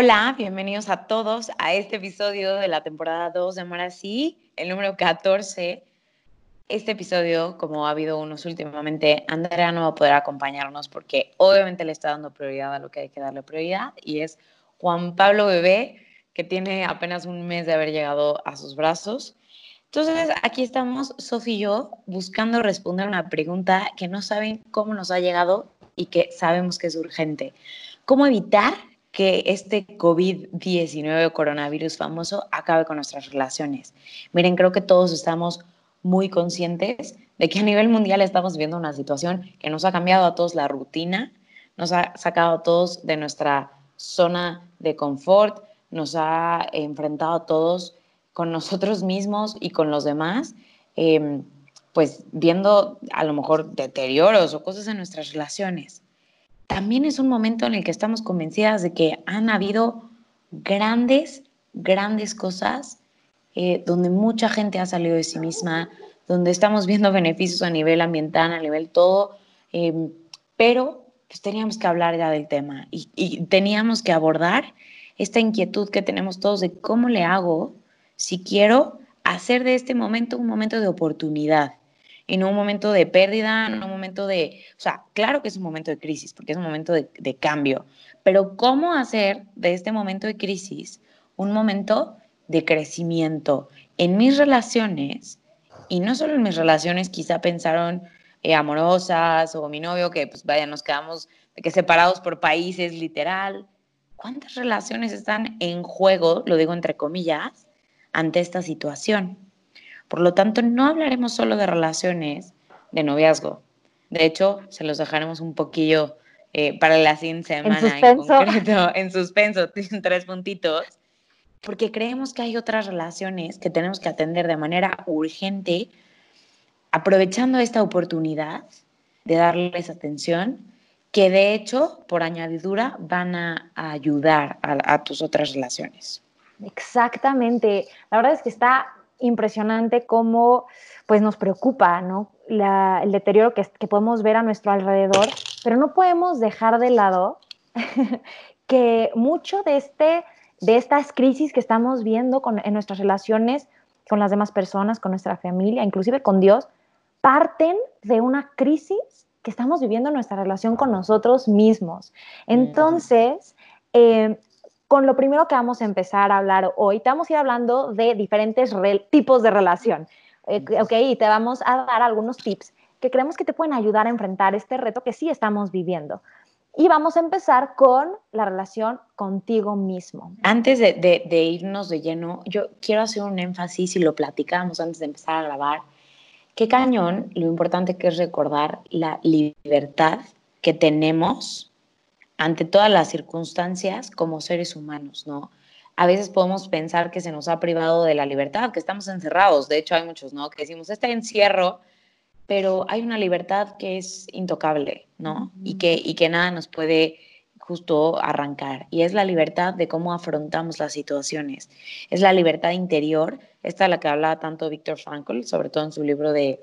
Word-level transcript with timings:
Hola, 0.00 0.36
bienvenidos 0.38 0.88
a 0.90 1.08
todos 1.08 1.50
a 1.58 1.74
este 1.74 1.96
episodio 1.96 2.54
de 2.54 2.68
la 2.68 2.84
temporada 2.84 3.30
2 3.30 3.56
de 3.56 3.62
Amar 3.62 3.80
Así, 3.80 4.38
el 4.54 4.68
número 4.68 4.96
14. 4.96 5.82
Este 6.68 6.92
episodio, 6.92 7.58
como 7.58 7.84
ha 7.84 7.90
habido 7.90 8.16
unos 8.20 8.46
últimamente, 8.46 9.24
Andrea 9.26 9.72
no 9.72 9.80
va 9.80 9.86
a 9.88 9.94
poder 9.96 10.12
acompañarnos 10.12 10.88
porque 10.88 11.32
obviamente 11.36 11.84
le 11.84 11.90
está 11.90 12.10
dando 12.10 12.30
prioridad 12.30 12.72
a 12.76 12.78
lo 12.78 12.92
que 12.92 13.00
hay 13.00 13.08
que 13.08 13.20
darle 13.20 13.42
prioridad 13.42 13.92
y 14.00 14.20
es 14.20 14.38
Juan 14.78 15.16
Pablo 15.16 15.46
Bebé, 15.46 16.06
que 16.32 16.44
tiene 16.44 16.84
apenas 16.84 17.26
un 17.26 17.48
mes 17.48 17.66
de 17.66 17.72
haber 17.72 17.90
llegado 17.90 18.40
a 18.46 18.54
sus 18.54 18.76
brazos. 18.76 19.34
Entonces, 19.86 20.30
aquí 20.44 20.62
estamos, 20.62 21.12
Sofía 21.18 21.54
y 21.54 21.58
yo, 21.58 21.90
buscando 22.06 22.62
responder 22.62 23.08
una 23.08 23.28
pregunta 23.28 23.90
que 23.96 24.06
no 24.06 24.22
saben 24.22 24.62
cómo 24.70 24.94
nos 24.94 25.10
ha 25.10 25.18
llegado 25.18 25.72
y 25.96 26.06
que 26.06 26.30
sabemos 26.30 26.78
que 26.78 26.86
es 26.86 26.94
urgente. 26.94 27.52
¿Cómo 28.04 28.24
evitar 28.28 28.74
que 29.18 29.42
este 29.46 29.84
COVID-19 29.98 31.26
o 31.26 31.32
coronavirus 31.32 31.96
famoso 31.96 32.46
acabe 32.52 32.84
con 32.84 32.98
nuestras 32.98 33.32
relaciones. 33.32 33.92
Miren, 34.32 34.54
creo 34.54 34.70
que 34.70 34.80
todos 34.80 35.12
estamos 35.12 35.58
muy 36.04 36.28
conscientes 36.28 37.16
de 37.36 37.48
que 37.48 37.58
a 37.58 37.64
nivel 37.64 37.88
mundial 37.88 38.20
estamos 38.20 38.56
viendo 38.56 38.76
una 38.76 38.92
situación 38.92 39.50
que 39.58 39.70
nos 39.70 39.84
ha 39.84 39.90
cambiado 39.90 40.24
a 40.24 40.36
todos 40.36 40.54
la 40.54 40.68
rutina, 40.68 41.32
nos 41.76 41.90
ha 41.90 42.12
sacado 42.16 42.58
a 42.58 42.62
todos 42.62 43.04
de 43.04 43.16
nuestra 43.16 43.72
zona 43.96 44.62
de 44.78 44.94
confort, 44.94 45.64
nos 45.90 46.14
ha 46.14 46.68
enfrentado 46.72 47.32
a 47.32 47.46
todos 47.46 47.96
con 48.32 48.52
nosotros 48.52 49.02
mismos 49.02 49.56
y 49.58 49.70
con 49.70 49.90
los 49.90 50.04
demás, 50.04 50.54
em, 50.94 51.42
pues 51.92 52.22
viendo 52.30 53.00
a 53.10 53.24
lo 53.24 53.32
mejor 53.32 53.72
deterioros 53.72 54.54
o 54.54 54.62
cosas 54.62 54.86
en 54.86 54.96
nuestras 54.96 55.32
relaciones 55.32 56.02
también 56.68 57.04
es 57.04 57.18
un 57.18 57.28
momento 57.28 57.66
en 57.66 57.74
el 57.74 57.82
que 57.82 57.90
estamos 57.90 58.22
convencidas 58.22 58.82
de 58.82 58.92
que 58.92 59.18
han 59.26 59.50
habido 59.50 60.08
grandes, 60.52 61.42
grandes 61.72 62.34
cosas 62.34 62.98
eh, 63.54 63.82
donde 63.84 64.10
mucha 64.10 64.48
gente 64.48 64.78
ha 64.78 64.86
salido 64.86 65.16
de 65.16 65.24
sí 65.24 65.40
misma, 65.40 65.90
donde 66.28 66.50
estamos 66.50 66.86
viendo 66.86 67.10
beneficios 67.10 67.62
a 67.62 67.70
nivel 67.70 68.00
ambiental, 68.00 68.52
a 68.52 68.60
nivel 68.60 68.90
todo, 68.90 69.36
em, 69.72 70.10
pero 70.56 71.04
pues 71.26 71.40
teníamos 71.40 71.78
que 71.78 71.86
hablar 71.86 72.16
ya 72.16 72.30
del 72.30 72.46
tema 72.46 72.86
y, 72.90 73.08
y 73.16 73.44
teníamos 73.46 74.02
que 74.02 74.12
abordar 74.12 74.74
esta 75.16 75.40
inquietud 75.40 75.88
que 75.88 76.02
tenemos 76.02 76.38
todos 76.38 76.60
de 76.60 76.72
cómo 76.72 77.08
le 77.08 77.24
hago 77.24 77.74
si 78.16 78.42
quiero 78.42 78.98
hacer 79.24 79.64
de 79.64 79.74
este 79.74 79.94
momento 79.94 80.38
un 80.38 80.46
momento 80.46 80.80
de 80.80 80.88
oportunidad 80.88 81.74
en 82.28 82.44
un 82.44 82.54
momento 82.54 82.92
de 82.92 83.06
pérdida, 83.06 83.66
en 83.66 83.82
un 83.82 83.90
momento 83.90 84.26
de, 84.26 84.62
o 84.72 84.80
sea, 84.80 85.02
claro 85.14 85.42
que 85.42 85.48
es 85.48 85.56
un 85.56 85.62
momento 85.62 85.90
de 85.90 85.98
crisis, 85.98 86.34
porque 86.34 86.52
es 86.52 86.58
un 86.58 86.64
momento 86.64 86.92
de, 86.92 87.10
de 87.18 87.36
cambio, 87.36 87.86
pero 88.22 88.56
¿cómo 88.56 88.92
hacer 88.92 89.44
de 89.56 89.72
este 89.72 89.90
momento 89.90 90.26
de 90.26 90.36
crisis 90.36 91.00
un 91.36 91.52
momento 91.52 92.16
de 92.46 92.64
crecimiento 92.64 93.70
en 93.96 94.16
mis 94.16 94.36
relaciones? 94.36 95.40
Y 95.88 96.00
no 96.00 96.14
solo 96.14 96.34
en 96.34 96.42
mis 96.42 96.56
relaciones, 96.56 97.08
quizá 97.08 97.40
pensaron 97.40 98.02
eh, 98.42 98.54
amorosas 98.54 99.56
o 99.56 99.68
mi 99.68 99.80
novio, 99.80 100.10
que 100.10 100.26
pues 100.26 100.44
vaya, 100.44 100.66
nos 100.66 100.82
quedamos 100.82 101.28
que 101.56 101.70
separados 101.70 102.20
por 102.20 102.40
países, 102.40 102.92
literal. 102.92 103.66
¿Cuántas 104.16 104.54
relaciones 104.54 105.12
están 105.12 105.56
en 105.60 105.82
juego, 105.82 106.42
lo 106.46 106.56
digo 106.56 106.72
entre 106.72 106.96
comillas, 106.96 107.66
ante 108.12 108.40
esta 108.40 108.62
situación? 108.62 109.47
Por 110.08 110.20
lo 110.20 110.34
tanto, 110.34 110.62
no 110.62 110.86
hablaremos 110.86 111.34
solo 111.34 111.56
de 111.56 111.66
relaciones 111.66 112.54
de 112.92 113.02
noviazgo. 113.02 113.62
De 114.10 114.24
hecho, 114.24 114.60
se 114.70 114.84
los 114.84 114.98
dejaremos 114.98 115.40
un 115.40 115.54
poquillo 115.54 116.16
eh, 116.54 116.78
para 116.78 116.96
la 116.96 117.16
siguiente 117.16 117.54
semana 117.56 117.98
en, 117.98 118.04
en 118.04 118.16
concreto, 118.16 118.90
en 118.94 119.12
suspenso, 119.12 119.68
tres 120.02 120.24
puntitos, 120.24 120.86
porque 121.60 121.92
creemos 121.92 122.32
que 122.32 122.42
hay 122.42 122.56
otras 122.56 122.86
relaciones 122.86 123.58
que 123.58 123.68
tenemos 123.68 124.00
que 124.00 124.08
atender 124.08 124.46
de 124.46 124.56
manera 124.56 125.04
urgente, 125.06 125.90
aprovechando 126.90 127.58
esta 127.58 127.82
oportunidad 127.82 128.64
de 129.24 129.34
darles 129.34 129.90
atención, 129.90 130.58
que 131.12 131.28
de 131.28 131.52
hecho, 131.52 132.00
por 132.08 132.22
añadidura, 132.22 132.96
van 132.98 133.34
a, 133.34 133.70
ayudar 133.74 134.58
a, 134.62 134.94
a 134.94 135.04
tus 135.04 135.20
otras 135.20 135.52
relaciones. 135.52 136.22
Exactamente. 136.64 137.88
La 138.10 138.18
verdad 138.18 138.32
es 138.32 138.42
que 138.42 138.48
está 138.48 138.86
impresionante 139.18 140.06
cómo 140.06 140.66
pues 141.06 141.22
nos 141.22 141.36
preocupa 141.36 142.00
¿no? 142.00 142.30
el 142.48 143.12
deterioro 143.12 143.54
que, 143.54 143.66
que, 143.78 143.86
podemos 143.86 144.22
ver 144.22 144.36
a 144.36 144.42
nuestro 144.42 144.72
alrededor, 144.72 145.26
pero 145.64 145.76
no 145.76 145.94
podemos 145.94 146.40
dejar 146.40 146.78
de 146.78 146.90
lado 146.90 147.38
que 148.66 149.10
mucho 149.14 149.62
de, 149.64 149.76
este, 149.76 150.24
de 150.60 150.76
estas 150.76 151.12
crisis 151.12 151.52
que 151.52 151.60
estamos 151.60 152.04
viendo 152.04 152.42
con, 152.42 152.60
en 152.64 152.72
nuestras 152.72 152.98
relaciones 152.98 153.68
con 154.08 154.18
las 154.18 154.30
demás 154.30 154.52
personas, 154.52 155.00
con 155.00 155.12
nuestra 155.12 155.36
familia, 155.36 155.84
inclusive 155.84 156.22
con 156.22 156.40
Dios, 156.40 156.68
parten 157.20 157.76
de 158.02 158.20
una 158.20 158.50
crisis 158.56 159.26
que 159.42 159.50
estamos 159.50 159.80
viviendo 159.80 160.08
en 160.08 160.14
nuestra 160.14 160.36
relación 160.36 160.76
con 160.76 160.90
nosotros 160.90 161.48
mismos. 161.48 162.12
Entonces, 162.46 163.54
eh, 163.92 164.38
con 164.88 165.06
lo 165.06 165.14
primero 165.16 165.46
que 165.46 165.54
vamos 165.54 165.82
a 165.82 165.84
empezar 165.84 166.32
a 166.32 166.38
hablar 166.38 166.72
hoy. 166.76 167.00
Te 167.00 167.10
vamos 167.10 167.28
a 167.28 167.34
ir 167.34 167.36
hablando 167.36 167.92
de 167.92 168.14
diferentes 168.14 168.74
tipos 169.10 169.42
de 169.42 169.50
relación. 169.50 170.08
Eh, 170.46 170.64
ok, 170.80 170.92
y 170.92 171.16
te 171.16 171.28
vamos 171.28 171.60
a 171.64 171.84
dar 171.84 172.02
algunos 172.02 172.38
tips 172.38 172.72
que 172.98 173.10
creemos 173.10 173.36
que 173.36 173.44
te 173.44 173.52
pueden 173.52 173.74
ayudar 173.74 174.06
a 174.06 174.10
enfrentar 174.10 174.54
este 174.54 174.76
reto 174.78 175.02
que 175.02 175.12
sí 175.12 175.28
estamos 175.28 175.70
viviendo. 175.70 176.22
Y 176.76 176.88
vamos 176.88 177.16
a 177.16 177.20
empezar 177.20 177.74
con 177.76 178.12
la 178.32 178.44
relación 178.44 179.00
contigo 179.14 179.76
mismo. 179.76 180.32
Antes 180.42 180.78
de, 180.78 180.94
de, 180.94 181.42
irnos 181.42 181.88
de 181.88 182.00
lleno, 182.00 182.40
yo 182.46 182.68
quiero 182.80 183.02
hacer 183.02 183.22
un 183.24 183.38
énfasis 183.38 183.96
y 183.96 183.98
lo 183.98 184.14
platicamos 184.14 184.80
antes 184.80 185.00
de 185.00 185.06
empezar 185.06 185.36
a 185.36 185.42
grabar. 185.42 185.80
Qué 186.54 186.66
cañón, 186.66 187.30
lo 187.34 187.46
importante 187.46 187.96
que 187.96 188.08
es 188.08 188.16
recordar 188.16 188.80
la 188.90 189.20
libertad 189.22 190.20
que 190.60 190.72
tenemos 190.72 191.67
ante 192.38 192.64
todas 192.64 192.90
las 192.90 193.10
circunstancias 193.10 194.10
como 194.10 194.40
seres 194.40 194.76
humanos, 194.76 195.26
¿no? 195.26 195.50
A 195.96 196.06
veces 196.06 196.30
podemos 196.30 196.68
pensar 196.68 197.10
que 197.10 197.20
se 197.20 197.32
nos 197.32 197.48
ha 197.48 197.58
privado 197.58 198.04
de 198.04 198.14
la 198.14 198.24
libertad, 198.24 198.70
que 198.70 198.78
estamos 198.78 199.08
encerrados. 199.08 199.68
De 199.68 199.78
hecho, 199.78 199.96
hay 199.96 200.04
muchos, 200.04 200.32
¿no? 200.32 200.48
Que 200.48 200.62
decimos, 200.62 200.88
este 200.88 201.10
encierro, 201.10 201.80
pero 202.46 202.86
hay 202.88 203.02
una 203.02 203.18
libertad 203.18 203.76
que 203.78 203.98
es 203.98 204.28
intocable, 204.32 205.08
¿no? 205.18 205.50
Y 205.64 205.74
que, 205.74 206.00
y 206.02 206.14
que 206.14 206.28
nada 206.28 206.52
nos 206.52 206.68
puede 206.68 207.18
justo 207.58 208.22
arrancar. 208.22 208.86
Y 208.90 209.02
es 209.02 209.12
la 209.12 209.24
libertad 209.24 209.74
de 209.74 209.88
cómo 209.88 210.12
afrontamos 210.14 210.78
las 210.78 210.92
situaciones. 210.92 211.68
Es 212.08 212.20
la 212.20 212.32
libertad 212.32 212.70
interior, 212.70 213.40
esta 213.64 213.84
es 213.84 213.90
la 213.90 213.98
que 213.98 214.08
habla 214.08 214.38
tanto 214.38 214.70
Víctor 214.70 214.98
Frankl, 214.98 215.42
sobre 215.42 215.68
todo 215.68 215.84
en 215.84 215.92
su 215.92 216.04
libro 216.04 216.32
de 216.32 216.62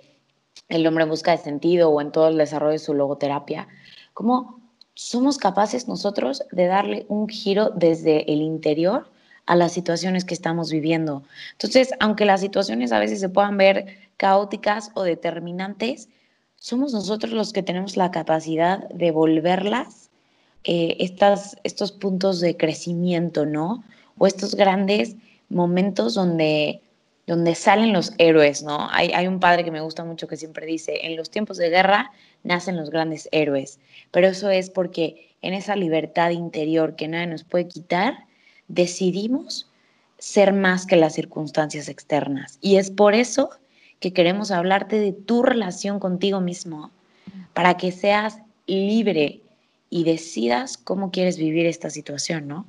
El 0.69 0.88
hombre 0.88 1.03
en 1.03 1.09
busca 1.09 1.31
de 1.31 1.38
sentido 1.38 1.90
o 1.90 2.00
en 2.00 2.13
todo 2.13 2.30
el 2.30 2.38
desarrollo 2.38 2.72
de 2.72 2.80
su 2.80 2.94
logoterapia. 2.94 3.68
Cómo 4.13 4.64
somos 4.95 5.38
capaces 5.38 5.88
nosotros 5.88 6.44
de 6.51 6.65
darle 6.65 7.06
un 7.09 7.27
giro 7.27 7.69
desde 7.69 8.31
el 8.31 8.42
interior 8.42 9.07
a 9.45 9.56
las 9.56 9.74
situaciones 9.74 10.25
que 10.25 10.33
estamos 10.33 10.71
viviendo. 10.71 11.24
Entonces, 11.51 11.92
aunque 12.00 12.25
las 12.25 12.42
situaciones 12.42 12.92
a 12.92 13.00
veces 13.00 13.19
se 13.19 13.30
puedan 13.30 13.57
ver 13.57 14.00
caóticas 14.18 14.92
o 14.95 15.03
determinantes, 15.03 16.09
somos 16.56 16.94
nosotros 16.94 17.33
los 17.33 17.53
que 17.53 17.62
tenemos 17.62 17.97
la 17.97 18.09
capacidad 18.09 18.89
de 18.89 19.12
volverlas 19.12 20.09
eh, 20.63 20.95
estas, 21.00 21.57
estos 21.63 21.91
puntos 21.91 22.39
de 22.39 22.57
crecimiento, 22.57 23.45
¿no? 23.45 23.83
O 24.18 24.25
estos 24.25 24.56
grandes 24.56 25.15
momentos 25.50 26.15
donde, 26.15 26.81
donde 27.27 27.53
salen 27.53 27.94
los 27.94 28.13
héroes, 28.18 28.63
¿no? 28.63 28.88
Hay, 28.89 29.12
hay 29.12 29.27
un 29.27 29.39
padre 29.39 29.63
que 29.63 29.69
me 29.69 29.81
gusta 29.81 30.03
mucho 30.03 30.27
que 30.27 30.38
siempre 30.38 30.65
dice, 30.65 31.06
en 31.06 31.18
los 31.18 31.30
tiempos 31.30 31.57
de 31.57 31.69
guerra 31.69 32.12
nacen 32.45 32.77
los 32.77 32.89
grandes 32.89 33.27
héroes, 33.33 33.80
pero 34.12 34.27
eso 34.27 34.50
es 34.50 34.69
porque 34.69 35.36
en 35.42 35.53
esa 35.53 35.75
libertad 35.75 36.30
interior 36.30 36.95
que 36.95 37.07
nadie 37.07 37.27
nos 37.27 37.44
puede 37.44 37.68
quitar, 37.68 38.25
decidimos 38.68 39.69
ser 40.18 40.53
más 40.53 40.86
que 40.86 40.95
las 40.95 41.13
circunstancias 41.13 41.89
externas. 41.89 42.57
Y 42.62 42.77
es 42.77 42.89
por 42.89 43.13
eso 43.13 43.50
que 44.00 44.13
queremos 44.13 44.51
hablarte 44.51 45.00
de 45.00 45.12
tu 45.12 45.44
relación 45.44 46.00
contigo 46.00 46.39
mismo, 46.39 46.92
para 47.53 47.77
que 47.77 47.92
seas 47.92 48.39
libre 48.68 49.41
y 49.89 50.03
decidas 50.03 50.77
cómo 50.77 51.12
quieres 51.12 51.38
vivir 51.38 51.65
esta 51.65 51.89
situación, 51.89 52.48
¿no? 52.48 52.65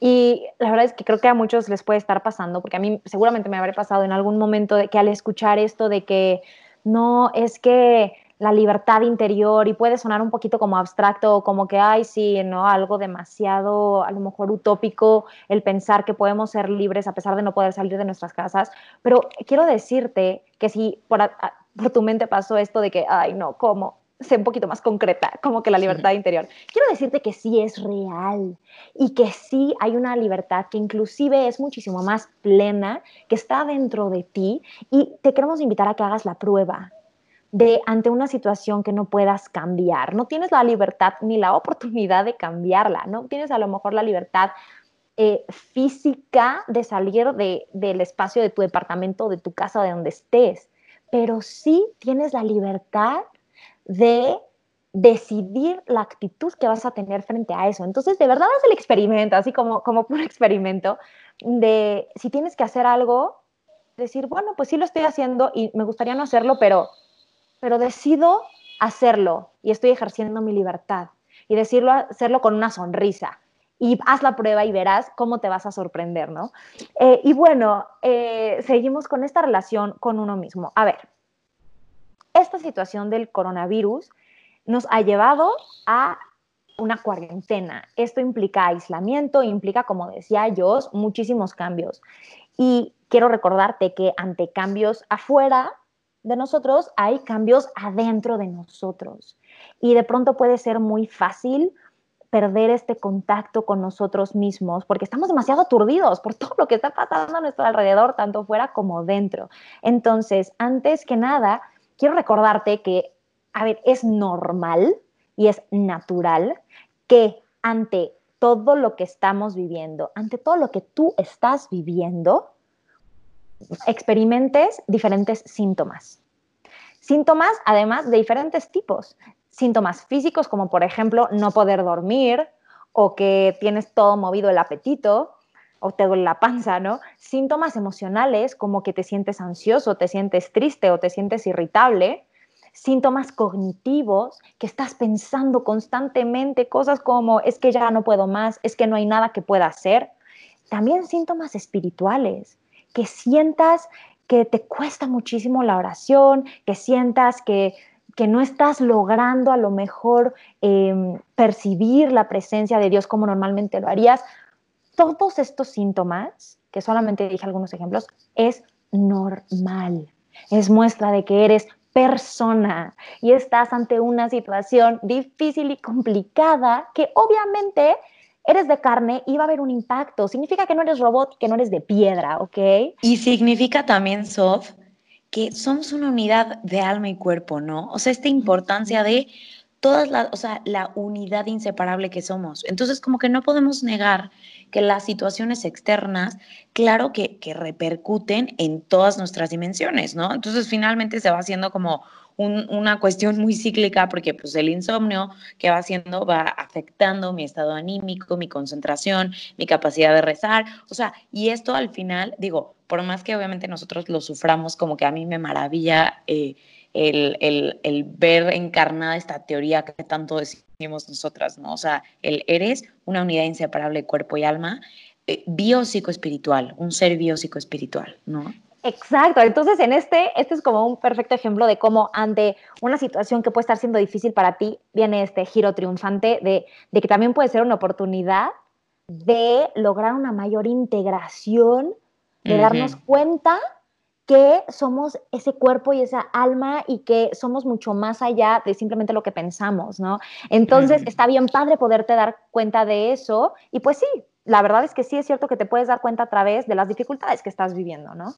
Y 0.00 0.46
la 0.58 0.70
verdad 0.70 0.84
es 0.84 0.92
que 0.92 1.04
creo 1.04 1.18
que 1.18 1.28
a 1.28 1.34
muchos 1.34 1.68
les 1.68 1.82
puede 1.82 1.98
estar 1.98 2.22
pasando, 2.22 2.60
porque 2.60 2.76
a 2.76 2.80
mí 2.80 3.00
seguramente 3.06 3.48
me 3.48 3.56
habré 3.56 3.72
pasado 3.72 4.04
en 4.04 4.12
algún 4.12 4.38
momento 4.38 4.76
de 4.76 4.88
que 4.88 4.98
al 4.98 5.08
escuchar 5.08 5.58
esto 5.58 5.88
de 5.88 6.04
que 6.04 6.42
no 6.84 7.30
es 7.34 7.58
que 7.58 8.12
la 8.44 8.52
libertad 8.52 9.00
interior 9.00 9.66
y 9.68 9.72
puede 9.72 9.96
sonar 9.96 10.20
un 10.20 10.30
poquito 10.30 10.58
como 10.58 10.76
abstracto, 10.76 11.42
como 11.42 11.66
que, 11.66 11.78
ay, 11.78 12.04
sí, 12.04 12.42
¿no? 12.44 12.68
Algo 12.68 12.98
demasiado, 12.98 14.04
a 14.04 14.10
lo 14.10 14.20
mejor 14.20 14.50
utópico, 14.50 15.24
el 15.48 15.62
pensar 15.62 16.04
que 16.04 16.12
podemos 16.12 16.50
ser 16.50 16.68
libres 16.68 17.06
a 17.06 17.14
pesar 17.14 17.36
de 17.36 17.42
no 17.42 17.54
poder 17.54 17.72
salir 17.72 17.96
de 17.96 18.04
nuestras 18.04 18.34
casas. 18.34 18.70
Pero 19.00 19.22
quiero 19.46 19.64
decirte 19.64 20.44
que 20.58 20.68
si 20.68 21.02
por, 21.08 21.20
por 21.74 21.90
tu 21.90 22.02
mente 22.02 22.26
pasó 22.26 22.58
esto 22.58 22.82
de 22.82 22.90
que, 22.90 23.06
ay, 23.08 23.32
no, 23.32 23.54
¿cómo? 23.54 24.04
sé 24.20 24.36
un 24.36 24.44
poquito 24.44 24.68
más 24.68 24.80
concreta, 24.80 25.32
como 25.42 25.62
que 25.62 25.70
la 25.70 25.78
libertad 25.78 26.12
interior. 26.12 26.46
Quiero 26.72 26.88
decirte 26.88 27.20
que 27.20 27.32
sí 27.32 27.60
es 27.60 27.82
real 27.82 28.56
y 28.94 29.12
que 29.12 29.26
sí 29.32 29.74
hay 29.80 29.96
una 29.96 30.16
libertad 30.16 30.66
que 30.70 30.78
inclusive 30.78 31.48
es 31.48 31.58
muchísimo 31.58 32.02
más 32.02 32.28
plena, 32.40 33.02
que 33.28 33.34
está 33.34 33.64
dentro 33.64 34.10
de 34.10 34.22
ti 34.22 34.62
y 34.90 35.12
te 35.22 35.34
queremos 35.34 35.60
invitar 35.60 35.88
a 35.88 35.94
que 35.94 36.04
hagas 36.04 36.24
la 36.24 36.34
prueba 36.34 36.92
de 37.54 37.80
ante 37.86 38.10
una 38.10 38.26
situación 38.26 38.82
que 38.82 38.92
no 38.92 39.04
puedas 39.04 39.48
cambiar. 39.48 40.16
No 40.16 40.26
tienes 40.26 40.50
la 40.50 40.64
libertad 40.64 41.12
ni 41.20 41.38
la 41.38 41.54
oportunidad 41.54 42.24
de 42.24 42.34
cambiarla, 42.34 43.04
no 43.06 43.28
tienes 43.28 43.52
a 43.52 43.58
lo 43.58 43.68
mejor 43.68 43.94
la 43.94 44.02
libertad 44.02 44.50
eh, 45.16 45.44
física 45.48 46.64
de 46.66 46.82
salir 46.82 47.32
de, 47.34 47.68
del 47.72 48.00
espacio 48.00 48.42
de 48.42 48.50
tu 48.50 48.62
departamento, 48.62 49.28
de 49.28 49.36
tu 49.36 49.52
casa, 49.52 49.84
de 49.84 49.92
donde 49.92 50.08
estés, 50.08 50.68
pero 51.12 51.42
sí 51.42 51.86
tienes 52.00 52.32
la 52.32 52.42
libertad 52.42 53.20
de 53.84 54.36
decidir 54.92 55.80
la 55.86 56.00
actitud 56.00 56.52
que 56.54 56.66
vas 56.66 56.84
a 56.84 56.90
tener 56.90 57.22
frente 57.22 57.54
a 57.54 57.68
eso. 57.68 57.84
Entonces, 57.84 58.18
de 58.18 58.26
verdad 58.26 58.48
es 58.58 58.64
el 58.64 58.72
experimento, 58.72 59.36
así 59.36 59.52
como, 59.52 59.84
como 59.84 60.06
un 60.08 60.20
experimento, 60.20 60.98
de 61.40 62.08
si 62.16 62.30
tienes 62.30 62.56
que 62.56 62.64
hacer 62.64 62.84
algo, 62.84 63.44
decir, 63.96 64.26
bueno, 64.26 64.54
pues 64.56 64.70
sí 64.70 64.76
lo 64.76 64.84
estoy 64.84 65.02
haciendo 65.02 65.52
y 65.54 65.70
me 65.74 65.84
gustaría 65.84 66.16
no 66.16 66.24
hacerlo, 66.24 66.56
pero, 66.58 66.88
pero 67.64 67.78
decido 67.78 68.42
hacerlo 68.78 69.48
y 69.62 69.70
estoy 69.70 69.88
ejerciendo 69.88 70.42
mi 70.42 70.52
libertad. 70.52 71.08
Y 71.48 71.56
decirlo, 71.56 71.92
hacerlo 71.92 72.42
con 72.42 72.54
una 72.54 72.70
sonrisa. 72.70 73.38
Y 73.78 73.98
haz 74.04 74.22
la 74.22 74.36
prueba 74.36 74.66
y 74.66 74.70
verás 74.70 75.10
cómo 75.16 75.38
te 75.38 75.48
vas 75.48 75.64
a 75.64 75.72
sorprender, 75.72 76.28
¿no? 76.28 76.52
Eh, 77.00 77.22
y 77.24 77.32
bueno, 77.32 77.86
eh, 78.02 78.58
seguimos 78.66 79.08
con 79.08 79.24
esta 79.24 79.40
relación 79.40 79.94
con 79.98 80.18
uno 80.18 80.36
mismo. 80.36 80.74
A 80.74 80.84
ver, 80.84 81.08
esta 82.34 82.58
situación 82.58 83.08
del 83.08 83.30
coronavirus 83.30 84.10
nos 84.66 84.86
ha 84.90 85.00
llevado 85.00 85.50
a 85.86 86.18
una 86.76 86.98
cuarentena. 86.98 87.88
Esto 87.96 88.20
implica 88.20 88.66
aislamiento, 88.66 89.42
implica, 89.42 89.84
como 89.84 90.10
decía 90.10 90.48
yo, 90.48 90.80
muchísimos 90.92 91.54
cambios. 91.54 92.02
Y 92.58 92.92
quiero 93.08 93.28
recordarte 93.28 93.94
que 93.94 94.12
ante 94.18 94.50
cambios 94.52 95.02
afuera 95.08 95.72
de 96.24 96.36
nosotros, 96.36 96.90
hay 96.96 97.20
cambios 97.20 97.68
adentro 97.76 98.38
de 98.38 98.48
nosotros. 98.48 99.38
Y 99.80 99.94
de 99.94 100.02
pronto 100.02 100.36
puede 100.36 100.58
ser 100.58 100.80
muy 100.80 101.06
fácil 101.06 101.72
perder 102.30 102.70
este 102.70 102.96
contacto 102.96 103.64
con 103.64 103.80
nosotros 103.80 104.34
mismos 104.34 104.84
porque 104.86 105.04
estamos 105.04 105.28
demasiado 105.28 105.60
aturdidos 105.60 106.18
por 106.18 106.34
todo 106.34 106.56
lo 106.58 106.66
que 106.66 106.74
está 106.74 106.90
pasando 106.90 107.36
a 107.36 107.40
nuestro 107.40 107.64
alrededor, 107.64 108.14
tanto 108.14 108.44
fuera 108.44 108.72
como 108.72 109.04
dentro. 109.04 109.50
Entonces, 109.82 110.52
antes 110.58 111.04
que 111.04 111.16
nada, 111.16 111.62
quiero 111.96 112.14
recordarte 112.14 112.82
que, 112.82 113.12
a 113.52 113.62
ver, 113.62 113.80
es 113.84 114.02
normal 114.02 114.96
y 115.36 115.46
es 115.46 115.62
natural 115.70 116.60
que 117.06 117.40
ante 117.62 118.12
todo 118.38 118.76
lo 118.76 118.96
que 118.96 119.04
estamos 119.04 119.54
viviendo, 119.54 120.10
ante 120.14 120.38
todo 120.38 120.56
lo 120.56 120.70
que 120.70 120.80
tú 120.80 121.14
estás 121.16 121.68
viviendo, 121.70 122.53
experimentes 123.86 124.82
diferentes 124.86 125.42
síntomas. 125.46 126.20
Síntomas, 127.00 127.52
además, 127.66 128.10
de 128.10 128.16
diferentes 128.16 128.70
tipos. 128.70 129.16
Síntomas 129.50 130.06
físicos, 130.06 130.48
como 130.48 130.70
por 130.70 130.82
ejemplo 130.82 131.28
no 131.32 131.50
poder 131.50 131.84
dormir 131.84 132.48
o 132.92 133.14
que 133.14 133.56
tienes 133.60 133.92
todo 133.92 134.16
movido 134.16 134.48
el 134.50 134.58
apetito, 134.58 135.34
o 135.86 135.90
te 135.90 136.06
duele 136.06 136.22
la 136.22 136.40
panza, 136.40 136.80
¿no? 136.80 137.00
Síntomas 137.18 137.76
emocionales 137.76 138.56
como 138.56 138.82
que 138.82 138.94
te 138.94 139.02
sientes 139.02 139.42
ansioso, 139.42 139.96
te 139.96 140.08
sientes 140.08 140.50
triste 140.50 140.90
o 140.90 140.98
te 140.98 141.10
sientes 141.10 141.46
irritable. 141.46 142.24
Síntomas 142.72 143.32
cognitivos, 143.32 144.38
que 144.56 144.66
estás 144.66 144.94
pensando 144.94 145.62
constantemente 145.62 146.70
cosas 146.70 147.00
como 147.00 147.40
es 147.40 147.58
que 147.58 147.70
ya 147.70 147.90
no 147.90 148.02
puedo 148.02 148.26
más, 148.26 148.60
es 148.62 148.76
que 148.76 148.86
no 148.86 148.96
hay 148.96 149.04
nada 149.04 149.34
que 149.34 149.42
pueda 149.42 149.66
hacer. 149.66 150.08
También 150.70 151.06
síntomas 151.06 151.54
espirituales, 151.54 152.56
que 152.94 153.04
sientas 153.04 153.88
que 154.26 154.46
te 154.46 154.62
cuesta 154.62 155.06
muchísimo 155.06 155.62
la 155.62 155.76
oración, 155.76 156.46
que 156.64 156.74
sientas 156.74 157.42
que, 157.42 157.74
que 158.16 158.26
no 158.26 158.40
estás 158.40 158.80
logrando 158.80 159.52
a 159.52 159.58
lo 159.58 159.70
mejor 159.70 160.34
em, 160.62 161.18
percibir 161.34 162.10
la 162.10 162.28
presencia 162.28 162.78
de 162.78 162.88
Dios 162.88 163.06
como 163.06 163.26
normalmente 163.26 163.80
lo 163.80 163.88
harías, 163.88 164.24
todos 164.94 165.38
estos 165.38 165.68
síntomas, 165.68 166.58
que 166.70 166.80
solamente 166.80 167.28
dije 167.28 167.44
algunos 167.44 167.74
ejemplos, 167.74 168.06
es 168.34 168.62
normal. 168.92 170.08
Es 170.50 170.70
muestra 170.70 171.12
de 171.12 171.24
que 171.24 171.44
eres 171.44 171.68
persona 171.92 172.94
y 173.20 173.32
estás 173.32 173.72
ante 173.72 174.00
una 174.00 174.28
situación 174.28 174.98
difícil 175.02 175.70
y 175.70 175.76
complicada 175.76 176.88
que 176.94 177.10
obviamente 177.14 177.96
eres 178.46 178.68
de 178.68 178.80
carne 178.80 179.22
y 179.26 179.36
va 179.36 179.44
a 179.44 179.46
haber 179.46 179.60
un 179.60 179.70
impacto. 179.70 180.28
Significa 180.28 180.66
que 180.66 180.74
no 180.74 180.82
eres 180.82 180.98
robot, 180.98 181.38
que 181.38 181.48
no 181.48 181.54
eres 181.54 181.70
de 181.70 181.80
piedra, 181.80 182.38
¿ok? 182.38 182.58
Y 183.02 183.16
significa 183.16 183.86
también, 183.86 184.26
Sof, 184.26 184.72
que 185.30 185.52
somos 185.52 185.92
una 185.92 186.08
unidad 186.10 186.62
de 186.62 186.80
alma 186.80 187.08
y 187.08 187.16
cuerpo, 187.16 187.60
¿no? 187.60 187.88
O 187.90 187.98
sea, 187.98 188.12
esta 188.12 188.28
importancia 188.28 189.02
de 189.02 189.28
todas 189.84 190.10
las, 190.10 190.28
o 190.32 190.36
sea, 190.36 190.62
la 190.64 190.92
unidad 190.94 191.44
inseparable 191.44 192.08
que 192.08 192.22
somos. 192.22 192.64
Entonces, 192.64 193.02
como 193.02 193.18
que 193.18 193.28
no 193.28 193.42
podemos 193.42 193.82
negar 193.82 194.30
que 194.70 194.80
las 194.80 195.04
situaciones 195.04 195.66
externas, 195.66 196.38
claro 196.72 197.12
que, 197.12 197.36
que 197.36 197.52
repercuten 197.52 198.54
en 198.56 198.80
todas 198.80 199.18
nuestras 199.18 199.50
dimensiones, 199.50 200.14
¿no? 200.14 200.32
Entonces, 200.32 200.68
finalmente 200.68 201.20
se 201.20 201.30
va 201.30 201.38
haciendo 201.38 201.70
como 201.70 202.02
una 202.38 202.98
cuestión 202.98 203.38
muy 203.38 203.54
cíclica 203.54 204.08
porque 204.08 204.32
pues 204.32 204.54
el 204.54 204.70
insomnio 204.70 205.28
que 205.58 205.68
va 205.68 205.76
haciendo 205.76 206.24
va 206.24 206.40
afectando 206.40 207.34
mi 207.34 207.44
estado 207.44 207.74
anímico, 207.74 208.38
mi 208.38 208.48
concentración, 208.48 209.34
mi 209.58 209.66
capacidad 209.66 210.14
de 210.14 210.22
rezar, 210.22 210.64
o 210.88 210.94
sea, 210.94 211.12
y 211.30 211.50
esto 211.50 211.74
al 211.74 211.90
final, 211.90 212.34
digo, 212.38 212.74
por 212.86 213.02
más 213.02 213.22
que 213.22 213.36
obviamente 213.36 213.68
nosotros 213.68 214.08
lo 214.08 214.22
suframos, 214.22 214.76
como 214.76 214.96
que 214.96 215.04
a 215.04 215.12
mí 215.12 215.26
me 215.26 215.38
maravilla 215.38 216.22
eh, 216.26 216.56
el, 216.94 218.06
ver 218.16 218.54
encarnada 218.54 219.16
esta 219.16 219.44
teoría 219.44 219.84
que 219.84 220.04
tanto 220.04 220.38
decimos 220.38 221.08
nosotras, 221.08 221.58
¿no? 221.58 221.74
O 221.74 221.76
sea, 221.76 222.02
el 222.22 222.44
eres 222.46 222.84
una 223.04 223.22
unidad 223.22 223.44
inseparable 223.44 224.02
de 224.02 224.06
cuerpo 224.06 224.36
y 224.36 224.44
alma, 224.44 224.80
eh, 225.26 225.42
biopsicoespiritual, 225.46 226.74
un 226.76 226.92
ser 226.92 227.16
biopsicoespiritual, 227.16 228.16
¿no? 228.26 228.54
Exacto, 228.82 229.40
entonces 229.40 229.80
en 229.80 229.94
este, 229.94 230.30
este 230.36 230.54
es 230.54 230.60
como 230.60 230.86
un 230.86 230.98
perfecto 230.98 231.34
ejemplo 231.34 231.66
de 231.66 231.78
cómo 231.78 232.10
ante 232.12 232.56
una 232.82 232.98
situación 232.98 233.42
que 233.42 233.50
puede 233.50 233.62
estar 233.62 233.78
siendo 233.78 233.98
difícil 233.98 234.34
para 234.34 234.58
ti, 234.58 234.78
viene 234.92 235.22
este 235.22 235.46
giro 235.46 235.74
triunfante 235.74 236.38
de, 236.42 236.66
de 236.92 237.00
que 237.00 237.08
también 237.08 237.32
puede 237.32 237.48
ser 237.48 237.62
una 237.62 237.76
oportunidad 237.76 238.48
de 239.08 239.70
lograr 239.74 240.12
una 240.12 240.32
mayor 240.32 240.66
integración, 240.66 241.94
de 242.42 242.58
darnos 242.58 242.96
cuenta 242.96 243.58
que 244.26 244.62
somos 244.68 245.18
ese 245.32 245.52
cuerpo 245.52 245.92
y 245.92 246.00
esa 246.00 246.20
alma 246.20 246.82
y 246.86 247.00
que 247.00 247.30
somos 247.34 247.66
mucho 247.66 247.92
más 247.92 248.22
allá 248.22 248.62
de 248.64 248.74
simplemente 248.74 249.12
lo 249.12 249.22
que 249.22 249.32
pensamos, 249.32 250.00
¿no? 250.00 250.18
Entonces, 250.50 251.02
está 251.06 251.26
bien 251.26 251.46
padre 251.46 251.76
poderte 251.76 252.14
dar 252.14 252.36
cuenta 252.50 252.84
de 252.84 253.12
eso 253.12 253.54
y 253.70 253.80
pues 253.80 253.98
sí, 253.98 254.06
la 254.44 254.62
verdad 254.62 254.84
es 254.84 254.94
que 254.94 255.04
sí 255.04 255.16
es 255.16 255.26
cierto 255.26 255.48
que 255.48 255.56
te 255.56 255.66
puedes 255.66 255.88
dar 255.88 256.00
cuenta 256.00 256.24
a 256.24 256.30
través 256.30 256.66
de 256.66 256.74
las 256.74 256.88
dificultades 256.88 257.42
que 257.42 257.48
estás 257.50 257.74
viviendo, 257.74 258.14
¿no? 258.14 258.34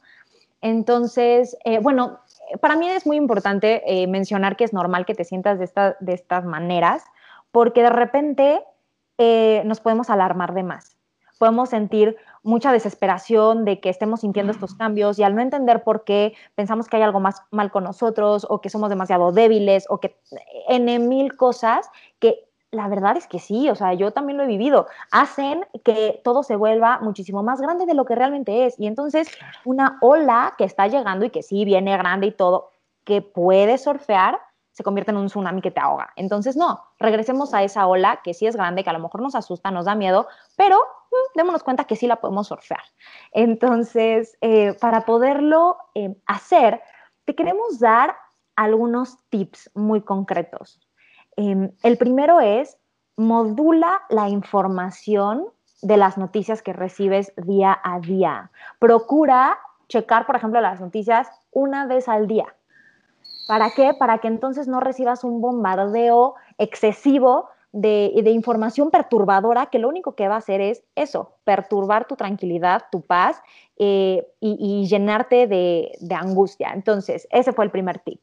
Entonces, 0.60 1.56
eh, 1.64 1.78
bueno, 1.80 2.18
para 2.60 2.76
mí 2.76 2.88
es 2.88 3.06
muy 3.06 3.16
importante 3.16 3.82
eh, 3.86 4.06
mencionar 4.06 4.56
que 4.56 4.64
es 4.64 4.72
normal 4.72 5.06
que 5.06 5.14
te 5.14 5.24
sientas 5.24 5.58
de, 5.58 5.94
de 6.00 6.12
estas 6.12 6.44
maneras 6.44 7.04
porque 7.52 7.82
de 7.82 7.90
repente 7.90 8.62
eh, 9.18 9.62
nos 9.64 9.80
podemos 9.80 10.10
alarmar 10.10 10.54
de 10.54 10.62
más. 10.62 10.96
Podemos 11.38 11.70
sentir 11.70 12.16
mucha 12.46 12.70
desesperación 12.70 13.64
de 13.64 13.80
que 13.80 13.88
estemos 13.88 14.20
sintiendo 14.20 14.52
estos 14.52 14.74
cambios 14.74 15.18
y 15.18 15.24
al 15.24 15.34
no 15.34 15.42
entender 15.42 15.82
por 15.82 16.04
qué 16.04 16.34
pensamos 16.54 16.86
que 16.88 16.96
hay 16.96 17.02
algo 17.02 17.18
más 17.18 17.42
mal 17.50 17.72
con 17.72 17.84
nosotros 17.84 18.46
o 18.48 18.60
que 18.60 18.70
somos 18.70 18.88
demasiado 18.88 19.32
débiles 19.32 19.84
o 19.88 19.98
que 19.98 20.16
en 20.68 21.08
mil 21.08 21.36
cosas 21.36 21.90
que 22.20 22.46
la 22.70 22.88
verdad 22.88 23.16
es 23.16 23.26
que 23.26 23.38
sí, 23.38 23.68
o 23.68 23.74
sea, 23.74 23.94
yo 23.94 24.12
también 24.12 24.36
lo 24.36 24.44
he 24.44 24.46
vivido, 24.46 24.86
hacen 25.10 25.64
que 25.84 26.20
todo 26.22 26.42
se 26.42 26.56
vuelva 26.56 27.00
muchísimo 27.00 27.42
más 27.42 27.60
grande 27.60 27.86
de 27.86 27.94
lo 27.94 28.04
que 28.04 28.14
realmente 28.14 28.66
es. 28.66 28.78
Y 28.78 28.86
entonces 28.86 29.28
una 29.64 29.98
ola 30.00 30.54
que 30.58 30.64
está 30.64 30.86
llegando 30.86 31.24
y 31.24 31.30
que 31.30 31.42
sí 31.42 31.64
viene 31.64 31.96
grande 31.96 32.28
y 32.28 32.32
todo, 32.32 32.70
que 33.04 33.22
puede 33.22 33.78
surfear, 33.78 34.38
se 34.76 34.85
convierte 34.85 35.11
en 35.11 35.16
un 35.16 35.28
tsunami 35.28 35.62
que 35.62 35.71
te 35.71 35.80
ahoga. 35.80 36.12
Entonces, 36.16 36.54
no, 36.54 36.85
regresemos 36.99 37.54
a 37.54 37.62
esa 37.62 37.87
ola 37.87 38.21
que 38.23 38.35
sí 38.35 38.47
es 38.47 38.56
grande, 38.56 38.85
que 38.85 38.90
a 38.90 38.92
lo 38.92 38.99
mejor 38.99 39.23
nos 39.23 39.35
asusta, 39.35 39.71
nos 39.71 39.87
da 39.87 39.95
miedo, 39.95 40.28
pero 40.54 40.76
mm, 40.76 41.38
démonos 41.38 41.62
cuenta 41.62 41.85
que 41.85 41.97
sí 41.97 42.06
la 42.06 42.16
podemos 42.16 42.49
surfear. 42.49 42.83
Entonces, 43.33 44.37
eh, 44.42 44.75
para 44.78 45.06
poderlo 45.06 45.78
eh, 45.95 46.14
hacer, 46.26 46.83
te 47.25 47.35
queremos 47.35 47.78
dar 47.80 48.18
algunos 48.54 49.16
tips 49.30 49.71
muy 49.75 50.02
concretos. 50.02 50.78
Em, 51.37 51.73
el 51.83 51.97
primero 51.97 52.40
es, 52.40 52.76
modula 53.16 54.02
la 54.11 54.28
información 54.28 55.47
de 55.80 55.97
las 55.97 56.18
noticias 56.18 56.61
que 56.61 56.75
recibes 56.75 57.33
día 57.38 57.80
a 57.83 57.99
día. 57.99 58.50
Procura 58.78 59.59
checar, 59.88 60.26
por 60.26 60.37
ejemplo, 60.37 60.61
las 60.61 60.83
noticias 60.83 61.30
una 61.50 61.87
vez 61.87 62.11
al 62.11 62.26
día. 62.26 62.54
¿Para 63.46 63.70
qué? 63.70 63.92
Para 63.98 64.18
que 64.18 64.28
entonces 64.28 64.68
no 64.68 64.80
recibas 64.80 65.24
un 65.24 65.40
bombardeo 65.40 66.34
excesivo 66.58 67.48
de, 67.72 68.12
información 68.30 68.90
perturbadora 68.90 69.66
que 69.66 69.78
lo 69.78 69.88
único 69.88 70.14
que 70.14 70.28
va 70.28 70.36
a 70.36 70.38
hacer 70.38 70.60
es 70.60 70.82
eso, 70.94 71.34
perturbar 71.44 72.06
tu 72.06 72.16
tranquilidad, 72.16 72.84
tu 72.90 73.02
paz 73.02 73.40
eh, 73.78 74.26
y, 74.40 74.86
llenarte 74.86 75.46
de 75.46 76.14
angustia. 76.14 76.70
Entonces, 76.74 77.28
ese 77.30 77.52
fue 77.52 77.64
el 77.64 77.70
primer 77.70 77.98
tip 77.98 78.20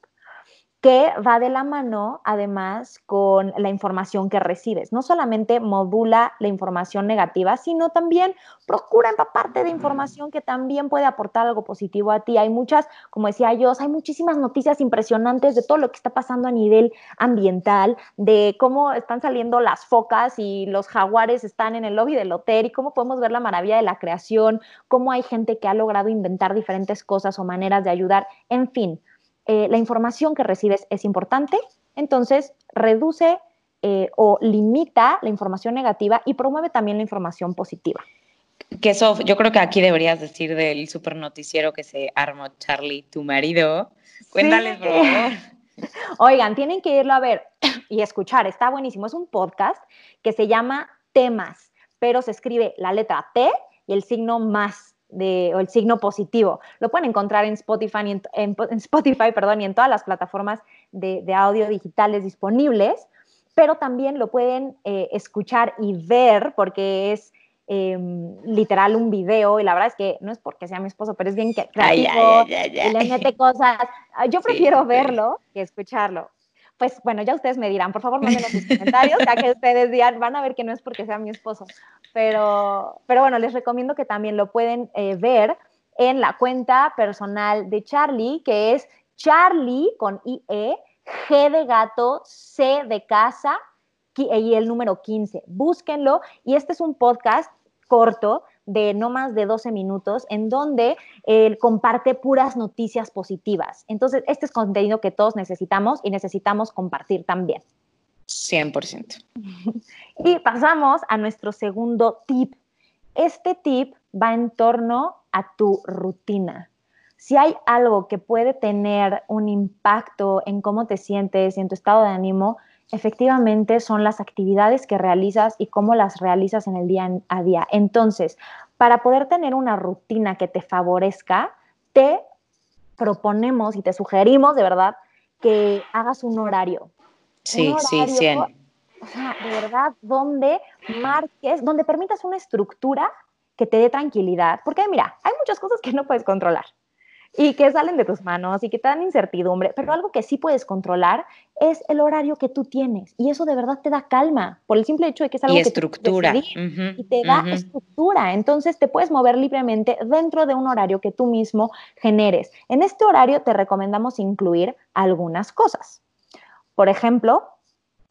que 0.83 1.13
va 1.25 1.39
de 1.39 1.47
la 1.49 1.63
mano 1.63 2.19
además 2.25 2.99
con 3.05 3.53
la 3.57 3.69
información 3.69 4.29
que 4.29 4.41
recibes. 4.41 4.91
No 4.91 5.01
solamente 5.01 5.61
modula 5.61 6.33
la 6.41 6.49
información 6.49 7.07
negativa, 7.07 7.55
sino 7.55 7.91
también 7.91 8.35
procura 8.67 9.09
empaparte 9.09 9.63
de 9.63 9.69
información 9.69 10.29
que 10.29 10.41
también 10.41 10.89
puede 10.89 11.05
aportar 11.05 11.47
algo 11.47 11.63
positivo 11.63 12.11
a 12.11 12.19
ti. 12.19 12.37
Hay 12.37 12.49
muchas, 12.49 12.85
como 13.11 13.27
decía 13.27 13.53
yo, 13.53 13.71
hay 13.79 13.87
muchísimas 13.87 14.37
noticias 14.37 14.81
impresionantes 14.81 15.55
de 15.55 15.63
todo 15.63 15.77
lo 15.77 15.89
que 15.89 15.95
está 15.95 16.09
pasando 16.09 16.49
a 16.49 16.51
nivel 16.51 16.91
ambiental, 17.17 17.95
de 18.17 18.57
cómo 18.59 18.91
están 18.91 19.21
saliendo 19.21 19.61
las 19.61 19.85
focas 19.85 20.37
y 20.37 20.65
los 20.65 20.89
jaguares 20.89 21.45
están 21.45 21.77
en 21.77 21.85
el 21.85 21.95
lobby 21.95 22.15
del 22.15 22.33
hotel 22.33 22.65
y 22.65 22.71
cómo 22.73 22.93
podemos 22.93 23.21
ver 23.21 23.31
la 23.31 23.39
maravilla 23.39 23.77
de 23.77 23.83
la 23.83 23.99
creación, 23.99 24.59
cómo 24.89 25.13
hay 25.13 25.23
gente 25.23 25.59
que 25.59 25.69
ha 25.69 25.73
logrado 25.73 26.09
inventar 26.09 26.53
diferentes 26.53 27.05
cosas 27.05 27.39
o 27.39 27.45
maneras 27.45 27.85
de 27.85 27.89
ayudar, 27.89 28.27
en 28.49 28.69
fin 28.69 28.99
eh, 29.45 29.67
la 29.69 29.77
información 29.77 30.35
que 30.35 30.43
recibes 30.43 30.87
es 30.89 31.05
importante, 31.05 31.57
entonces 31.95 32.53
reduce 32.73 33.37
eh, 33.81 34.09
o 34.15 34.37
limita 34.41 35.19
la 35.21 35.29
información 35.29 35.73
negativa 35.73 36.21
y 36.25 36.35
promueve 36.35 36.69
también 36.69 36.97
la 36.97 37.03
información 37.03 37.53
positiva. 37.53 38.01
Que 38.81 38.91
eso, 38.91 39.19
yo 39.21 39.35
creo 39.35 39.51
que 39.51 39.59
aquí 39.59 39.81
deberías 39.81 40.21
decir 40.21 40.55
del 40.55 40.87
super 40.87 41.15
noticiero 41.15 41.73
que 41.73 41.83
se 41.83 42.11
armó 42.15 42.47
Charlie, 42.59 43.03
tu 43.03 43.23
marido. 43.23 43.91
Cuéntales, 44.31 44.77
por 44.77 44.87
favor. 44.87 45.31
Oigan, 46.19 46.55
tienen 46.55 46.81
que 46.81 46.97
irlo 46.99 47.13
a 47.13 47.19
ver 47.19 47.43
y 47.89 48.01
escuchar, 48.01 48.47
está 48.47 48.69
buenísimo. 48.69 49.05
Es 49.05 49.13
un 49.13 49.27
podcast 49.27 49.83
que 50.21 50.31
se 50.31 50.47
llama 50.47 50.89
Temas, 51.11 51.71
pero 51.99 52.21
se 52.21 52.31
escribe 52.31 52.73
la 52.77 52.93
letra 52.93 53.27
T 53.33 53.51
y 53.87 53.93
el 53.93 54.03
signo 54.03 54.39
más 54.39 54.92
o 55.19 55.59
el 55.59 55.69
signo 55.69 55.97
positivo. 55.97 56.59
Lo 56.79 56.89
pueden 56.89 57.09
encontrar 57.09 57.45
en 57.45 57.53
Spotify, 57.53 58.19
en, 58.33 58.55
Spotify 58.71 59.31
perdón, 59.33 59.61
y 59.61 59.65
en 59.65 59.73
todas 59.73 59.89
las 59.89 60.03
plataformas 60.03 60.59
de, 60.91 61.23
audio 61.33 61.67
digitales 61.67 62.23
disponibles, 62.23 63.07
pero 63.55 63.75
también 63.75 64.19
lo 64.19 64.27
pueden 64.27 64.75
eh, 64.83 65.09
escuchar 65.11 65.73
y 65.79 65.93
ver 65.93 66.53
porque 66.55 67.11
es 67.11 67.33
em, 67.67 68.35
literal 68.43 68.95
un 68.95 69.09
video 69.09 69.59
y 69.59 69.63
la 69.63 69.73
verdad 69.73 69.87
es 69.87 69.95
que 69.95 70.17
no 70.21 70.31
es 70.31 70.37
porque 70.37 70.67
sea 70.67 70.79
mi 70.79 70.87
esposo, 70.87 71.13
pero 71.13 71.29
es 71.29 71.35
bien 71.35 71.53
creativo 71.53 72.45
y 72.47 72.93
le 72.93 73.09
mete 73.09 73.35
cosas. 73.35 73.77
Ah, 74.15 74.25
yo 74.25 74.41
prefiero 74.41 74.85
verlo 74.85 75.39
que 75.53 75.61
escucharlo 75.61 76.29
pues 76.77 76.99
bueno, 77.03 77.21
ya 77.21 77.35
ustedes 77.35 77.57
me 77.57 77.69
dirán, 77.69 77.91
por 77.91 78.01
favor, 78.01 78.21
mándenme 78.21 78.49
sus 78.49 78.65
comentarios, 78.67 79.19
ya 79.25 79.35
que 79.35 79.51
ustedes 79.55 79.91
digan, 79.91 80.19
van 80.19 80.35
a 80.35 80.41
ver 80.41 80.55
que 80.55 80.63
no 80.63 80.71
es 80.71 80.81
porque 80.81 81.05
sea 81.05 81.17
mi 81.17 81.29
esposo, 81.29 81.65
pero, 82.13 83.01
pero 83.05 83.21
bueno, 83.21 83.39
les 83.39 83.53
recomiendo 83.53 83.95
que 83.95 84.05
también 84.05 84.37
lo 84.37 84.51
pueden 84.51 84.89
eh, 84.95 85.15
ver 85.15 85.57
en 85.97 86.21
la 86.21 86.37
cuenta 86.37 86.93
personal 86.97 87.69
de 87.69 87.83
Charlie, 87.83 88.41
que 88.43 88.73
es 88.73 88.87
Charlie 89.15 89.91
con 89.97 90.21
IE, 90.25 90.77
G 91.27 91.51
de 91.51 91.65
gato, 91.65 92.21
C 92.25 92.83
de 92.87 93.05
casa 93.05 93.59
y 94.15 94.53
el 94.53 94.67
número 94.67 95.01
15. 95.01 95.43
Búsquenlo 95.47 96.21
y 96.43 96.55
este 96.55 96.73
es 96.73 96.81
un 96.81 96.95
podcast 96.95 97.51
corto 97.87 98.43
de 98.65 98.93
no 98.93 99.09
más 99.09 99.35
de 99.35 99.45
12 99.45 99.71
minutos 99.71 100.25
en 100.29 100.49
donde 100.49 100.95
él 101.23 101.57
comparte 101.57 102.15
puras 102.15 102.55
noticias 102.55 103.11
positivas. 103.11 103.85
Entonces, 103.87 104.23
este 104.27 104.45
es 104.45 104.51
contenido 104.51 105.01
que 105.01 105.11
todos 105.11 105.35
necesitamos 105.35 105.99
y 106.03 106.09
necesitamos 106.09 106.71
compartir 106.71 107.25
también. 107.25 107.61
100%. 108.27 109.23
Y 110.25 110.39
pasamos 110.39 111.01
a 111.09 111.17
nuestro 111.17 111.51
segundo 111.51 112.19
tip. 112.27 112.53
Este 113.15 113.55
tip 113.55 113.95
va 114.13 114.33
en 114.33 114.51
torno 114.51 115.15
a 115.31 115.55
tu 115.55 115.81
rutina. 115.85 116.69
Si 117.17 117.37
hay 117.37 117.55
algo 117.65 118.07
que 118.07 118.17
puede 118.17 118.53
tener 118.53 119.23
un 119.27 119.49
impacto 119.49 120.43
en 120.45 120.61
cómo 120.61 120.87
te 120.87 120.97
sientes 120.97 121.57
y 121.57 121.61
en 121.61 121.67
tu 121.69 121.73
estado 121.73 122.03
de 122.03 122.09
ánimo, 122.09 122.57
efectivamente 122.93 123.79
son 123.79 124.03
las 124.03 124.21
actividades 124.21 124.85
que 124.85 124.99
realizas 124.99 125.55
y 125.57 125.67
cómo 125.67 125.95
las 125.95 126.19
realizas 126.19 126.67
en 126.67 126.77
el 126.77 126.87
día 126.87 127.09
a 127.27 127.41
día. 127.41 127.67
Entonces, 127.71 128.37
para 128.77 129.01
poder 129.01 129.27
tener 129.27 129.55
una 129.55 129.75
rutina 129.75 130.35
que 130.35 130.47
te 130.47 130.61
favorezca, 130.61 131.55
te 131.91 132.21
proponemos 132.95 133.75
y 133.75 133.81
te 133.81 133.93
sugerimos 133.93 134.55
de 134.55 134.61
verdad 134.61 134.95
que 135.41 135.81
hagas 135.91 136.23
un 136.23 136.37
horario. 136.37 136.91
Sí, 137.43 137.73
sí, 137.79 138.07
sí. 138.07 138.27
O 139.01 139.07
sea, 139.07 139.35
de 139.43 139.61
verdad, 139.61 139.93
donde 140.01 140.61
marques, 140.87 141.65
donde 141.65 141.83
permitas 141.83 142.23
una 142.23 142.37
estructura 142.37 143.11
que 143.57 143.65
te 143.65 143.77
dé 143.77 143.89
tranquilidad. 143.89 144.61
Porque 144.63 144.87
mira, 144.87 145.17
hay 145.23 145.33
muchas 145.39 145.59
cosas 145.59 145.81
que 145.81 145.93
no 145.93 146.05
puedes 146.05 146.23
controlar 146.23 146.65
y 147.35 147.55
que 147.55 147.71
salen 147.71 147.97
de 147.97 148.05
tus 148.05 148.21
manos 148.21 148.63
y 148.63 148.69
que 148.69 148.77
te 148.77 148.87
dan 148.87 149.01
incertidumbre, 149.01 149.73
pero 149.75 149.91
algo 149.91 150.11
que 150.11 150.21
sí 150.21 150.37
puedes 150.37 150.65
controlar 150.65 151.25
es 151.59 151.83
el 151.87 151.99
horario 151.99 152.35
que 152.35 152.49
tú 152.49 152.63
tienes 152.63 153.15
y 153.17 153.29
eso 153.29 153.45
de 153.45 153.55
verdad 153.55 153.79
te 153.81 153.89
da 153.89 154.07
calma 154.07 154.61
por 154.67 154.77
el 154.77 154.85
simple 154.85 155.07
hecho 155.07 155.23
de 155.23 155.29
que 155.29 155.37
es 155.37 155.43
algo 155.43 155.55
y 155.55 155.63
que 155.63 155.69
estructura. 155.69 156.33
y 156.35 157.03
te 157.05 157.23
da 157.25 157.43
estructura, 157.47 158.33
entonces 158.33 158.77
te 158.77 158.87
puedes 158.87 159.09
mover 159.09 159.37
libremente 159.37 159.97
dentro 160.05 160.45
de 160.45 160.53
un 160.53 160.67
horario 160.67 161.01
que 161.01 161.11
tú 161.11 161.25
mismo 161.25 161.71
generes. 161.97 162.51
En 162.69 162.83
este 162.83 163.05
horario 163.05 163.41
te 163.41 163.53
recomendamos 163.53 164.19
incluir 164.19 164.75
algunas 164.93 165.51
cosas. 165.51 166.01
Por 166.75 166.89
ejemplo, 166.89 167.43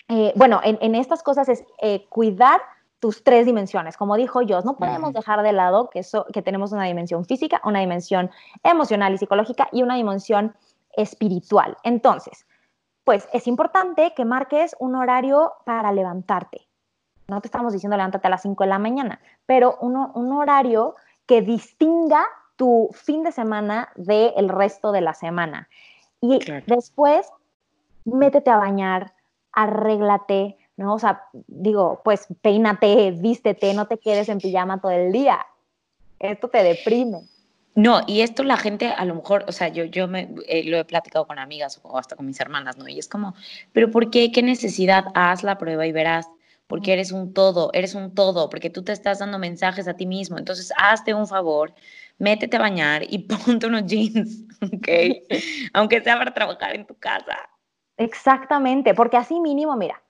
eh, 0.08 0.32
bueno, 0.36 0.60
en, 0.64 0.94
estas 0.94 1.22
cosas 1.22 1.48
es 1.48 1.64
eh, 1.80 2.06
cuidar 2.08 2.60
tus 3.02 3.24
tres 3.24 3.46
dimensiones. 3.46 3.96
Como 3.96 4.16
dijo 4.16 4.42
Jos, 4.48 4.64
no 4.64 4.76
podemos 4.76 5.12
dejar 5.12 5.42
de 5.42 5.52
lado 5.52 5.90
que, 5.90 6.02
que 6.32 6.40
tenemos 6.40 6.70
una 6.70 6.84
dimensión 6.84 7.24
física, 7.24 7.60
una 7.64 7.80
dimensión 7.80 8.30
emocional 8.62 9.12
y 9.12 9.18
psicológica 9.18 9.68
y 9.72 9.82
una 9.82 9.96
dimensión 9.96 10.54
espiritual. 10.92 11.76
Entonces, 11.82 12.46
pues 13.02 13.28
es 13.32 13.48
importante 13.48 14.12
que 14.14 14.24
marques 14.24 14.76
un 14.78 14.94
horario 14.94 15.52
para 15.64 15.90
levantarte. 15.90 16.68
No 17.26 17.40
te 17.40 17.48
estamos 17.48 17.72
diciendo 17.72 17.96
levántate 17.96 18.28
a 18.28 18.30
las 18.30 18.42
5 18.42 18.62
de 18.62 18.70
la 18.70 18.78
mañana, 18.78 19.20
pero 19.46 19.78
un 19.80 20.32
horario 20.32 20.94
que 21.26 21.42
distinga 21.42 22.24
tu 22.54 22.88
fin 22.92 23.24
de 23.24 23.32
semana 23.32 23.88
del 23.96 24.48
resto 24.48 24.92
de 24.92 25.00
la 25.00 25.14
semana. 25.14 25.68
Y 26.20 26.38
después, 26.68 27.28
métete 28.04 28.48
a 28.48 28.58
bañar, 28.58 29.12
arréglate, 29.50 30.56
¿no? 30.82 30.94
O 30.94 30.98
sea, 30.98 31.22
digo, 31.46 32.00
pues 32.04 32.26
peínate, 32.40 33.12
vístete, 33.12 33.72
no 33.74 33.86
te 33.86 33.98
quedes 33.98 34.28
en 34.28 34.38
pijama 34.38 34.80
todo 34.80 34.92
el 34.92 35.12
día. 35.12 35.44
Esto 36.18 36.48
te 36.48 36.62
deprime. 36.62 37.22
No, 37.74 38.02
y 38.06 38.20
esto 38.20 38.42
la 38.42 38.58
gente 38.58 38.88
a 38.88 39.04
lo 39.06 39.14
mejor, 39.14 39.44
o 39.48 39.52
sea, 39.52 39.68
yo, 39.68 39.84
yo 39.84 40.06
me, 40.06 40.28
eh, 40.46 40.64
lo 40.64 40.76
he 40.76 40.84
platicado 40.84 41.26
con 41.26 41.38
amigas 41.38 41.80
o 41.82 41.98
hasta 41.98 42.16
con 42.16 42.26
mis 42.26 42.38
hermanas, 42.38 42.76
¿no? 42.76 42.86
Y 42.86 42.98
es 42.98 43.08
como, 43.08 43.34
pero 43.72 43.90
¿por 43.90 44.10
qué? 44.10 44.30
¿Qué 44.30 44.42
necesidad? 44.42 45.06
Haz 45.14 45.42
la 45.42 45.56
prueba 45.56 45.86
y 45.86 45.92
verás, 45.92 46.28
porque 46.66 46.92
eres 46.92 47.12
un 47.12 47.32
todo, 47.32 47.70
eres 47.72 47.94
un 47.94 48.14
todo, 48.14 48.50
porque 48.50 48.68
tú 48.68 48.82
te 48.82 48.92
estás 48.92 49.20
dando 49.20 49.38
mensajes 49.38 49.88
a 49.88 49.94
ti 49.94 50.04
mismo. 50.04 50.36
Entonces, 50.36 50.70
hazte 50.76 51.14
un 51.14 51.26
favor, 51.26 51.72
métete 52.18 52.56
a 52.58 52.60
bañar 52.60 53.04
y 53.08 53.18
ponte 53.46 53.66
unos 53.66 53.86
jeans, 53.86 54.44
¿ok? 54.60 54.88
Aunque 55.72 56.02
sea 56.02 56.18
para 56.18 56.34
trabajar 56.34 56.74
en 56.74 56.86
tu 56.86 56.94
casa. 56.96 57.38
Exactamente, 57.96 58.92
porque 58.94 59.16
así 59.16 59.40
mínimo, 59.40 59.76
mira, 59.76 60.02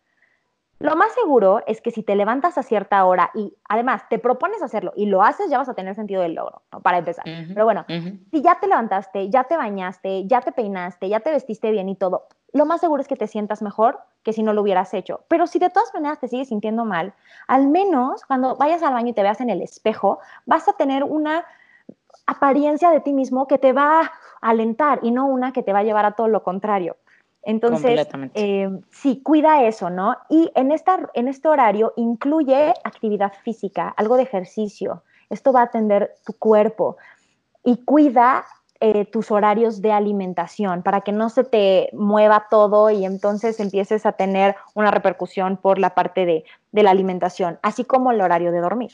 lo 0.83 0.97
más 0.97 1.13
seguro 1.13 1.63
es 1.67 1.81
que 1.81 1.91
si 1.91 2.03
te 2.03 2.17
levantas 2.17 2.59
a 2.59 2.63
cierta 2.63 3.05
hora 3.05 3.31
y 3.35 3.55
además 3.69 4.03
te 4.09 4.19
propones 4.19 4.63
hacerlo 4.63 4.93
y 4.97 5.07
lo 5.07 5.23
haces, 5.23 5.49
ya 5.51 5.59
vas 5.59 5.69
a 5.69 5.75
tener 5.75 5.95
sentido 5.95 6.23
del 6.23 6.35
logro, 6.35 6.63
para 6.83 6.99
empezar. 6.99 7.25
Pero 7.25 7.65
bueno, 7.65 7.85
si 8.31 8.43
ya 8.43 8.59
te 8.61 8.67
levantaste, 8.67 9.31
ya 9.31 9.45
te 9.45 9.57
bañaste, 9.57 10.27
ya 10.27 10.41
te 10.41 10.53
peinaste, 10.53 11.09
ya 11.09 11.21
te 11.21 11.31
vestiste 11.31 11.71
bien 11.71 11.89
y 11.89 11.95
todo, 11.95 12.27
lo 12.53 12.67
más 12.67 12.81
seguro 12.81 13.01
es 13.01 13.09
que 13.09 13.17
te 13.17 13.27
sientas 13.27 13.63
mejor 13.63 14.01
que 14.23 14.33
si 14.33 14.43
no 14.43 14.53
lo 14.53 14.61
hubieras 14.61 14.93
hecho. 14.93 15.25
Pero 15.29 15.47
si 15.47 15.59
de 15.59 15.71
todas 15.71 15.93
maneras 15.95 16.21
te 16.21 16.29
sigues 16.29 16.49
sintiendo 16.49 16.85
mal, 16.85 17.15
al 17.49 17.69
menos 17.69 18.25
cuando 18.27 18.57
vayas 18.57 18.83
al 18.83 18.93
baño 18.93 19.09
y 19.09 19.13
te 19.15 19.23
veas 19.23 19.41
en 19.41 19.51
el 19.51 19.63
espejo, 19.63 20.19
vas 20.45 20.69
a 20.69 20.75
tener 20.75 21.03
una 21.03 21.45
apariencia 22.27 22.91
de 22.91 23.01
ti 23.01 23.13
mismo 23.13 23.47
que 23.47 23.59
te 23.59 23.73
va 23.73 24.01
a 24.01 24.11
alentar 24.41 25.01
y 25.03 25.11
no 25.11 25.27
una 25.27 25.53
que 25.53 25.63
te 25.63 25.73
va 25.73 25.81
a 25.81 25.83
llevar 25.83 26.05
a 26.05 26.13
todo 26.13 26.29
lo 26.29 26.43
contrario. 26.43 26.97
Entonces, 27.45 28.07
eh, 28.35 28.71
sí, 28.91 29.21
cuida 29.23 29.65
eso, 29.65 29.91
¿no? 29.91 30.17
Y 30.29 30.51
en, 30.55 30.71
esta, 30.71 31.11
en 31.15 31.27
este 31.27 31.49
horario 31.49 31.93
incluye 31.97 32.73
actividad 32.85 33.33
física, 33.43 33.93
algo 33.97 34.17
de 34.17 34.23
ejercicio. 34.23 35.03
Esto 35.29 35.53
va 35.53 35.61
a 35.61 35.65
atender 35.65 36.15
tu 36.25 36.35
cuerpo 36.35 36.97
y 37.65 37.79
cuida 37.79 38.45
eh, 38.81 39.07
tus 39.07 39.31
horarios 39.31 39.81
de 39.81 39.93
alimentación 39.93 40.83
para 40.83 41.03
que 41.03 41.13
no 41.13 41.31
se 41.31 41.45
te 41.45 41.89
mueva 41.93 42.47
todo 42.51 42.91
y 42.91 43.05
entonces 43.05 43.59
empieces 43.61 44.07
a 44.07 44.13
tener 44.13 44.57
una 44.75 44.91
repercusión 44.91 45.57
por 45.57 45.79
la 45.79 45.95
parte 45.95 46.27
de, 46.27 46.45
de 46.71 46.83
la 46.83 46.91
alimentación, 46.91 47.59
así 47.63 47.85
como 47.85 48.13
el 48.13 48.21
horario 48.21 48.53
de 48.53 48.61
dormir. 48.61 48.93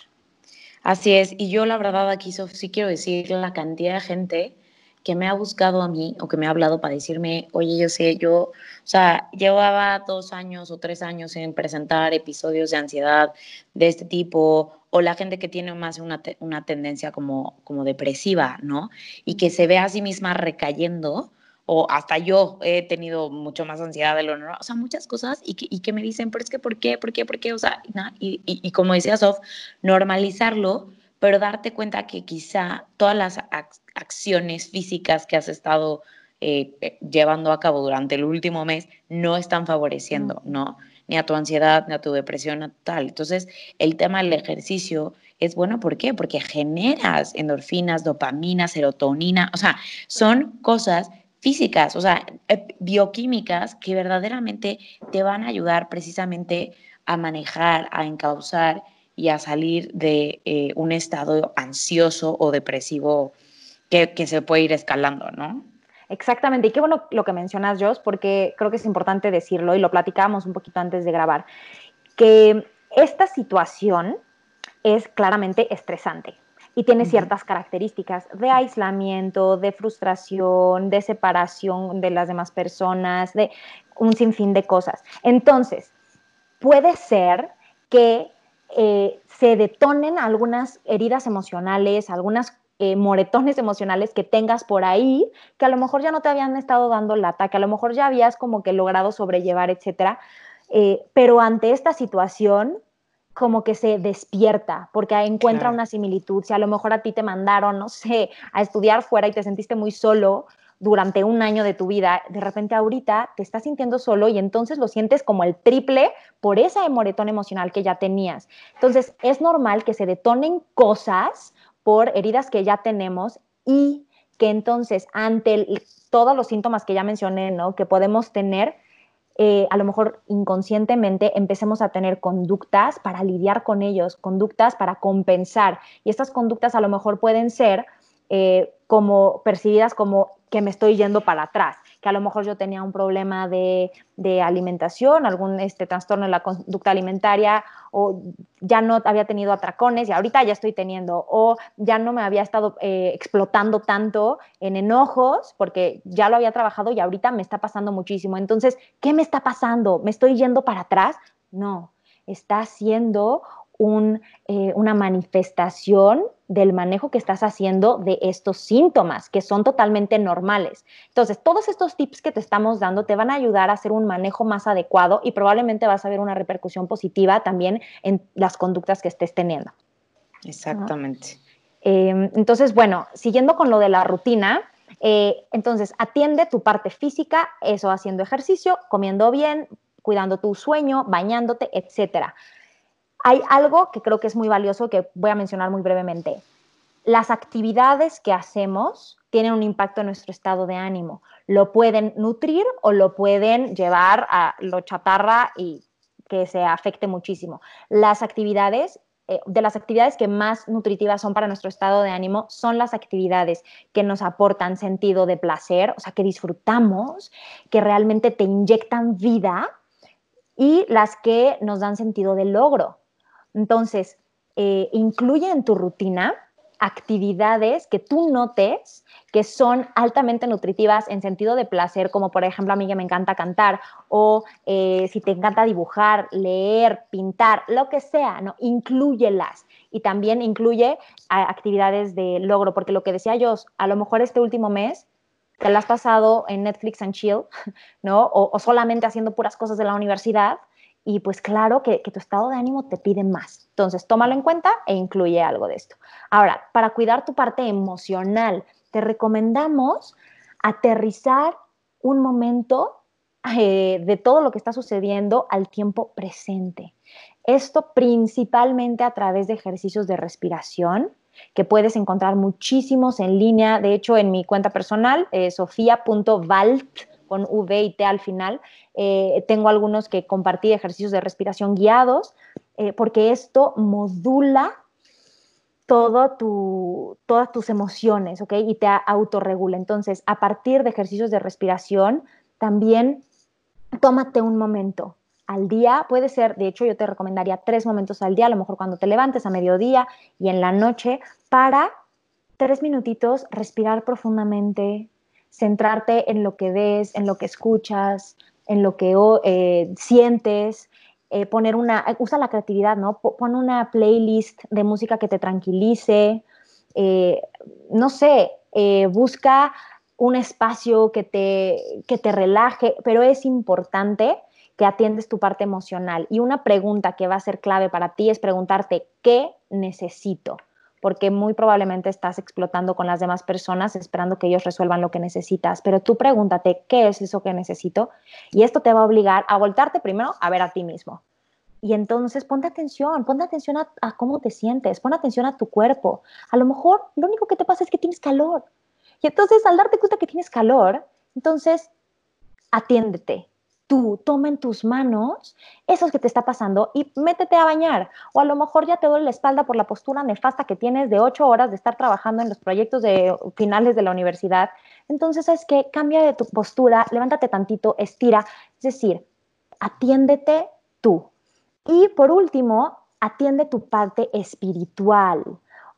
Así 0.82 1.12
es, 1.12 1.34
y 1.36 1.50
yo 1.50 1.66
la 1.66 1.76
verdad 1.76 2.08
aquí 2.08 2.32
sí 2.32 2.70
quiero 2.70 2.88
decir 2.88 3.30
la 3.30 3.52
cantidad 3.52 3.94
de 3.94 4.00
gente 4.00 4.56
que 5.08 5.14
me 5.14 5.26
ha 5.26 5.32
buscado 5.32 5.80
a 5.80 5.88
mí 5.88 6.14
o 6.20 6.28
que 6.28 6.36
me 6.36 6.46
ha 6.46 6.50
hablado 6.50 6.82
para 6.82 6.92
decirme, 6.92 7.48
oye, 7.52 7.78
yo 7.78 7.88
sé, 7.88 8.18
yo, 8.18 8.34
o 8.42 8.52
sea, 8.84 9.30
llevaba 9.32 10.04
dos 10.06 10.34
años 10.34 10.70
o 10.70 10.76
tres 10.76 11.00
años 11.00 11.34
en 11.34 11.54
presentar 11.54 12.12
episodios 12.12 12.72
de 12.72 12.76
ansiedad 12.76 13.32
de 13.72 13.88
este 13.88 14.04
tipo, 14.04 14.82
o 14.90 15.00
la 15.00 15.14
gente 15.14 15.38
que 15.38 15.48
tiene 15.48 15.72
más 15.72 15.98
una, 15.98 16.20
una 16.40 16.66
tendencia 16.66 17.10
como, 17.10 17.58
como 17.64 17.84
depresiva, 17.84 18.58
¿no? 18.62 18.90
Y 19.24 19.36
que 19.36 19.48
se 19.48 19.66
ve 19.66 19.78
a 19.78 19.88
sí 19.88 20.02
misma 20.02 20.34
recayendo, 20.34 21.32
o 21.64 21.86
hasta 21.88 22.18
yo 22.18 22.58
he 22.60 22.82
tenido 22.82 23.30
mucho 23.30 23.64
más 23.64 23.80
ansiedad 23.80 24.14
de 24.14 24.24
lo 24.24 24.36
normal, 24.36 24.58
o 24.60 24.62
sea, 24.62 24.74
muchas 24.74 25.06
cosas 25.06 25.40
y 25.42 25.54
que, 25.54 25.68
y 25.70 25.80
que 25.80 25.94
me 25.94 26.02
dicen, 26.02 26.30
pero 26.30 26.44
es 26.44 26.50
que, 26.50 26.58
¿por 26.58 26.76
qué? 26.76 26.98
¿Por 26.98 27.14
qué? 27.14 27.24
¿Por 27.24 27.40
qué? 27.40 27.54
O 27.54 27.58
sea, 27.58 27.82
y, 28.18 28.42
y, 28.44 28.60
y 28.62 28.72
como 28.72 28.92
decía 28.92 29.16
Sof, 29.16 29.38
normalizarlo 29.80 30.90
pero 31.18 31.38
darte 31.38 31.72
cuenta 31.72 32.06
que 32.06 32.24
quizá 32.24 32.86
todas 32.96 33.16
las 33.16 33.38
acciones 33.94 34.70
físicas 34.70 35.26
que 35.26 35.36
has 35.36 35.48
estado 35.48 36.02
eh, 36.40 36.76
eh, 36.80 36.98
llevando 37.00 37.50
a 37.50 37.58
cabo 37.58 37.80
durante 37.80 38.14
el 38.14 38.24
último 38.24 38.64
mes 38.64 38.88
no 39.08 39.36
están 39.36 39.66
favoreciendo, 39.66 40.40
¿no? 40.44 40.76
Ni 41.08 41.16
a 41.16 41.26
tu 41.26 41.34
ansiedad, 41.34 41.86
ni 41.88 41.94
a 41.94 42.00
tu 42.00 42.12
depresión, 42.12 42.60
ni 42.60 42.68
tal. 42.84 43.08
Entonces, 43.08 43.48
el 43.78 43.96
tema 43.96 44.22
del 44.22 44.32
ejercicio 44.32 45.14
es 45.40 45.56
bueno, 45.56 45.80
¿por 45.80 45.96
qué? 45.96 46.14
Porque 46.14 46.40
generas 46.40 47.34
endorfinas, 47.34 48.04
dopamina, 48.04 48.68
serotonina, 48.68 49.50
o 49.52 49.56
sea, 49.56 49.78
son 50.06 50.58
cosas 50.62 51.10
físicas, 51.40 51.96
o 51.96 52.00
sea, 52.00 52.24
eh, 52.48 52.66
bioquímicas 52.78 53.74
que 53.76 53.94
verdaderamente 53.94 54.78
te 55.12 55.22
van 55.22 55.42
a 55.42 55.48
ayudar 55.48 55.88
precisamente 55.88 56.72
a 57.06 57.16
manejar, 57.16 57.88
a 57.90 58.04
encauzar 58.04 58.82
y 59.18 59.30
a 59.30 59.38
salir 59.40 59.90
de 59.92 60.40
eh, 60.44 60.72
un 60.76 60.92
estado 60.92 61.52
ansioso 61.56 62.36
o 62.38 62.52
depresivo 62.52 63.32
que, 63.90 64.14
que, 64.14 64.28
se 64.28 64.42
puede 64.42 64.62
ir 64.62 64.72
escalando, 64.72 65.30
¿no? 65.32 65.64
Exactamente, 66.08 66.68
y 66.68 66.70
qué 66.70 66.78
bueno 66.78 67.02
lo 67.10 67.24
que 67.24 67.32
mencionas, 67.32 67.82
Jos, 67.82 67.98
porque 67.98 68.54
creo 68.56 68.70
que 68.70 68.76
es 68.76 68.86
importante 68.86 69.32
decirlo 69.32 69.74
y 69.74 69.80
lo 69.80 69.90
platicábamos 69.90 70.46
un 70.46 70.52
poquito 70.52 70.78
antes 70.78 71.04
de 71.04 71.10
grabar, 71.10 71.46
que 72.14 72.64
esta 72.96 73.26
situación 73.26 74.16
es 74.84 75.08
claramente 75.08 75.72
estresante 75.74 76.34
y 76.76 76.84
tiene 76.84 77.04
ciertas 77.04 77.42
características 77.42 78.28
de 78.32 78.50
aislamiento, 78.50 79.56
de 79.56 79.72
frustración, 79.72 80.90
de 80.90 81.02
separación 81.02 82.00
de 82.00 82.10
las 82.10 82.28
demás 82.28 82.52
personas, 82.52 83.32
de 83.32 83.50
un 83.96 84.12
sinfín 84.14 84.52
de 84.52 84.62
cosas. 84.62 85.02
Entonces, 85.24 85.92
puede 86.60 86.94
ser 86.94 87.50
que 87.88 88.30
eh, 88.76 89.20
se 89.26 89.56
detonen 89.56 90.18
algunas 90.18 90.80
heridas 90.84 91.26
emocionales, 91.26 92.10
algunas 92.10 92.58
eh, 92.78 92.96
moretones 92.96 93.58
emocionales 93.58 94.14
que 94.14 94.24
tengas 94.24 94.62
por 94.62 94.84
ahí, 94.84 95.30
que 95.56 95.64
a 95.64 95.68
lo 95.68 95.76
mejor 95.76 96.02
ya 96.02 96.12
no 96.12 96.20
te 96.20 96.28
habían 96.28 96.56
estado 96.56 96.88
dando 96.88 97.16
lata, 97.16 97.48
que 97.48 97.56
a 97.56 97.60
lo 97.60 97.68
mejor 97.68 97.92
ya 97.92 98.06
habías 98.06 98.36
como 98.36 98.62
que 98.62 98.72
logrado 98.72 99.10
sobrellevar, 99.10 99.70
etcétera. 99.70 100.20
Eh, 100.68 101.04
pero 101.12 101.40
ante 101.40 101.72
esta 101.72 101.92
situación, 101.92 102.78
como 103.32 103.64
que 103.64 103.74
se 103.74 103.98
despierta, 103.98 104.90
porque 104.92 105.14
encuentra 105.14 105.70
una 105.70 105.86
similitud. 105.86 106.44
Si 106.44 106.52
a 106.52 106.58
lo 106.58 106.66
mejor 106.66 106.92
a 106.92 107.02
ti 107.02 107.12
te 107.12 107.22
mandaron, 107.22 107.78
no 107.78 107.88
sé, 107.88 108.30
a 108.52 108.62
estudiar 108.62 109.02
fuera 109.02 109.28
y 109.28 109.32
te 109.32 109.42
sentiste 109.42 109.76
muy 109.76 109.90
solo, 109.90 110.46
durante 110.80 111.24
un 111.24 111.42
año 111.42 111.64
de 111.64 111.74
tu 111.74 111.88
vida, 111.88 112.22
de 112.28 112.40
repente 112.40 112.74
ahorita 112.74 113.30
te 113.36 113.42
estás 113.42 113.64
sintiendo 113.64 113.98
solo 113.98 114.28
y 114.28 114.38
entonces 114.38 114.78
lo 114.78 114.86
sientes 114.86 115.22
como 115.22 115.42
el 115.42 115.56
triple 115.56 116.12
por 116.40 116.58
esa 116.58 116.88
moretón 116.88 117.28
emocional 117.28 117.72
que 117.72 117.82
ya 117.82 117.96
tenías. 117.96 118.48
Entonces 118.74 119.14
es 119.22 119.40
normal 119.40 119.84
que 119.84 119.94
se 119.94 120.06
detonen 120.06 120.62
cosas 120.74 121.54
por 121.82 122.16
heridas 122.16 122.50
que 122.50 122.62
ya 122.64 122.78
tenemos 122.78 123.40
y 123.64 124.06
que 124.38 124.50
entonces 124.50 125.08
ante 125.12 125.66
todos 126.10 126.36
los 126.36 126.46
síntomas 126.46 126.84
que 126.84 126.94
ya 126.94 127.02
mencioné, 127.02 127.50
¿no? 127.50 127.74
Que 127.74 127.86
podemos 127.86 128.32
tener, 128.32 128.76
eh, 129.36 129.66
a 129.70 129.76
lo 129.76 129.84
mejor 129.84 130.22
inconscientemente 130.28 131.36
empecemos 131.36 131.82
a 131.82 131.88
tener 131.88 132.20
conductas 132.20 133.00
para 133.00 133.24
lidiar 133.24 133.64
con 133.64 133.82
ellos, 133.82 134.16
conductas 134.16 134.76
para 134.76 134.96
compensar. 134.96 135.80
Y 136.04 136.10
estas 136.10 136.30
conductas 136.30 136.76
a 136.76 136.80
lo 136.80 136.88
mejor 136.88 137.18
pueden 137.18 137.50
ser 137.50 137.84
eh, 138.30 138.72
como 138.88 139.42
percibidas 139.44 139.94
como 139.94 140.32
que 140.48 140.62
me 140.62 140.70
estoy 140.70 140.96
yendo 140.96 141.20
para 141.20 141.42
atrás, 141.42 141.76
que 142.00 142.08
a 142.08 142.12
lo 142.12 142.22
mejor 142.22 142.46
yo 142.46 142.56
tenía 142.56 142.82
un 142.82 142.90
problema 142.90 143.48
de, 143.48 143.92
alimentación, 144.42 145.26
algún 145.26 145.60
este, 145.60 145.86
trastorno 145.86 146.24
en 146.24 146.30
la 146.30 146.42
conducta 146.42 146.90
alimentaria, 146.90 147.64
o 147.90 148.22
ya 148.60 148.80
no 148.80 149.02
había 149.04 149.26
tenido 149.26 149.52
atracones 149.52 150.08
y 150.08 150.12
ahorita 150.12 150.42
ya 150.42 150.54
estoy 150.54 150.72
teniendo, 150.72 151.26
o 151.28 151.58
ya 151.76 151.98
no 151.98 152.14
me 152.14 152.22
había 152.22 152.40
estado 152.40 152.76
eh, 152.80 153.12
explotando 153.14 153.80
tanto 153.80 154.38
en 154.58 154.76
enojos 154.76 155.54
porque 155.58 156.00
ya 156.04 156.30
lo 156.30 156.36
había 156.36 156.52
trabajado 156.52 156.90
y 156.90 156.98
ahorita 156.98 157.30
me 157.30 157.42
está 157.42 157.58
pasando 157.58 157.92
muchísimo. 157.92 158.38
Entonces, 158.38 158.78
¿qué 159.00 159.12
me 159.12 159.20
está 159.20 159.40
pasando? 159.40 160.00
¿Me 160.02 160.10
estoy 160.10 160.34
yendo 160.34 160.62
para 160.62 160.80
atrás? 160.80 161.16
No, 161.50 161.92
está 162.26 162.64
siendo 162.64 163.42
eh, 163.80 164.72
una 164.74 164.92
manifestación 164.92 166.24
del 166.48 166.72
manejo 166.72 167.10
que 167.10 167.18
estás 167.18 167.44
haciendo 167.44 167.98
de 167.98 168.18
estos 168.22 168.56
síntomas, 168.56 169.30
que 169.30 169.40
son 169.40 169.62
totalmente 169.62 170.18
normales. 170.18 170.84
Entonces, 171.08 171.38
todos 171.40 171.68
estos 171.68 171.94
tips 171.94 172.20
que 172.20 172.32
te 172.32 172.40
estamos 172.40 172.80
dando 172.80 173.04
te 173.04 173.14
van 173.14 173.30
a 173.30 173.34
ayudar 173.34 173.70
a 173.70 173.74
hacer 173.74 173.92
un 173.92 174.06
manejo 174.06 174.44
más 174.44 174.66
adecuado 174.66 175.20
y 175.22 175.32
probablemente 175.32 175.86
vas 175.86 176.04
a 176.04 176.08
ver 176.08 176.18
una 176.18 176.34
repercusión 176.34 176.88
positiva 176.88 177.40
también 177.44 177.80
en 178.02 178.20
las 178.34 178.56
conductas 178.56 179.00
que 179.00 179.08
estés 179.08 179.32
teniendo. 179.32 179.70
Exactamente. 180.44 181.38
Em, 181.82 182.30
entonces, 182.34 182.74
bueno, 182.74 183.06
siguiendo 183.14 183.54
con 183.54 183.70
lo 183.70 183.78
de 183.78 183.90
la 183.90 184.02
rutina, 184.02 184.62
eh, 185.00 185.44
entonces 185.52 185.94
atiende 185.98 186.46
tu 186.46 186.62
parte 186.62 186.90
física, 186.90 187.48
eso 187.60 187.90
haciendo 187.90 188.24
ejercicio, 188.24 188.78
comiendo 188.88 189.30
bien, 189.30 189.68
cuidando 190.02 190.38
tu 190.38 190.56
sueño, 190.56 191.04
bañándote, 191.06 191.68
etcétera 191.72 192.34
hay 193.24 193.42
algo 193.48 193.90
que 193.90 194.00
creo 194.00 194.20
que 194.20 194.26
es 194.26 194.36
muy 194.36 194.48
valioso 194.48 194.88
que 194.88 195.08
voy 195.14 195.30
a 195.30 195.34
mencionar 195.34 195.70
muy 195.70 195.82
brevemente. 195.82 196.40
Las 197.04 197.30
actividades 197.30 198.20
que 198.20 198.32
hacemos 198.32 199.18
tienen 199.30 199.52
un 199.52 199.62
impacto 199.62 200.00
en 200.00 200.06
nuestro 200.06 200.30
estado 200.30 200.66
de 200.66 200.76
ánimo. 200.76 201.22
Lo 201.46 201.72
pueden 201.72 202.12
nutrir 202.16 202.64
o 202.82 202.92
lo 202.92 203.14
pueden 203.14 203.74
llevar 203.74 204.26
a 204.30 204.54
lo 204.60 204.80
chatarra 204.82 205.52
y 205.56 205.84
que 206.28 206.46
se 206.46 206.62
afecte 206.62 207.06
muchísimo. 207.06 207.60
Las 207.88 208.22
actividades, 208.22 209.00
eh, 209.28 209.40
de 209.46 209.62
las 209.62 209.76
actividades 209.76 210.16
que 210.16 210.28
más 210.28 210.68
nutritivas 210.68 211.22
son 211.22 211.34
para 211.34 211.46
nuestro 211.46 211.68
estado 211.68 212.02
de 212.02 212.10
ánimo, 212.10 212.46
son 212.50 212.76
las 212.76 212.92
actividades 212.92 213.64
que 213.92 214.02
nos 214.02 214.20
aportan 214.20 214.76
sentido 214.76 215.24
de 215.24 215.38
placer, 215.38 215.94
o 215.96 216.00
sea, 216.00 216.12
que 216.12 216.22
disfrutamos, 216.22 217.32
que 217.70 217.80
realmente 217.80 218.30
te 218.30 218.44
inyectan 218.44 219.16
vida 219.16 219.70
y 220.56 220.84
las 220.88 221.16
que 221.16 221.56
nos 221.60 221.80
dan 221.80 221.96
sentido 221.96 222.34
de 222.34 222.44
logro. 222.44 222.98
Entonces, 223.54 224.18
eh, 224.56 224.88
incluye 224.92 225.50
en 225.50 225.64
tu 225.64 225.74
rutina 225.74 226.34
actividades 226.78 227.86
que 227.86 227.98
tú 227.98 228.30
notes 228.30 229.04
que 229.32 229.44
son 229.44 229.88
altamente 229.94 230.46
nutritivas 230.46 231.08
en 231.08 231.22
sentido 231.22 231.54
de 231.54 231.64
placer, 231.64 232.10
como 232.10 232.30
por 232.30 232.44
ejemplo 232.44 232.72
a 232.72 232.76
mí 232.76 232.86
que 232.86 232.94
me 232.94 233.02
encanta 233.02 233.34
cantar, 233.34 233.80
o 234.08 234.44
eh, 234.64 235.08
si 235.12 235.20
te 235.20 235.32
encanta 235.32 235.64
dibujar, 235.64 236.28
leer, 236.30 237.04
pintar, 237.10 237.62
lo 237.68 237.88
que 237.88 238.00
sea, 238.00 238.40
¿no? 238.40 238.54
Incluyelas. 238.58 239.66
Y 239.90 240.00
también 240.00 240.40
incluye 240.40 240.98
actividades 241.28 242.14
de 242.14 242.38
logro, 242.40 242.74
porque 242.74 242.92
lo 242.92 243.02
que 243.02 243.12
decía 243.12 243.36
yo, 243.36 243.54
a 243.76 243.86
lo 243.86 243.96
mejor 243.96 244.22
este 244.22 244.40
último 244.40 244.70
mes 244.70 245.06
te 245.58 245.70
lo 245.70 245.78
has 245.78 245.86
pasado 245.86 246.44
en 246.48 246.62
Netflix 246.62 247.02
and 247.02 247.12
chill, 247.12 247.42
¿no? 248.02 248.30
o 248.32 248.58
solamente 248.60 249.06
haciendo 249.06 249.34
puras 249.34 249.56
cosas 249.56 249.76
de 249.76 249.84
la 249.84 249.94
universidad, 249.94 250.58
y 251.08 251.20
pues 251.20 251.40
claro 251.40 251.82
que, 251.82 252.00
tu 252.00 252.18
estado 252.18 252.50
de 252.50 252.56
ánimo 252.56 252.84
te 252.84 252.98
pide 252.98 253.24
más. 253.24 253.66
Entonces, 253.70 254.06
tómalo 254.06 254.34
en 254.34 254.42
cuenta 254.42 254.70
e 254.86 254.94
incluye 254.94 255.40
algo 255.40 255.66
de 255.66 255.74
esto. 255.74 255.96
Ahora, 256.30 256.64
para 256.74 256.90
cuidar 256.90 257.24
tu 257.24 257.32
parte 257.32 257.66
emocional, 257.66 258.62
te 258.90 259.00
recomendamos 259.00 260.14
aterrizar 260.62 261.56
un 262.02 262.20
momento 262.20 263.04
eh, 263.56 264.02
de 264.04 264.16
todo 264.18 264.42
lo 264.42 264.50
que 264.50 264.58
está 264.58 264.74
sucediendo 264.74 265.46
al 265.48 265.70
tiempo 265.70 266.12
presente. 266.12 266.92
Esto 267.42 267.92
principalmente 267.94 269.02
a 269.02 269.12
través 269.12 269.46
de 269.46 269.54
ejercicios 269.54 270.06
de 270.06 270.18
respiración, 270.18 271.10
que 271.54 271.64
puedes 271.64 271.96
encontrar 271.96 272.36
muchísimos 272.36 273.18
en 273.18 273.38
línea. 273.38 273.80
De 273.80 273.94
hecho, 273.94 274.18
en 274.18 274.30
mi 274.30 274.44
cuenta 274.44 274.68
personal, 274.68 275.26
eh, 275.32 275.50
sofía.valt 275.50 277.17
con 277.28 277.46
V 277.48 277.82
y 277.82 277.92
T 277.94 278.04
al 278.04 278.18
final. 278.18 278.60
Eh, 278.94 279.44
tengo 279.46 279.68
algunos 279.68 280.08
que 280.08 280.26
compartí 280.26 280.72
ejercicios 280.72 281.12
de 281.12 281.20
respiración 281.20 281.76
guiados, 281.76 282.34
eh, 282.76 282.92
porque 282.92 283.30
esto 283.30 283.74
modula 283.76 284.72
todas 285.86 286.36
tus 287.52 287.70
emociones, 287.70 288.42
¿ok? 288.42 288.52
Y 288.66 288.74
te 288.74 288.88
autorregula. 289.06 289.76
Entonces, 289.78 290.22
a 290.26 290.38
partir 290.38 290.82
de 290.82 290.90
ejercicios 290.90 291.30
de 291.30 291.38
respiración, 291.38 292.24
también 292.58 293.24
tómate 294.00 294.42
un 294.42 294.58
momento 294.58 295.14
al 295.46 295.66
día. 295.66 296.04
Puede 296.08 296.28
ser, 296.28 296.56
de 296.56 296.66
hecho, 296.66 296.84
yo 296.84 296.94
te 296.94 297.06
recomendaría 297.06 297.56
tres 297.58 297.86
momentos 297.86 298.20
al 298.20 298.34
día, 298.34 298.46
a 298.46 298.50
lo 298.50 298.56
mejor 298.56 298.76
cuando 298.76 298.98
te 298.98 299.06
levantes 299.06 299.46
a 299.46 299.50
mediodía 299.50 300.06
y 300.38 300.50
en 300.50 300.60
la 300.60 300.72
noche, 300.72 301.20
para 301.48 301.90
tres 302.58 302.82
minutitos 302.82 303.46
respirar 303.50 304.04
profundamente, 304.04 305.08
centrarte 305.50 306.30
en 306.30 306.42
lo 306.42 306.56
que 306.56 306.70
ves, 306.70 307.14
en 307.14 307.26
lo 307.26 307.36
que 307.36 307.46
escuchas, 307.46 308.36
en 308.66 308.82
lo 308.82 308.96
que 308.96 309.14
eh, 309.44 309.92
sientes, 309.96 310.88
eh, 311.30 311.44
poner 311.44 311.76
una, 311.76 312.04
usa 312.18 312.38
la 312.38 312.48
creatividad, 312.48 312.96
¿no? 312.96 313.18
Pon 313.18 313.54
una 313.54 313.90
playlist 313.90 314.62
de 314.70 314.82
música 314.82 315.18
que 315.18 315.28
te 315.28 315.38
tranquilice, 315.38 316.42
eh, 316.94 317.42
no 317.90 318.08
sé, 318.08 318.50
eh, 318.72 319.06
busca 319.08 319.74
un 320.16 320.36
espacio 320.36 321.12
que 321.12 321.22
te, 321.22 322.02
que 322.06 322.16
te 322.16 322.32
relaje, 322.32 322.94
pero 323.04 323.22
es 323.22 323.44
importante 323.44 324.38
que 324.76 324.86
atiendes 324.86 325.28
tu 325.28 325.38
parte 325.38 325.64
emocional. 325.64 326.26
Y 326.30 326.38
una 326.38 326.62
pregunta 326.62 327.12
que 327.12 327.28
va 327.28 327.34
a 327.34 327.40
ser 327.40 327.60
clave 327.60 327.90
para 327.90 328.14
ti 328.14 328.30
es 328.30 328.38
preguntarte, 328.38 329.06
¿qué 329.22 329.50
necesito? 329.68 330.56
Porque 331.00 331.30
muy 331.30 331.54
probablemente 331.54 332.08
estás 332.08 332.38
explotando 332.38 332.94
con 332.94 333.06
las 333.06 333.20
demás 333.20 333.42
personas 333.42 333.96
esperando 333.96 334.38
que 334.38 334.48
ellos 334.48 334.64
resuelvan 334.64 335.00
lo 335.00 335.10
que 335.10 335.20
necesitas. 335.20 335.82
Pero 335.82 336.00
tú 336.00 336.16
pregúntate, 336.16 336.84
¿qué 336.88 337.08
es 337.08 337.22
eso 337.22 337.42
que 337.42 337.52
necesito? 337.54 338.10
Y 338.50 338.62
esto 338.62 338.80
te 338.80 338.92
va 338.92 339.00
a 339.00 339.04
obligar 339.04 339.44
a 339.48 339.56
voltarte 339.58 340.00
primero 340.00 340.34
a 340.40 340.50
ver 340.50 340.62
a 340.62 340.70
ti 340.70 340.84
mismo. 340.84 341.22
Y 341.80 341.92
entonces 341.92 342.44
ponte 342.44 342.66
atención, 342.66 343.24
ponte 343.24 343.44
atención 343.44 343.76
a, 343.76 344.16
cómo 344.16 344.40
te 344.40 344.50
sientes, 344.50 345.00
pon 345.00 345.14
atención 345.14 345.46
a 345.46 345.56
tu 345.56 345.66
cuerpo. 345.66 346.22
A 346.50 346.56
lo 346.56 346.64
mejor 346.64 347.02
lo 347.14 347.28
único 347.28 347.46
que 347.46 347.56
te 347.56 347.64
pasa 347.64 347.84
es 347.84 347.90
que 347.90 347.98
tienes 347.98 348.18
calor. 348.18 348.64
Y 349.20 349.28
entonces 349.28 349.64
al 349.64 349.76
darte 349.76 349.98
cuenta 349.98 350.16
que 350.16 350.26
tienes 350.26 350.50
calor, 350.50 351.06
entonces 351.34 351.90
atiéndete, 352.70 353.48
tú 353.88 354.20
toma 354.22 354.48
en 354.48 354.58
tus 354.58 354.84
manos 354.84 355.56
eso 355.86 356.08
que 356.10 356.18
te 356.18 356.28
está 356.28 356.42
pasando 356.44 356.90
y 356.94 357.10
métete 357.16 357.56
a 357.56 357.64
bañar. 357.64 358.10
O 358.34 358.40
a 358.40 358.44
lo 358.44 358.54
mejor 358.54 358.86
ya 358.86 358.98
te 358.98 359.08
duele 359.08 359.24
la 359.24 359.30
espalda 359.30 359.64
por 359.64 359.74
la 359.74 359.86
postura 359.86 360.22
nefasta 360.22 360.64
que 360.64 360.76
tienes 360.76 361.10
de 361.10 361.18
ocho 361.18 361.48
horas 361.48 361.70
de 361.70 361.76
estar 361.76 361.96
trabajando 361.96 362.42
en 362.42 362.50
los 362.50 362.58
proyectos 362.58 363.02
de 363.02 363.34
finales 363.56 363.96
de 363.96 364.02
la 364.02 364.12
universidad. 364.12 364.70
Entonces 365.08 365.48
es 365.48 365.64
que 365.64 365.88
cambia 365.90 366.22
de 366.22 366.34
tu 366.34 366.44
postura, 366.44 367.06
levántate 367.10 367.48
tantito, 367.48 367.96
estira. 367.98 368.44
Es 368.76 368.82
decir, 368.82 369.26
atiéndete 369.80 370.68
tú. 371.00 371.30
Y 371.86 372.08
por 372.08 372.30
último, 372.30 372.98
atiende 373.20 373.64
tu 373.64 373.88
parte 373.88 374.28
espiritual. 374.34 375.42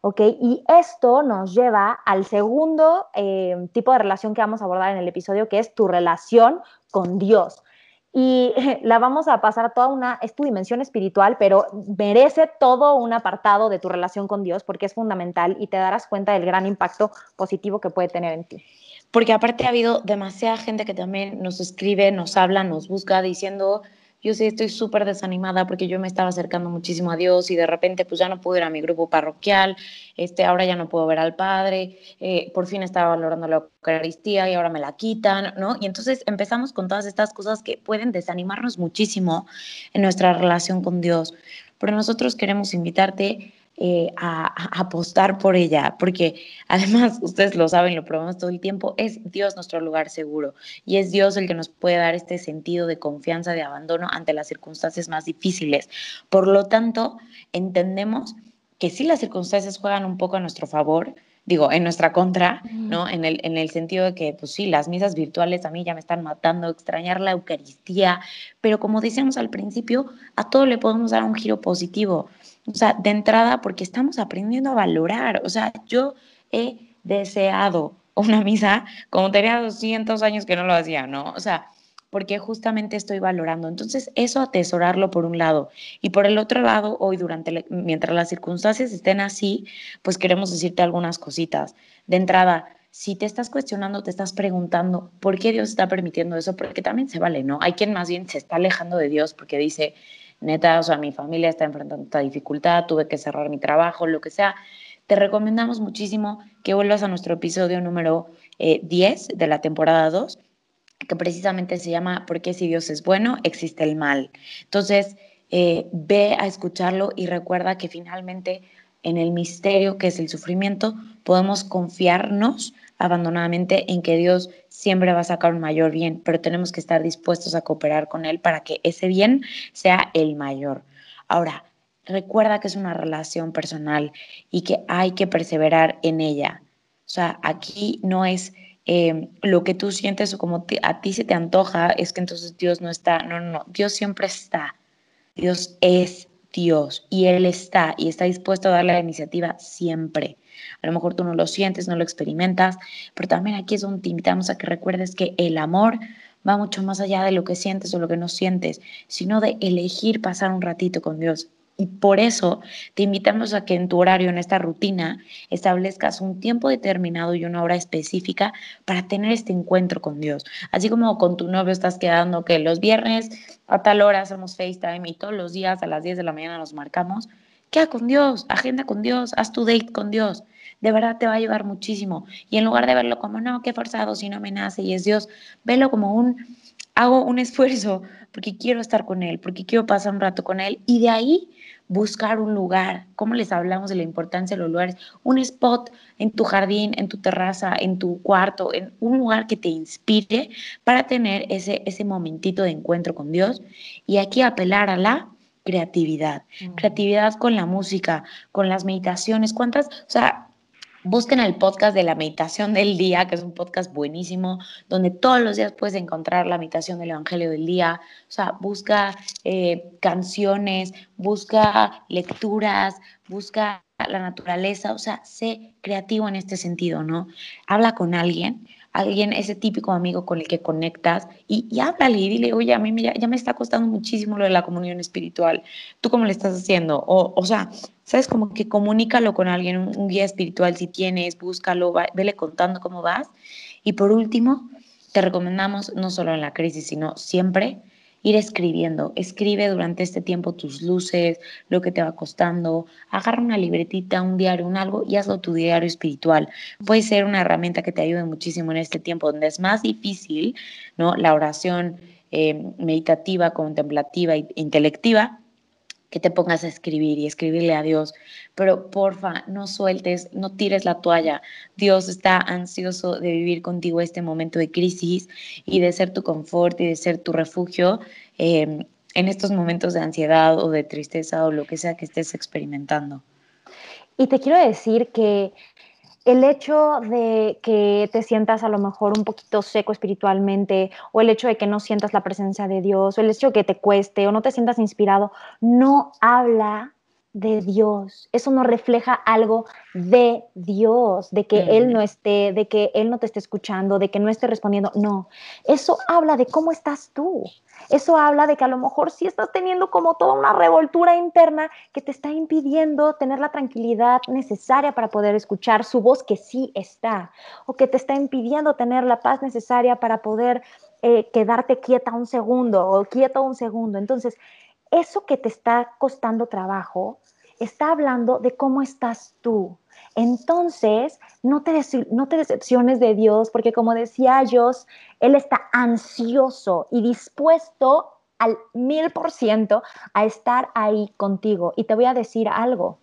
¿ok? 0.03 0.21
Y 0.21 0.65
esto 0.69 1.25
nos 1.25 1.55
lleva 1.55 1.99
al 2.07 2.25
segundo 2.25 3.09
eh, 3.15 3.69
tipo 3.73 3.93
de 3.93 3.99
relación 3.99 4.33
que 4.33 4.41
vamos 4.41 4.63
a 4.63 4.65
abordar 4.67 4.93
en 4.93 4.99
el 4.99 5.09
episodio, 5.09 5.49
que 5.49 5.59
es 5.59 5.75
tu 5.75 5.89
relación 5.89 6.61
con 6.93 7.19
Dios 7.19 7.65
y 8.13 8.53
la 8.83 8.99
vamos 8.99 9.29
a 9.29 9.41
pasar 9.41 9.73
toda 9.75 9.89
una, 9.89 10.19
es 10.23 10.35
tu 10.35 10.45
dimensión 10.45 10.81
espiritual, 10.81 11.37
pero 11.39 11.67
merece 11.97 12.51
todo 12.59 12.95
un 12.97 13.13
apartado 13.13 13.69
de 13.69 13.79
tu 13.79 13.89
relación 13.89 14.27
con 14.27 14.43
Dios 14.43 14.65
porque 14.65 14.87
es 14.87 14.95
fundamental 14.95 15.57
y 15.61 15.69
te 15.69 15.77
darás 15.77 16.07
cuenta 16.07 16.33
del 16.33 16.45
gran 16.45 16.67
impacto 16.67 17.11
positivo 17.37 17.81
que 17.81 17.91
puede 17.91 18.09
tener 18.09 18.33
en 18.33 18.45
ti. 18.45 18.65
Porque 19.11 19.33
aparte 19.33 19.67
ha 19.67 19.71
habido 19.71 20.01
demasiada 20.01 20.57
gente 20.57 20.85
que 20.85 20.95
también 20.95 21.43
nos 21.43 21.61
escribe, 21.61 22.13
nos 22.13 22.37
habla, 22.37 22.63
nos 22.63 22.89
busca 22.89 23.23
diciendo, 23.23 23.83
yo 24.23 24.35
sí 24.35 24.47
estoy 24.47 24.69
súper 24.69 25.05
desanimada 25.05 25.67
porque 25.67 25.89
yo 25.89 25.99
me 25.99 26.07
estaba 26.07 26.29
acercando 26.29 26.71
muchísimo 26.71 27.11
a 27.11 27.17
Dios 27.17 27.51
y 27.51 27.57
de 27.57 27.67
repente 27.67 28.05
pues 28.05 28.19
ya 28.19 28.29
no 28.29 28.41
puedo 28.41 28.59
ir 28.59 28.63
a 28.65 28.71
mi 28.71 28.81
grupo 28.81 29.09
parroquial, 29.09 29.77
este, 30.17 30.45
ahora 30.45 30.65
ya 30.65 30.77
no 30.77 30.89
puedo 30.89 31.07
ver 31.07 31.19
al 31.19 31.37
Padre, 31.37 31.99
eh, 32.21 32.51
por 32.53 32.67
fin 32.67 32.83
estaba 32.83 33.11
valorando 33.11 33.49
la 33.49 33.57
Eucaristía 33.57 34.51
y 34.51 34.55
ahora 34.55 34.69
me 34.69 34.81
la 34.81 34.97
quitan, 34.97 35.55
¿no? 35.59 35.77
Y 35.81 35.87
entonces 35.87 36.23
empezamos 36.27 36.73
con 36.73 36.89
todas 36.89 37.07
estas 37.07 37.33
cosas 37.33 37.63
que 37.63 37.79
pueden 37.79 38.13
desanimarnos 38.13 38.79
muchísimo 38.79 39.47
en 39.93 40.03
nuestra 40.03 40.33
relación 40.35 40.83
con 40.83 41.01
Dios. 41.01 41.35
Pero 41.79 41.95
nosotros 41.95 42.37
queremos 42.37 42.75
invitarte 42.75 43.55
eh, 43.77 44.13
a, 44.17 44.79
apostar 44.79 45.39
por 45.39 45.57
ella, 45.57 45.97
porque 45.99 46.43
además, 46.69 47.19
ustedes 47.23 47.55
lo 47.55 47.69
saben, 47.69 47.97
lo 47.97 48.05
probamos 48.05 48.37
todo 48.37 48.51
el 48.51 48.61
tiempo, 48.61 48.95
es 48.99 49.21
Dios 49.25 49.55
nuestro 49.55 49.81
lugar 49.81 50.11
seguro 50.11 50.55
y 50.85 50.99
es 50.99 51.11
Dios 51.11 51.37
el 51.37 51.47
que 51.47 51.55
nos 51.55 51.69
puede 51.69 51.97
dar 51.97 52.15
este 52.15 52.39
sentido 52.39 52.87
de 52.87 52.99
confianza, 52.99 53.53
de 53.53 53.63
abandono 53.63 54.09
ante 54.11 54.35
las 54.35 54.49
circunstancias 54.49 55.09
más 55.09 55.25
difíciles. 55.25 55.89
Por 56.29 56.47
lo 56.47 56.67
tanto, 56.67 57.19
entendemos 57.53 58.35
que 58.79 58.91
si 58.91 59.05
las 59.05 59.21
circunstancias 59.21 59.79
juegan 59.79 60.05
un 60.05 60.19
poco 60.19 60.37
a 60.37 60.41
nuestro 60.41 60.67
favor, 60.67 61.15
digo, 61.45 61.73
en 61.73 61.83
nuestra 61.83 62.13
contra, 62.13 62.63
¿no? 62.73 63.09
En 63.09 63.25
el, 63.25 63.41
en 63.43 63.57
el 63.57 63.71
sentido 63.71 64.05
de 64.05 64.15
que, 64.15 64.37
pues 64.39 64.53
sí, 64.53 64.67
las 64.67 64.89
misas 64.89 65.15
virtuales 65.15 65.65
a 65.65 65.71
mí 65.71 65.85
ya 65.85 65.95
me 65.95 66.01
están 66.01 66.23
matando, 66.23 66.69
extrañar 66.69 67.21
la 67.21 67.33
Eucaristía, 67.33 68.21
pero 68.61 68.79
como 68.79 69.01
decíamos 69.01 69.37
al 69.37 69.51
principio, 69.51 70.07
a 70.37 70.49
todo 70.49 70.67
le 70.67 70.79
podemos 70.79 71.11
dar 71.11 71.25
un 71.25 71.35
giro 71.35 71.61
positivo. 71.61 72.29
O 72.67 72.75
sea, 72.75 72.95
de 72.95 73.11
entrada, 73.11 73.61
porque 73.63 73.85
estamos 73.85 74.19
aprendiendo 74.19 74.71
a 74.71 74.75
valorar. 74.75 75.43
O 75.45 75.49
sea, 75.49 75.73
yo 75.87 76.15
he 76.53 76.95
deseado 77.03 77.95
una 78.15 78.43
misa 78.43 78.85
como 79.09 79.31
tenía 79.31 79.61
200 79.61 80.23
años 80.23 80.47
que 80.47 80.57
no 80.57 80.65
lo 80.65 80.75
hacía, 80.75 81.07
¿no? 81.07 81.33
O 81.33 81.41
sea, 81.41 81.67
porque 82.11 82.39
justamente 82.39 82.97
estoy 82.97 83.21
valorando. 83.21 83.69
Entonces, 83.69 84.11
eso 84.17 84.41
atesorarlo 84.41 85.11
por 85.11 85.25
un 85.25 85.39
lado. 85.39 85.71
Y 86.01 86.11
por 86.11 86.27
el 86.27 86.39
otro 86.39 86.61
lado, 86.61 86.97
hoy, 87.01 87.17
durante, 87.17 87.65
mientras 87.71 88.15
las 88.15 88.29
circunstancias 88.29 88.93
estén 88.93 89.21
así, 89.21 89.67
pues 90.03 90.19
queremos 90.19 90.51
decirte 90.51 90.83
algunas 90.83 91.19
cositas. 91.19 91.75
De 92.07 92.17
entrada, 92.17 92.67
si 92.91 93.15
te 93.15 93.25
estás 93.27 93.51
cuestionando, 93.51 94.03
te 94.03 94.11
estás 94.11 94.33
preguntando 94.33 95.13
por 95.21 95.39
qué 95.39 95.53
Dios 95.53 95.71
está 95.71 95.87
permitiendo 95.89 96.37
eso, 96.37 96.57
porque 96.57 96.83
también 96.83 97.09
se 97.09 97.21
vale, 97.21 97.45
¿no? 97.45 97.59
Hay 97.63 97.75
quien 97.75 97.93
más 97.93 98.09
bien 98.09 98.29
se 98.29 98.39
está 98.39 98.57
alejando 98.57 98.97
de 98.97 99.09
Dios 99.09 99.33
porque 99.33 99.59
dice, 99.59 99.95
neta, 100.41 100.79
o 100.81 100.83
sea, 100.83 100.99
mi 100.99 101.13
familia 101.13 101.49
está 101.49 101.65
enfrentando 101.65 102.05
esta 102.05 102.19
dificultad, 102.19 102.87
tuve 102.87 103.07
que 103.07 103.17
cerrar 103.19 103.49
mi 103.49 103.59
trabajo, 103.59 104.09
lo 104.09 104.21
que 104.21 104.31
sea. 104.31 104.57
Te 105.07 105.15
recomendamos 105.15 105.81
muchísimo 105.81 106.41
que 106.65 106.75
vuelvas 106.75 107.03
a 107.05 107.09
nuestro 107.09 107.35
episodio 107.35 107.81
número 107.81 108.31
10 108.59 108.91
eh, 108.91 109.33
de 109.37 109.47
la 109.47 109.61
temporada 109.61 110.11
2, 110.11 110.39
que 111.07 111.17
precisamente 111.17 111.79
se 111.79 111.91
llama 111.91 112.25
¿Por 112.27 112.41
qué 112.41 112.55
si 112.55 112.69
Dios 112.69 112.91
es 112.91 113.03
bueno, 113.03 113.39
existe 113.45 113.85
el 113.85 113.97
mal? 113.97 114.31
Entonces, 114.65 115.17
eh, 115.51 115.87
ve 115.93 116.37
a 116.39 116.47
escucharlo 116.47 117.11
y 117.17 117.27
recuerda 117.27 117.77
que 117.79 117.89
finalmente 117.89 118.63
en 119.03 119.17
el 119.17 119.31
misterio 119.33 119.99
que 119.99 120.09
es 120.09 120.19
el 120.19 120.29
sufrimiento, 120.29 120.95
podemos 121.25 121.65
confiarnos 121.65 122.75
abandonadamente 122.99 123.91
en 123.91 124.03
que 124.03 124.17
Dios 124.17 124.51
siempre 124.69 125.13
va 125.13 125.21
a 125.21 125.25
sacar 125.25 125.55
un 125.55 125.61
mayor 125.61 125.91
bien, 125.91 126.21
pero 126.23 126.41
tenemos 126.41 126.71
que 126.71 126.81
estar 126.81 127.03
dispuestos 127.03 127.55
a 127.55 127.63
cooperar 127.63 128.09
con 128.09 128.27
Él 128.27 128.41
para 128.41 128.63
que 128.63 128.81
ese 128.83 129.09
bien 129.09 129.43
sea 129.73 130.11
el 130.13 130.37
mayor. 130.37 130.83
Ahora, 131.29 131.65
recuerda 132.05 132.61
que 132.61 132.69
es 132.69 132.77
una 132.77 132.93
relación 132.93 133.53
personal 133.53 134.13
y 134.51 134.63
que 134.63 134.85
hay 134.89 135.13
que 135.13 135.27
perseverar 135.27 135.99
en 136.03 136.21
ella. 136.21 136.63
O 137.07 137.13
sea, 137.13 137.41
aquí 137.43 138.01
no 138.03 138.25
es 138.25 138.53
eh, 138.87 139.29
lo 139.43 139.65
que 139.65 139.75
tú 139.75 139.93
sientes 139.93 140.35
o 140.35 140.39
como 140.39 140.67
a 140.83 141.01
ti 141.01 141.13
se 141.13 141.25
te 141.25 141.35
antoja, 141.35 141.91
es 141.91 142.13
que 142.13 142.21
entonces 142.21 142.57
Dios 142.57 142.81
no 142.81 142.91
está. 142.91 143.19
No, 143.21 143.41
no, 143.41 143.53
no. 143.53 143.65
Dios 143.69 143.93
siempre 143.93 144.27
está. 144.27 144.75
Dios 145.37 145.77
es 145.81 146.29
Dios 146.53 147.07
y 147.11 147.27
Él 147.27 147.47
está 147.47 147.95
y 147.97 148.09
está 148.09 148.25
dispuesto 148.25 148.69
a 148.69 148.73
darle 148.73 148.93
la 148.93 149.01
iniciativa 149.01 149.59
siempre. 149.59 150.37
A 150.83 150.87
lo 150.87 150.93
mejor 150.93 151.15
tú 151.15 151.25
no 151.25 151.35
lo 151.35 151.47
sientes, 151.47 151.89
no 151.89 151.97
lo 151.97 152.03
experimentas, 152.03 152.77
pero 153.15 153.29
también 153.29 153.57
aquí 153.57 153.77
es 153.77 153.83
donde 153.83 154.03
te 154.03 154.09
invitamos 154.09 154.51
a 154.51 154.59
que 154.59 154.67
recuerdes 154.67 155.15
que 155.15 155.35
el 155.39 155.59
amor 155.59 155.99
va 156.47 156.57
mucho 156.57 156.83
más 156.83 157.01
allá 157.01 157.23
de 157.25 157.33
lo 157.33 157.45
que 157.45 157.55
sientes 157.55 157.95
o 157.95 157.99
lo 157.99 158.09
que 158.09 158.17
no 158.17 158.29
sientes, 158.29 158.81
sino 159.07 159.41
de 159.41 159.57
elegir 159.61 160.21
pasar 160.21 160.53
un 160.53 160.63
ratito 160.63 161.03
con 161.03 161.21
Dios. 161.21 161.49
Y 161.81 161.87
por 161.87 162.21
eso 162.21 162.61
te 162.93 163.05
invitamos 163.05 163.55
a 163.55 163.65
que 163.65 163.75
en 163.75 163.89
tu 163.89 163.99
horario, 163.99 164.29
en 164.29 164.37
esta 164.37 164.59
rutina, 164.59 165.19
establezcas 165.49 166.21
un 166.21 166.39
tiempo 166.39 166.69
determinado 166.69 167.35
y 167.35 167.47
una 167.47 167.63
hora 167.63 167.75
específica 167.75 168.53
para 168.85 169.09
tener 169.09 169.33
este 169.33 169.55
encuentro 169.55 170.03
con 170.03 170.21
Dios. 170.21 170.45
Así 170.73 170.91
como 170.91 171.17
con 171.17 171.39
tu 171.39 171.49
novio 171.49 171.73
estás 171.73 171.97
quedando 171.97 172.45
que 172.45 172.59
los 172.59 172.81
viernes 172.81 173.31
a 173.67 173.83
tal 173.83 174.03
hora 174.03 174.21
hacemos 174.21 174.59
FaceTime 174.59 175.09
y 175.09 175.15
todos 175.15 175.33
los 175.33 175.55
días 175.55 175.83
a 175.83 175.87
las 175.87 176.03
10 176.03 176.19
de 176.19 176.23
la 176.23 176.35
mañana 176.35 176.59
nos 176.59 176.75
marcamos, 176.75 177.31
queda 177.71 177.87
con 177.87 178.07
Dios, 178.07 178.45
agenda 178.51 178.85
con 178.85 179.01
Dios, 179.01 179.33
haz 179.39 179.51
tu 179.51 179.65
date 179.65 179.91
con 179.91 180.11
Dios. 180.11 180.45
De 180.83 180.93
verdad 180.93 181.17
te 181.17 181.25
va 181.25 181.33
a 181.33 181.37
ayudar 181.37 181.65
muchísimo. 181.65 182.27
Y 182.51 182.59
en 182.59 182.67
lugar 182.67 182.87
de 182.87 182.95
verlo 182.95 183.19
como, 183.19 183.41
no, 183.41 183.63
qué 183.63 183.73
forzado, 183.73 184.17
si 184.17 184.29
no 184.29 184.39
me 184.39 184.51
nace 184.51 184.83
y 184.83 184.93
es 184.93 185.05
Dios, 185.05 185.31
velo 185.65 185.91
como 185.91 186.15
un, 186.15 186.59
hago 186.95 187.25
un 187.25 187.39
esfuerzo 187.47 188.03
porque 188.33 188.57
quiero 188.57 188.81
estar 188.81 189.07
con 189.07 189.23
Él, 189.23 189.39
porque 189.39 189.65
quiero 189.65 189.87
pasar 189.87 190.15
un 190.15 190.21
rato 190.21 190.45
con 190.45 190.61
Él. 190.61 190.81
Y 190.87 191.01
de 191.01 191.09
ahí 191.09 191.49
buscar 191.91 192.39
un 192.39 192.55
lugar, 192.55 193.07
como 193.17 193.35
les 193.35 193.51
hablamos 193.51 193.91
de 193.91 193.97
la 193.97 194.05
importancia 194.05 194.57
de 194.57 194.63
los 194.63 194.71
lugares, 194.71 194.97
un 195.25 195.39
spot 195.39 195.91
en 196.19 196.31
tu 196.31 196.45
jardín, 196.45 196.93
en 196.97 197.09
tu 197.09 197.19
terraza, 197.19 197.75
en 197.77 197.99
tu 197.99 198.23
cuarto, 198.23 198.73
en 198.73 198.93
un 199.01 199.19
lugar 199.19 199.49
que 199.49 199.57
te 199.57 199.69
inspire 199.69 200.51
para 200.85 201.09
tener 201.09 201.47
ese, 201.49 201.83
ese 201.87 202.05
momentito 202.05 202.63
de 202.63 202.71
encuentro 202.71 203.17
con 203.17 203.33
Dios. 203.33 203.61
Y 204.07 204.19
aquí 204.19 204.41
apelar 204.41 204.89
a 204.89 204.97
la 204.97 205.31
creatividad, 205.65 206.45
mm. 206.61 206.75
creatividad 206.77 207.35
con 207.35 207.57
la 207.57 207.67
música, 207.67 208.23
con 208.53 208.69
las 208.69 208.85
meditaciones, 208.85 209.53
cuántas, 209.53 209.89
o 209.89 209.91
sea, 210.07 210.47
Busquen 211.03 211.41
el 211.41 211.57
podcast 211.57 211.95
de 211.95 212.03
la 212.03 212.15
meditación 212.15 212.75
del 212.75 212.99
día, 212.99 213.27
que 213.27 213.35
es 213.35 213.43
un 213.43 213.55
podcast 213.55 213.91
buenísimo, 213.95 214.59
donde 214.91 215.11
todos 215.11 215.41
los 215.41 215.57
días 215.57 215.73
puedes 215.73 215.95
encontrar 215.95 216.47
la 216.47 216.59
meditación 216.59 216.99
del 216.99 217.13
Evangelio 217.13 217.51
del 217.51 217.65
día. 217.65 218.03
O 218.29 218.31
sea, 218.31 218.53
busca 218.61 219.17
eh, 219.45 219.97
canciones, 220.01 220.93
busca 221.17 222.05
lecturas, 222.11 222.97
busca 223.29 223.83
la 224.09 224.19
naturaleza, 224.19 224.93
o 224.93 224.99
sea, 224.99 225.25
sé 225.25 225.75
creativo 225.81 226.29
en 226.29 226.37
este 226.37 226.59
sentido, 226.59 227.03
¿no? 227.03 227.29
Habla 227.67 227.95
con 227.95 228.15
alguien, 228.15 228.67
alguien, 228.93 229.33
ese 229.33 229.55
típico 229.55 229.93
amigo 229.93 230.27
con 230.27 230.39
el 230.39 230.49
que 230.49 230.61
conectas 230.61 231.29
y, 231.47 231.67
y 231.71 231.81
háblale 231.81 232.19
y 232.19 232.29
dile, 232.29 232.53
oye, 232.53 232.75
a 232.75 232.79
mí 232.79 232.95
ya, 233.01 233.15
ya, 233.15 233.29
me 233.29 233.37
está 233.37 233.55
costando 233.55 233.89
muchísimo 233.89 234.37
lo 234.37 234.45
de 234.45 234.51
la 234.51 234.63
comunión 234.63 235.01
espiritual, 235.01 235.63
¿tú 236.01 236.11
cómo 236.11 236.25
le 236.25 236.33
estás 236.33 236.57
haciendo? 236.57 236.99
O, 237.07 237.33
o 237.37 237.47
sea, 237.47 237.71
¿sabes? 238.05 238.27
Como 238.27 238.53
que 238.53 238.69
comunícalo 238.69 239.35
con 239.35 239.49
alguien, 239.49 239.79
un, 239.79 240.09
guía 240.09 240.25
espiritual 240.25 240.77
si 240.77 240.87
tienes, 240.89 241.39
búscalo, 241.39 241.93
vele 242.15 242.35
contando 242.35 242.81
cómo 242.81 243.03
vas. 243.03 243.29
Y 243.85 243.93
por 243.93 244.11
último, 244.13 244.69
te 245.13 245.21
recomendamos, 245.21 245.93
no 245.95 246.11
solo 246.11 246.35
en 246.35 246.41
la 246.41 246.53
crisis, 246.53 246.89
sino 246.89 247.17
siempre, 247.17 247.81
ir 248.23 248.37
escribiendo. 248.37 249.13
Escribe 249.17 249.69
durante 249.69 250.03
este 250.03 250.21
tiempo 250.21 250.55
tus 250.55 250.83
luces, 250.83 251.39
lo 251.69 251.81
que 251.81 251.93
te 251.93 252.03
va 252.03 252.13
costando. 252.15 252.87
Agarra 253.11 253.43
una 253.43 253.59
libretita, 253.59 254.23
un 254.23 254.37
diario, 254.37 254.67
un 254.67 254.77
algo 254.77 255.05
y 255.07 255.17
hazlo 255.17 255.41
tu 255.41 255.53
diario 255.55 255.87
espiritual. 255.87 256.49
Puede 256.85 257.03
ser 257.03 257.25
una 257.25 257.41
herramienta 257.41 257.83
que 257.83 257.93
te 257.93 258.03
ayude 258.03 258.25
muchísimo 258.25 258.71
en 258.73 258.79
este 258.79 258.99
tiempo 258.99 259.31
donde 259.31 259.47
es 259.47 259.61
más 259.61 259.83
difícil, 259.83 260.55
¿no? 260.97 261.17
La 261.17 261.35
oración 261.35 261.97
eh, 262.31 262.55
meditativa, 262.79 263.51
contemplativa 263.51 264.37
e 264.37 264.47
intelectiva 264.55 265.41
que 266.11 266.21
te 266.21 266.31
pongas 266.31 266.65
a 266.65 266.69
escribir 266.69 267.19
y 267.19 267.27
escribirle 267.27 267.75
a 267.75 267.83
Dios, 267.83 268.15
pero 268.55 268.91
porfa, 268.91 269.45
no 269.47 269.67
sueltes, 269.67 270.29
no 270.33 270.51
tires 270.51 270.85
la 270.85 271.01
toalla. 271.01 271.41
Dios 271.77 272.09
está 272.09 272.37
ansioso 272.37 273.19
de 273.19 273.31
vivir 273.33 273.63
contigo 273.63 274.01
este 274.01 274.21
momento 274.21 274.59
de 274.59 274.71
crisis 274.71 275.29
y 275.65 275.81
de 275.81 275.93
ser 275.93 276.13
tu 276.13 276.23
confort 276.23 276.81
y 276.81 276.87
de 276.87 276.97
ser 276.97 277.19
tu 277.19 277.33
refugio 277.33 278.01
em, 278.39 278.85
en 279.15 279.29
estos 279.29 279.51
momentos 279.53 279.95
de 279.95 280.01
ansiedad 280.01 280.59
o 280.59 280.71
de 280.71 280.85
tristeza 280.85 281.45
o 281.45 281.53
lo 281.53 281.65
que 281.65 281.77
sea 281.77 281.97
que 281.97 282.05
estés 282.05 282.35
experimentando. 282.35 283.23
Y 284.17 284.27
te 284.27 284.39
quiero 284.39 284.59
decir 284.59 285.09
que 285.15 285.53
el 286.25 286.45
hecho 286.45 287.01
de 287.01 287.59
que 287.63 288.09
te 288.13 288.23
sientas 288.23 288.63
a 288.63 288.69
lo 288.69 288.79
mejor 288.79 289.17
un 289.17 289.25
poquito 289.25 289.63
seco 289.63 289.93
espiritualmente, 289.93 290.91
o 291.13 291.21
el 291.21 291.31
hecho 291.31 291.49
de 291.49 291.57
que 291.57 291.67
no 291.67 291.81
sientas 291.81 292.13
la 292.13 292.23
presencia 292.23 292.69
de 292.69 292.81
Dios, 292.81 293.17
o 293.17 293.21
el 293.21 293.31
hecho 293.31 293.49
de 293.49 293.53
que 293.53 293.65
te 293.65 293.79
cueste 293.79 294.27
o 294.27 294.33
no 294.33 294.43
te 294.43 294.51
sientas 294.53 294.79
inspirado, 294.79 295.33
no 295.61 296.13
habla 296.21 296.95
de 297.33 297.61
Dios. 297.61 298.29
Eso 298.33 298.51
no 298.51 298.65
refleja 298.65 299.15
algo 299.15 299.67
de 299.95 300.45
Dios, 300.55 301.31
de 301.31 301.47
que 301.47 301.77
Él 301.77 301.93
no 301.93 302.01
esté, 302.01 302.53
de 302.53 302.67
que 302.67 302.91
Él 302.95 303.09
no 303.09 303.19
te 303.19 303.27
esté 303.27 303.39
escuchando, 303.39 303.99
de 303.99 304.11
que 304.11 304.19
no 304.19 304.29
esté 304.29 304.47
respondiendo. 304.47 304.91
No, 304.95 305.29
eso 305.65 305.99
habla 306.09 306.37
de 306.37 306.47
cómo 306.47 306.73
estás 306.73 307.11
tú. 307.13 307.45
Eso 307.89 308.17
habla 308.17 308.47
de 308.47 308.57
que 308.57 308.65
a 308.65 308.69
lo 308.69 308.79
mejor 308.79 309.11
sí 309.11 309.27
estás 309.27 309.51
teniendo 309.53 309.91
como 309.91 310.15
toda 310.15 310.35
una 310.35 310.53
revoltura 310.53 311.17
interna 311.17 311.71
que 311.93 312.01
te 312.01 312.11
está 312.11 312.31
impidiendo 312.31 313.15
tener 313.15 313.39
la 313.39 313.51
tranquilidad 313.51 314.21
necesaria 314.29 314.93
para 314.93 315.09
poder 315.09 315.35
escuchar 315.35 315.85
su 315.85 316.01
voz 316.01 316.23
que 316.23 316.37
sí 316.37 316.73
está, 316.75 317.33
o 317.67 317.75
que 317.75 317.87
te 317.87 317.97
está 317.97 318.15
impidiendo 318.15 318.75
tener 318.75 319.05
la 319.05 319.21
paz 319.21 319.41
necesaria 319.41 319.97
para 319.97 320.19
poder 320.19 320.63
eh, 321.03 321.31
quedarte 321.33 321.81
quieta 321.81 322.13
un 322.13 322.27
segundo 322.27 322.87
o 322.87 323.05
quieto 323.05 323.41
un 323.43 323.55
segundo. 323.55 323.99
Entonces, 323.99 324.37
eso 324.91 325.25
que 325.25 325.37
te 325.37 325.49
está 325.49 325.93
costando 325.99 326.47
trabajo 326.47 327.19
está 327.59 327.93
hablando 327.93 328.39
de 328.39 328.57
cómo 328.57 328.83
estás 328.83 329.35
tú. 329.41 329.77
Entonces, 330.17 331.21
no 331.43 331.63
te, 331.63 331.81
no 332.11 332.27
te 332.27 332.37
decepciones 332.37 332.99
de 333.01 333.15
Dios, 333.15 333.51
porque 333.51 333.73
como 333.73 333.95
decía 333.95 334.43
Dios, 334.49 334.87
Él 335.21 335.35
está 335.35 335.69
ansioso 335.73 336.89
y 336.91 337.03
dispuesto 337.03 338.11
al 338.39 338.57
mil 338.73 339.11
por 339.11 339.31
ciento 339.31 339.83
a 340.15 340.25
estar 340.25 340.71
ahí 340.75 341.13
contigo. 341.17 341.75
Y 341.77 341.85
te 341.85 341.95
voy 341.95 342.07
a 342.07 342.15
decir 342.15 342.49
algo, 342.49 342.99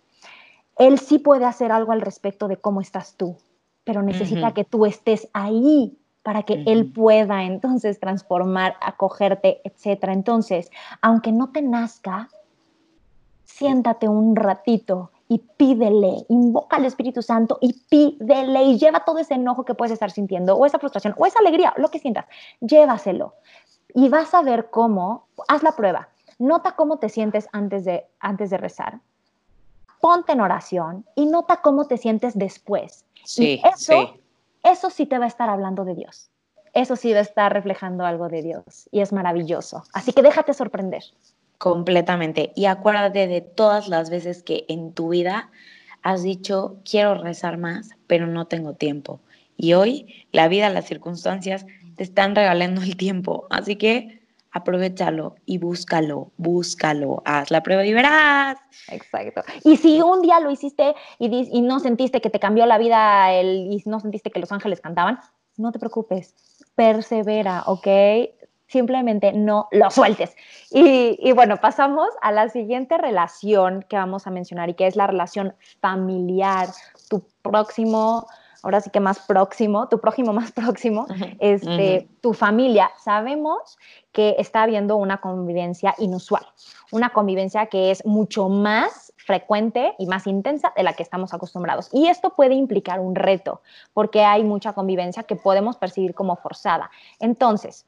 Él 0.76 0.98
sí 0.98 1.18
puede 1.18 1.44
hacer 1.44 1.72
algo 1.72 1.92
al 1.92 2.00
respecto 2.00 2.48
de 2.48 2.56
cómo 2.56 2.80
estás 2.80 3.14
tú, 3.16 3.36
pero 3.84 4.02
necesita 4.02 4.52
que 4.52 4.64
tú 4.64 4.84
estés 4.84 5.28
ahí 5.32 5.97
para 6.22 6.42
que 6.42 6.62
Él 6.66 6.92
pueda 6.92 7.44
entonces 7.44 8.00
transformar, 8.00 8.76
acogerte, 8.80 9.60
etc. 9.64 10.04
Entonces, 10.08 10.70
aunque 11.00 11.32
no 11.32 11.50
te 11.50 11.62
nazca, 11.62 12.28
siéntate 13.44 14.08
un 14.08 14.36
ratito 14.36 15.10
y 15.28 15.38
pídele, 15.38 16.24
invoca 16.28 16.76
al 16.76 16.84
Espíritu 16.84 17.22
Santo 17.22 17.58
y 17.60 17.72
pídele 17.88 18.62
y 18.62 18.78
lleva 18.78 19.04
todo 19.04 19.18
ese 19.18 19.34
enojo 19.34 19.64
que 19.64 19.74
puedes 19.74 19.92
estar 19.92 20.10
sintiendo 20.10 20.54
o 20.56 20.66
esa 20.66 20.78
frustración 20.78 21.14
o 21.16 21.26
esa 21.26 21.38
alegría, 21.38 21.74
lo 21.76 21.88
que 21.88 21.98
sientas, 21.98 22.26
llévaselo. 22.60 23.34
Y 23.94 24.08
vas 24.08 24.34
a 24.34 24.42
ver 24.42 24.70
cómo, 24.70 25.28
haz 25.48 25.62
la 25.62 25.72
prueba, 25.72 26.08
nota 26.38 26.76
cómo 26.76 26.98
te 26.98 27.08
sientes 27.08 27.48
antes 27.52 27.84
de, 27.84 28.06
antes 28.20 28.50
de 28.50 28.58
rezar, 28.58 29.00
ponte 30.00 30.32
en 30.32 30.40
oración 30.40 31.04
y 31.14 31.26
nota 31.26 31.62
cómo 31.62 31.86
te 31.86 31.96
sientes 31.96 32.36
después. 32.38 33.04
Sí, 33.24 33.60
eso, 33.64 33.92
sí 33.92 34.20
eso 34.72 34.90
sí 34.90 35.06
te 35.06 35.18
va 35.18 35.24
a 35.24 35.28
estar 35.28 35.48
hablando 35.50 35.84
de 35.84 35.94
Dios. 35.94 36.30
Eso 36.74 36.96
sí 36.96 37.12
va 37.12 37.18
a 37.18 37.22
estar 37.22 37.52
reflejando 37.52 38.04
algo 38.04 38.28
de 38.28 38.42
Dios 38.42 38.88
y 38.90 39.00
es 39.00 39.12
maravilloso. 39.12 39.82
Así 39.92 40.12
que 40.12 40.22
déjate 40.22 40.52
sorprender. 40.54 41.02
Completamente. 41.58 42.52
Y 42.54 42.66
acuérdate 42.66 43.26
de 43.26 43.40
todas 43.40 43.88
las 43.88 44.10
veces 44.10 44.42
que 44.42 44.64
en 44.68 44.92
tu 44.92 45.08
vida 45.08 45.50
has 46.02 46.22
dicho, 46.22 46.76
quiero 46.88 47.14
rezar 47.14 47.58
más, 47.58 47.90
pero 48.06 48.26
no 48.26 48.46
tengo 48.46 48.74
tiempo. 48.74 49.20
Y 49.56 49.72
hoy 49.72 50.26
la 50.30 50.46
vida, 50.48 50.70
las 50.70 50.86
circunstancias 50.86 51.66
te 51.96 52.04
están 52.04 52.36
regalando 52.36 52.82
el 52.82 52.96
tiempo. 52.96 53.46
Así 53.50 53.76
que 53.76 54.17
aprovechalo 54.52 55.36
y 55.44 55.58
búscalo, 55.58 56.32
búscalo, 56.36 57.22
haz 57.24 57.50
la 57.50 57.62
prueba 57.62 57.84
y 57.84 57.92
verás. 57.92 58.58
Exacto. 58.88 59.42
Y 59.64 59.76
si 59.76 60.00
un 60.00 60.22
día 60.22 60.40
lo 60.40 60.50
hiciste 60.50 60.94
y, 61.18 61.60
no 61.62 61.80
sentiste 61.80 62.20
que 62.20 62.30
te 62.30 62.40
cambió 62.40 62.66
la 62.66 62.78
vida 62.78 63.32
el, 63.32 63.72
y 63.72 63.82
no 63.86 64.00
sentiste 64.00 64.30
que 64.30 64.40
los 64.40 64.52
ángeles 64.52 64.80
cantaban, 64.80 65.18
no 65.56 65.72
te 65.72 65.78
preocupes, 65.78 66.34
persevera, 66.74 67.64
¿ok? 67.66 67.88
Simplemente 68.66 69.32
no 69.32 69.68
lo 69.72 69.90
sueltes. 69.90 70.36
Y, 70.70 71.18
y 71.20 71.32
bueno, 71.32 71.56
pasamos 71.58 72.08
a 72.22 72.32
la 72.32 72.48
siguiente 72.48 72.98
relación 72.98 73.84
que 73.88 73.96
vamos 73.96 74.26
a 74.26 74.30
mencionar 74.30 74.68
y 74.70 74.74
que 74.74 74.86
es 74.86 74.96
la 74.96 75.06
relación 75.06 75.54
familiar, 75.80 76.68
tu 77.08 77.22
próximo 77.42 78.26
ahora 78.62 78.80
sí 78.80 78.90
que 78.90 79.00
más 79.00 79.20
próximo, 79.20 79.88
tu 79.88 80.00
prójimo 80.00 80.32
más 80.32 80.52
próximo, 80.52 81.06
este, 81.38 82.08
tu 82.20 82.34
familia, 82.34 82.90
sabemos 82.98 83.78
que 84.12 84.36
está 84.38 84.62
habiendo 84.62 84.96
una 84.96 85.18
convivencia 85.18 85.94
inusual, 85.98 86.46
una 86.90 87.10
convivencia 87.10 87.66
que 87.66 87.90
es 87.90 88.04
mucho 88.04 88.48
más 88.48 89.12
frecuente 89.16 89.94
y 89.98 90.06
más 90.06 90.26
intensa 90.26 90.72
de 90.76 90.82
la 90.82 90.94
que 90.94 91.02
estamos 91.02 91.34
acostumbrados. 91.34 91.90
Y 91.92 92.08
esto 92.08 92.30
puede 92.30 92.54
implicar 92.54 92.98
un 93.00 93.14
reto, 93.14 93.60
porque 93.92 94.24
hay 94.24 94.42
mucha 94.42 94.72
convivencia 94.72 95.22
que 95.22 95.36
podemos 95.36 95.76
percibir 95.76 96.14
como 96.14 96.36
forzada. 96.36 96.90
Entonces, 97.20 97.86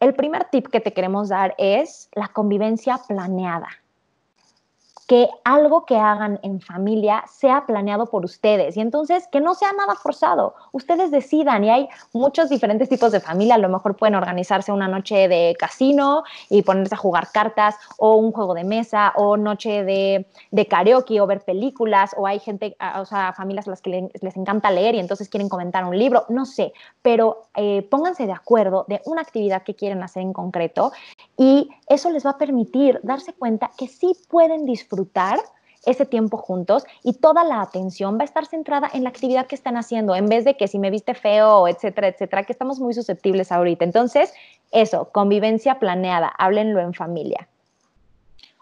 el 0.00 0.14
primer 0.14 0.44
tip 0.44 0.68
que 0.68 0.80
te 0.80 0.92
queremos 0.92 1.28
dar 1.28 1.54
es 1.58 2.08
la 2.14 2.28
convivencia 2.28 3.00
planeada 3.08 3.68
que 5.08 5.26
algo 5.42 5.86
que 5.86 5.96
hagan 5.96 6.38
en 6.42 6.60
familia 6.60 7.24
sea 7.26 7.64
planeado 7.64 8.10
por 8.10 8.26
ustedes 8.26 8.76
y 8.76 8.82
entonces 8.82 9.26
que 9.32 9.40
no 9.40 9.54
sea 9.54 9.72
nada 9.72 9.94
forzado. 9.94 10.54
Ustedes 10.72 11.10
decidan 11.10 11.64
y 11.64 11.70
hay 11.70 11.88
muchos 12.12 12.50
diferentes 12.50 12.90
tipos 12.90 13.10
de 13.10 13.20
familia. 13.20 13.54
A 13.54 13.58
lo 13.58 13.70
mejor 13.70 13.96
pueden 13.96 14.16
organizarse 14.16 14.70
una 14.70 14.86
noche 14.86 15.26
de 15.26 15.56
casino 15.58 16.24
y 16.50 16.60
ponerse 16.60 16.94
a 16.94 16.98
jugar 16.98 17.32
cartas 17.32 17.76
o 17.96 18.16
un 18.16 18.32
juego 18.32 18.52
de 18.52 18.64
mesa 18.64 19.14
o 19.16 19.38
noche 19.38 19.82
de, 19.82 20.26
de 20.50 20.66
karaoke 20.66 21.22
o 21.22 21.26
ver 21.26 21.40
películas 21.40 22.14
o 22.18 22.26
hay 22.26 22.38
gente, 22.38 22.76
o 22.98 23.06
sea, 23.06 23.32
familias 23.32 23.66
a 23.66 23.70
las 23.70 23.80
que 23.80 24.10
les, 24.20 24.36
encanta 24.36 24.70
leer 24.70 24.94
y 24.94 25.00
entonces 25.00 25.30
quieren 25.30 25.48
comentar 25.48 25.86
un 25.86 25.98
libro. 25.98 26.26
No 26.28 26.44
sé, 26.44 26.74
pero 27.00 27.46
eh, 27.56 27.80
pónganse 27.90 28.26
de 28.26 28.32
acuerdo 28.32 28.84
de 28.88 29.00
una 29.06 29.22
actividad 29.22 29.62
que 29.62 29.74
quieren 29.74 30.02
hacer 30.02 30.22
en 30.22 30.34
concreto 30.34 30.92
y 31.38 31.70
eso 31.88 32.10
les 32.10 32.26
va 32.26 32.32
a 32.32 32.38
permitir 32.38 33.00
darse 33.02 33.32
cuenta 33.32 33.70
que 33.78 33.88
sí 33.88 34.12
pueden 34.28 34.66
disfrutar 34.66 34.97
ese 35.86 36.06
tiempo 36.06 36.36
juntos 36.36 36.84
y 37.02 37.14
toda 37.14 37.44
la 37.44 37.60
atención 37.60 38.18
va 38.18 38.22
a 38.22 38.24
estar 38.24 38.46
centrada 38.46 38.90
en 38.92 39.04
la 39.04 39.10
actividad 39.10 39.46
que 39.46 39.54
están 39.54 39.76
haciendo, 39.76 40.14
en 40.14 40.26
vez 40.26 40.44
de 40.44 40.56
que 40.56 40.68
si 40.68 40.78
me 40.78 40.90
viste 40.90 41.14
feo, 41.14 41.68
etcétera, 41.68 42.08
etcétera, 42.08 42.44
que 42.44 42.52
estamos 42.52 42.78
muy 42.80 42.94
susceptibles 42.94 43.52
ahorita. 43.52 43.84
Entonces, 43.84 44.32
eso, 44.70 45.10
convivencia 45.12 45.78
planeada, 45.78 46.28
háblenlo 46.28 46.80
en 46.80 46.94
familia. 46.94 47.48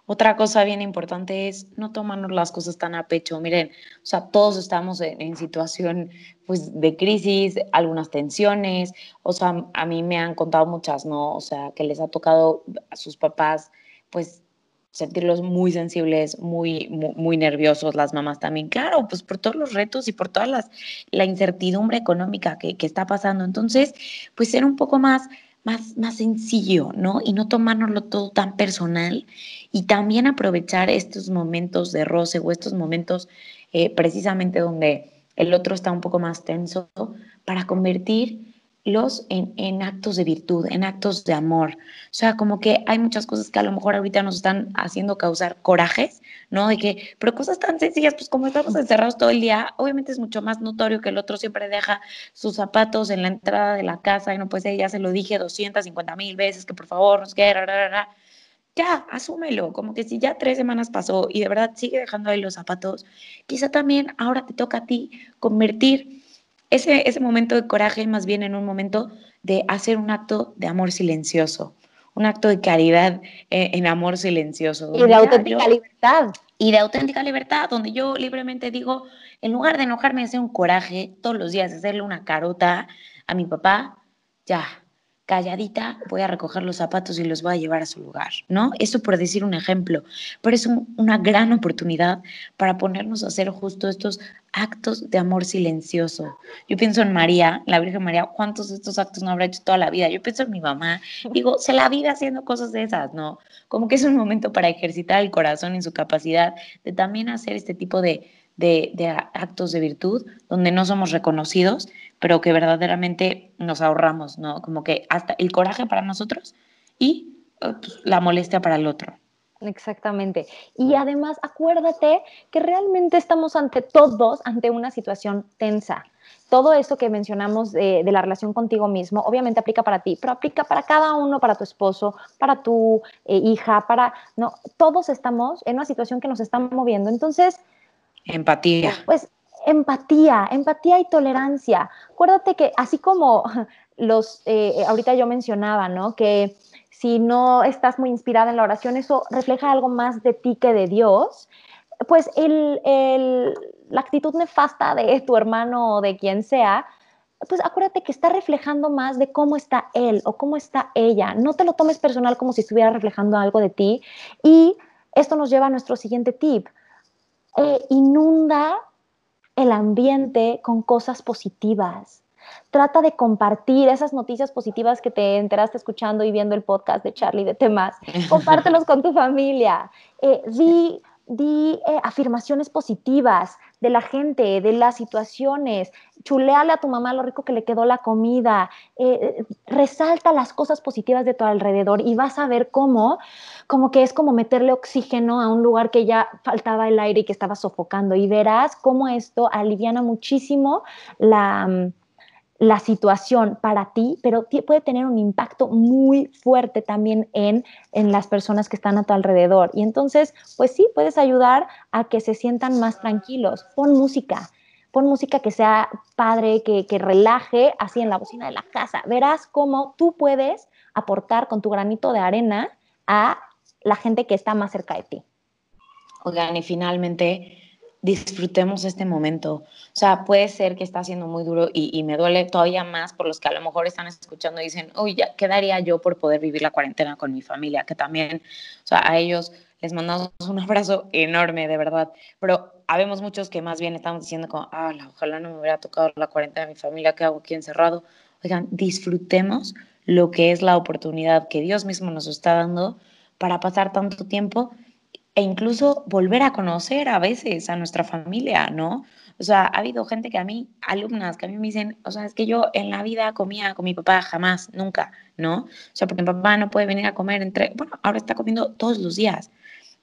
Otra 0.08 0.36
cosa 0.36 0.62
bien 0.62 0.82
importante 0.82 1.48
es 1.48 1.66
no 1.76 1.90
tomarnos 1.90 2.30
las 2.30 2.52
cosas 2.52 2.78
tan 2.78 2.94
a 2.94 3.08
pecho. 3.08 3.40
Miren, 3.40 3.72
o 3.96 4.06
sea, 4.06 4.28
todos 4.28 4.56
estamos 4.56 5.00
en, 5.00 5.36
situación 5.36 6.10
pues, 6.46 6.80
de 6.80 6.96
crisis, 6.96 7.56
algunas 7.72 8.10
tensiones. 8.10 8.92
O 9.24 9.32
sea, 9.32 9.66
a 9.74 9.84
mí 9.84 10.04
me 10.04 10.16
han 10.16 10.36
contado 10.36 10.64
muchas, 10.64 11.04
¿no? 11.04 11.34
O 11.34 11.40
sea, 11.40 11.72
que 11.74 11.82
les 11.82 11.98
ha 11.98 12.06
tocado 12.06 12.62
a 12.88 12.94
sus 12.94 13.16
papás, 13.16 13.72
pues 14.10 14.44
sentirlos 14.96 15.42
muy 15.42 15.72
sensibles, 15.72 16.38
muy, 16.38 16.88
muy, 16.88 17.36
nerviosos, 17.36 17.94
las 17.94 18.14
mamás 18.14 18.40
también, 18.40 18.68
claro, 18.68 19.06
pues 19.08 19.22
por 19.22 19.38
todos 19.38 19.56
los 19.56 19.74
retos 19.74 20.08
y 20.08 20.12
por 20.12 20.28
toda 20.28 20.46
las, 20.46 20.70
la 21.10 21.24
incertidumbre 21.24 21.98
económica 21.98 22.58
que, 22.58 22.76
que 22.76 22.86
está 22.86 23.06
pasando. 23.06 23.44
Entonces, 23.44 23.94
pues 24.34 24.50
ser 24.50 24.64
un 24.64 24.76
poco 24.76 24.98
más 24.98 25.28
más, 25.66 25.98
más 25.98 26.18
sencillo, 26.18 26.92
¿no? 26.94 27.20
Y 27.24 27.32
no 27.32 27.48
tomárnoslo 27.48 28.04
todo 28.04 28.30
tan 28.30 28.56
personal 28.56 29.26
y 29.72 29.82
también 29.82 30.28
aprovechar 30.28 30.90
estos 30.90 31.28
momentos 31.28 31.90
de 31.90 32.04
roce 32.04 32.38
o 32.38 32.52
estos 32.52 32.72
momentos 32.72 33.28
eh, 33.72 33.90
precisamente 33.90 34.60
donde 34.60 35.10
el 35.34 35.52
otro 35.52 35.74
está 35.74 35.90
un 35.90 36.00
poco 36.00 36.20
más 36.20 36.44
tenso 36.44 36.88
para 37.44 37.66
convertir 37.66 38.45
los 38.86 39.26
en, 39.30 39.82
actos 39.82 40.16
de 40.16 40.24
virtud, 40.24 40.66
en 40.70 40.84
actos 40.84 41.24
de 41.24 41.34
amor. 41.34 41.76
O 41.76 42.14
sea, 42.14 42.36
como 42.36 42.60
que 42.60 42.84
hay 42.86 42.98
muchas 42.98 43.26
cosas 43.26 43.50
que 43.50 43.58
a 43.58 43.64
lo 43.64 43.72
mejor 43.72 43.96
ahorita 43.96 44.22
nos 44.22 44.36
están 44.36 44.70
haciendo 44.74 45.18
causar 45.18 45.60
corajes, 45.60 46.22
¿no? 46.50 46.68
De 46.68 46.78
que, 46.78 47.16
pero 47.18 47.34
cosas 47.34 47.58
tan 47.58 47.80
sencillas, 47.80 48.14
pues 48.14 48.28
como 48.28 48.46
estamos 48.46 48.76
encerrados 48.76 49.18
todo 49.18 49.30
el 49.30 49.40
día, 49.40 49.74
obviamente 49.76 50.12
es 50.12 50.20
mucho 50.20 50.40
más 50.40 50.60
notorio 50.60 51.00
que 51.00 51.08
el 51.08 51.18
otro 51.18 51.36
siempre 51.36 51.68
deja 51.68 52.00
sus 52.32 52.54
zapatos 52.56 53.10
en 53.10 53.22
la 53.22 53.28
entrada 53.28 53.74
de 53.74 53.82
la 53.82 54.00
casa 54.00 54.32
y 54.32 54.38
no 54.38 54.48
puede 54.48 54.62
ser, 54.62 54.76
ya 54.78 54.88
se 54.88 55.00
lo 55.00 55.10
dije 55.10 55.38
250 55.38 56.14
mil 56.16 56.36
veces, 56.36 56.64
que 56.64 56.74
por 56.74 56.86
favor 56.86 57.20
nos 57.20 57.34
quede, 57.34 57.54
ya, 58.76 59.06
asúmelo, 59.10 59.72
como 59.72 59.94
que 59.94 60.04
si 60.04 60.18
ya 60.18 60.36
tres 60.36 60.58
semanas 60.58 60.90
pasó 60.90 61.28
y 61.30 61.40
de 61.40 61.48
verdad 61.48 61.72
sigue 61.74 61.98
dejando 61.98 62.30
ahí 62.30 62.40
los 62.40 62.54
zapatos, 62.54 63.06
quizá 63.46 63.70
también 63.70 64.14
ahora 64.18 64.44
te 64.44 64.52
toca 64.52 64.78
a 64.78 64.86
ti 64.86 65.10
convertir 65.40 66.15
ese, 66.70 67.08
ese 67.08 67.20
momento 67.20 67.54
de 67.54 67.66
coraje 67.66 68.06
más 68.06 68.26
bien 68.26 68.42
en 68.42 68.54
un 68.54 68.64
momento 68.64 69.10
de 69.42 69.64
hacer 69.68 69.96
un 69.96 70.10
acto 70.10 70.54
de 70.56 70.66
amor 70.66 70.92
silencioso, 70.92 71.74
un 72.14 72.26
acto 72.26 72.48
de 72.48 72.60
caridad 72.60 73.20
eh, 73.50 73.70
en 73.74 73.86
amor 73.86 74.16
silencioso. 74.16 74.92
Y 74.94 75.02
de 75.02 75.14
auténtica 75.14 75.68
libertad. 75.68 76.30
Y 76.58 76.72
de 76.72 76.78
auténtica 76.78 77.22
libertad, 77.22 77.68
donde 77.68 77.92
yo 77.92 78.16
libremente 78.16 78.70
digo, 78.70 79.04
en 79.42 79.52
lugar 79.52 79.76
de 79.76 79.84
enojarme, 79.84 80.22
hacer 80.22 80.40
un 80.40 80.48
coraje 80.48 81.14
todos 81.20 81.36
los 81.36 81.52
días, 81.52 81.72
hacerle 81.72 82.02
una 82.02 82.24
carota 82.24 82.88
a 83.26 83.34
mi 83.34 83.44
papá, 83.44 83.98
ya, 84.46 84.64
calladita, 85.26 85.98
voy 86.08 86.22
a 86.22 86.28
recoger 86.28 86.62
los 86.62 86.76
zapatos 86.76 87.18
y 87.18 87.24
los 87.24 87.42
voy 87.42 87.54
a 87.54 87.56
llevar 87.56 87.82
a 87.82 87.86
su 87.86 88.00
lugar, 88.00 88.30
¿no? 88.48 88.70
Eso 88.78 89.02
por 89.02 89.18
decir 89.18 89.44
un 89.44 89.54
ejemplo, 89.54 90.04
pero 90.40 90.54
es 90.54 90.66
una 90.66 91.18
gran 91.18 91.52
oportunidad 91.52 92.22
para 92.56 92.78
ponernos 92.78 93.24
a 93.24 93.26
hacer 93.26 93.50
justo 93.50 93.88
estos 93.88 94.20
actos 94.52 95.10
de 95.10 95.18
amor 95.18 95.44
silencioso. 95.44 96.38
Yo 96.68 96.76
pienso 96.76 97.02
en 97.02 97.12
María, 97.12 97.62
la 97.66 97.80
Virgen 97.80 98.04
María, 98.04 98.26
¿cuántos 98.26 98.68
de 98.68 98.76
estos 98.76 99.00
actos 99.00 99.24
no 99.24 99.30
habrá 99.30 99.46
hecho 99.46 99.62
toda 99.64 99.78
la 99.78 99.90
vida? 99.90 100.08
Yo 100.08 100.22
pienso 100.22 100.44
en 100.44 100.50
mi 100.50 100.60
mamá, 100.60 101.00
digo, 101.32 101.58
se 101.58 101.72
la 101.72 101.88
vida 101.88 102.12
haciendo 102.12 102.44
cosas 102.44 102.70
de 102.70 102.84
esas, 102.84 103.12
¿no? 103.12 103.40
Como 103.66 103.88
que 103.88 103.96
es 103.96 104.04
un 104.04 104.16
momento 104.16 104.52
para 104.52 104.68
ejercitar 104.68 105.22
el 105.22 105.32
corazón 105.32 105.74
y 105.74 105.82
su 105.82 105.92
capacidad 105.92 106.54
de 106.84 106.92
también 106.92 107.28
hacer 107.28 107.54
este 107.56 107.74
tipo 107.74 108.00
de, 108.00 108.30
de 108.56 109.16
actos 109.34 109.72
de 109.72 109.80
virtud 109.80 110.26
donde 110.48 110.72
no 110.72 110.84
somos 110.84 111.10
reconocidos, 111.10 111.88
pero 112.18 112.40
que 112.40 112.52
verdaderamente 112.52 113.52
nos 113.58 113.80
ahorramos, 113.80 114.38
¿no? 114.38 114.62
Como 114.62 114.84
que 114.84 115.06
hasta 115.10 115.34
el 115.38 115.52
coraje 115.52 115.86
para 115.86 116.02
nosotros 116.02 116.54
y 116.98 117.36
eh, 117.60 117.74
pues, 117.80 118.00
la 118.04 118.20
molestia 118.20 118.60
para 118.60 118.76
el 118.76 118.86
otro. 118.86 119.14
Exactamente. 119.60 120.46
Y 120.76 120.94
además, 120.94 121.38
acuérdate 121.42 122.22
que 122.50 122.60
realmente 122.60 123.16
estamos 123.16 123.56
ante 123.56 123.80
todos, 123.80 124.40
ante 124.44 124.70
una 124.70 124.90
situación 124.90 125.46
tensa. 125.56 126.04
Todo 126.50 126.74
esto 126.74 126.96
que 126.96 127.08
mencionamos 127.08 127.72
de, 127.72 128.02
la 128.04 128.20
relación 128.20 128.52
contigo 128.52 128.86
mismo, 128.86 129.20
obviamente 129.22 129.60
aplica 129.60 129.82
para 129.82 130.00
ti, 130.00 130.18
pero 130.20 130.34
aplica 130.34 130.64
para 130.64 130.82
cada 130.82 131.14
uno, 131.14 131.40
para 131.40 131.54
tu 131.54 131.64
esposo, 131.64 132.16
para 132.38 132.62
tu 132.62 133.02
eh, 133.24 133.38
hija, 133.38 133.86
para, 133.86 134.12
no, 134.36 134.54
todos 134.76 135.08
estamos 135.08 135.62
en 135.66 135.76
una 135.76 135.84
situación 135.86 136.20
que 136.20 136.28
nos 136.28 136.40
está 136.40 136.58
moviendo. 136.58 137.08
Entonces, 137.08 137.58
empatía. 138.26 138.92
Pues 139.06 139.28
empatía, 139.66 140.48
empatía 140.50 140.98
y 141.00 141.08
tolerancia. 141.08 141.90
Acuérdate 142.10 142.54
que 142.54 142.72
así 142.76 142.98
como 142.98 143.44
los, 143.96 144.42
eh, 144.46 144.84
ahorita 144.86 145.14
yo 145.14 145.26
mencionaba, 145.26 145.88
¿no? 145.88 146.14
Que 146.14 146.56
si 146.90 147.18
no 147.18 147.62
estás 147.64 147.98
muy 147.98 148.10
inspirada 148.10 148.50
en 148.50 148.56
la 148.56 148.62
oración, 148.62 148.96
eso 148.96 149.24
refleja 149.30 149.70
algo 149.70 149.88
más 149.88 150.22
de 150.22 150.32
ti 150.32 150.56
que 150.56 150.72
de 150.72 150.86
Dios, 150.86 151.48
pues 152.08 152.30
la 152.36 154.00
actitud 154.00 154.34
nefasta 154.34 154.94
de 154.94 155.20
tu 155.20 155.36
hermano 155.36 155.96
o 155.96 156.00
de 156.00 156.16
quien 156.16 156.42
sea, 156.42 156.86
pues 157.48 157.62
acuérdate 157.64 158.02
que 158.02 158.12
está 158.12 158.28
reflejando 158.28 158.90
más 158.90 159.18
de 159.18 159.30
cómo 159.30 159.56
está 159.56 159.90
él 159.94 160.22
o 160.24 160.36
cómo 160.36 160.56
está 160.56 160.90
ella. 160.94 161.34
No 161.34 161.54
te 161.54 161.64
lo 161.64 161.74
tomes 161.74 161.98
personal 161.98 162.36
como 162.36 162.52
si 162.52 162.62
estuviera 162.62 162.90
reflejando 162.90 163.36
algo 163.36 163.60
de 163.60 163.70
ti. 163.70 164.02
Y 164.42 164.76
esto 165.14 165.36
nos 165.36 165.50
lleva 165.50 165.66
a 165.66 165.70
nuestro 165.70 165.96
siguiente 165.96 166.32
tip. 166.32 166.66
Eh, 167.56 167.86
inunda 167.90 168.78
el 169.56 169.72
ambiente 169.72 170.60
con 170.62 170.82
cosas 170.82 171.22
positivas. 171.22 172.22
Trata 172.70 173.00
de 173.00 173.12
compartir 173.12 173.88
esas 173.88 174.12
noticias 174.12 174.52
positivas 174.52 175.00
que 175.00 175.10
te 175.10 175.38
enteraste 175.38 175.76
escuchando 175.76 176.22
y 176.24 176.30
viendo 176.30 176.54
el 176.54 176.62
podcast 176.62 177.02
de 177.02 177.12
Charlie 177.12 177.44
de 177.44 177.54
temas. 177.54 177.96
Compártelos 178.28 178.84
con 178.84 179.02
tu 179.02 179.12
familia. 179.12 179.90
Eh, 180.20 180.42
di 180.46 181.00
di 181.26 181.80
eh, 181.86 182.00
afirmaciones 182.04 182.70
positivas 182.70 183.58
de 183.80 183.90
la 183.90 184.00
gente, 184.00 184.60
de 184.60 184.72
las 184.72 184.96
situaciones, 184.96 185.92
chuleale 186.24 186.72
a 186.72 186.78
tu 186.78 186.88
mamá 186.88 187.12
lo 187.12 187.22
rico 187.22 187.44
que 187.44 187.52
le 187.52 187.64
quedó 187.64 187.84
la 187.84 187.98
comida, 187.98 188.70
eh, 188.98 189.44
resalta 189.66 190.32
las 190.32 190.52
cosas 190.52 190.80
positivas 190.80 191.24
de 191.24 191.34
tu 191.34 191.44
alrededor 191.44 192.00
y 192.00 192.14
vas 192.14 192.38
a 192.38 192.46
ver 192.46 192.70
cómo, 192.70 193.18
como 193.66 193.90
que 193.90 194.02
es 194.02 194.12
como 194.12 194.32
meterle 194.32 194.72
oxígeno 194.72 195.40
a 195.40 195.52
un 195.52 195.62
lugar 195.62 195.90
que 195.90 196.06
ya 196.06 196.28
faltaba 196.42 196.88
el 196.88 196.98
aire 196.98 197.20
y 197.20 197.24
que 197.24 197.32
estaba 197.32 197.54
sofocando. 197.54 198.14
Y 198.14 198.26
verás 198.28 198.76
cómo 198.76 199.08
esto 199.08 199.48
aliviana 199.52 200.02
muchísimo 200.02 200.82
la 201.18 201.66
mm, 201.66 201.92
la 202.58 202.78
situación 202.78 203.58
para 203.60 203.92
ti, 203.92 204.18
pero 204.22 204.46
puede 204.66 204.80
tener 204.80 205.06
un 205.06 205.18
impacto 205.18 205.68
muy 205.68 206.26
fuerte 206.42 206.82
también 206.82 207.28
en, 207.32 207.64
en 207.92 208.12
las 208.12 208.26
personas 208.26 208.68
que 208.68 208.76
están 208.76 208.98
a 208.98 209.04
tu 209.04 209.12
alrededor. 209.12 209.70
Y 209.74 209.82
entonces, 209.82 210.34
pues 210.56 210.72
sí, 210.72 210.86
puedes 210.94 211.18
ayudar 211.18 211.66
a 211.92 212.04
que 212.04 212.20
se 212.20 212.34
sientan 212.34 212.80
más 212.80 213.00
tranquilos. 213.00 213.66
Pon 213.74 213.92
música, 213.92 214.50
pon 214.90 215.06
música 215.06 215.40
que 215.40 215.50
sea 215.50 215.88
padre, 216.16 216.62
que, 216.62 216.86
que 216.86 216.98
relaje, 216.98 217.74
así 217.78 218.00
en 218.00 218.08
la 218.08 218.18
bocina 218.18 218.46
de 218.46 218.52
la 218.52 218.64
casa. 218.72 219.02
Verás 219.06 219.46
cómo 219.46 219.94
tú 219.98 220.16
puedes 220.16 220.68
aportar 220.94 221.48
con 221.48 221.60
tu 221.60 221.70
granito 221.70 222.12
de 222.12 222.20
arena 222.20 222.70
a 223.06 223.38
la 223.82 223.96
gente 223.96 224.26
que 224.26 224.34
está 224.34 224.54
más 224.54 224.72
cerca 224.72 224.94
de 224.94 225.02
ti. 225.02 225.22
Oigan, 226.24 226.56
y 226.56 226.62
finalmente, 226.62 227.65
disfrutemos 228.02 228.84
este 228.84 229.04
momento. 229.04 229.54
O 229.54 229.64
sea, 229.92 230.24
puede 230.24 230.48
ser 230.48 230.76
que 230.76 230.84
está 230.84 231.02
siendo 231.04 231.26
muy 231.26 231.44
duro 231.44 231.68
y, 231.72 232.02
me 232.04 232.16
duele 232.16 232.44
todavía 232.44 232.84
más 232.84 233.12
por 233.12 233.26
los 233.26 233.40
que 233.40 233.48
a 233.48 233.52
lo 233.52 233.60
mejor 233.60 233.86
están 233.86 234.06
escuchando 234.06 234.60
y 234.60 234.64
dicen, 234.64 234.92
uy, 234.96 235.14
ya, 235.14 235.34
¿qué 235.36 235.48
daría 235.48 235.80
yo 235.80 236.00
por 236.00 236.18
poder 236.18 236.40
vivir 236.40 236.62
la 236.62 236.70
cuarentena 236.70 237.16
con 237.16 237.32
mi 237.32 237.42
familia? 237.42 237.84
Que 237.84 237.94
también, 237.94 238.42
o 238.84 238.86
sea, 238.86 239.02
a 239.04 239.18
ellos 239.18 239.52
les 239.80 239.92
mandamos 239.92 240.30
un 240.48 240.60
abrazo 240.60 241.08
enorme, 241.12 241.68
de 241.68 241.76
verdad. 241.76 242.12
Pero 242.40 242.72
habemos 242.86 243.22
muchos 243.22 243.50
que 243.50 243.62
más 243.62 243.80
bien 243.80 243.94
estamos 243.94 244.22
diciendo 244.22 244.48
como, 244.48 244.68
ah, 244.72 244.92
ojalá 245.08 245.40
no 245.40 245.50
me 245.50 245.60
hubiera 245.60 245.78
tocado 245.78 246.12
la 246.16 246.28
cuarentena 246.28 246.66
de 246.66 246.74
mi 246.74 246.78
familia, 246.78 247.14
¿qué 247.14 247.24
hago 247.24 247.38
aquí 247.38 247.54
encerrado? 247.54 248.04
Oigan, 248.44 248.68
disfrutemos 248.70 249.74
lo 250.04 250.30
que 250.30 250.52
es 250.52 250.62
la 250.62 250.76
oportunidad 250.76 251.48
que 251.48 251.60
Dios 251.60 251.84
mismo 251.84 252.10
nos 252.10 252.26
está 252.28 252.54
dando 252.54 252.98
para 253.38 253.60
pasar 253.60 253.92
tanto 253.92 254.26
tiempo 254.26 254.70
e 255.36 255.42
incluso 255.42 256.02
volver 256.06 256.42
a 256.42 256.52
conocer 256.52 257.08
a 257.08 257.18
veces 257.18 257.68
a 257.68 257.76
nuestra 257.76 258.04
familia, 258.04 258.70
¿no? 258.70 259.04
O 259.38 259.44
sea, 259.44 259.64
ha 259.64 259.78
habido 259.80 260.06
gente 260.06 260.30
que 260.30 260.38
a 260.38 260.44
mí, 260.44 260.70
alumnas, 260.80 261.36
que 261.36 261.44
a 261.44 261.48
mí 261.50 261.58
me 261.58 261.66
dicen, 261.66 261.98
o 262.04 262.10
sea, 262.10 262.24
es 262.24 262.32
que 262.32 262.46
yo 262.46 262.70
en 262.72 262.90
la 262.90 263.02
vida 263.02 263.34
comía 263.34 263.74
con 263.74 263.84
mi 263.84 263.92
papá 263.92 264.22
jamás, 264.22 264.70
nunca, 264.72 265.12
¿no? 265.36 265.64
O 265.64 265.68
sea, 265.92 266.08
porque 266.08 266.22
mi 266.22 266.26
papá 266.26 266.56
no 266.56 266.70
puede 266.70 266.86
venir 266.86 267.04
a 267.04 267.14
comer 267.14 267.42
entre, 267.42 267.72
bueno, 267.76 267.92
ahora 268.02 268.16
está 268.16 268.34
comiendo 268.34 268.72
todos 268.72 268.98
los 268.98 269.16
días. 269.16 269.50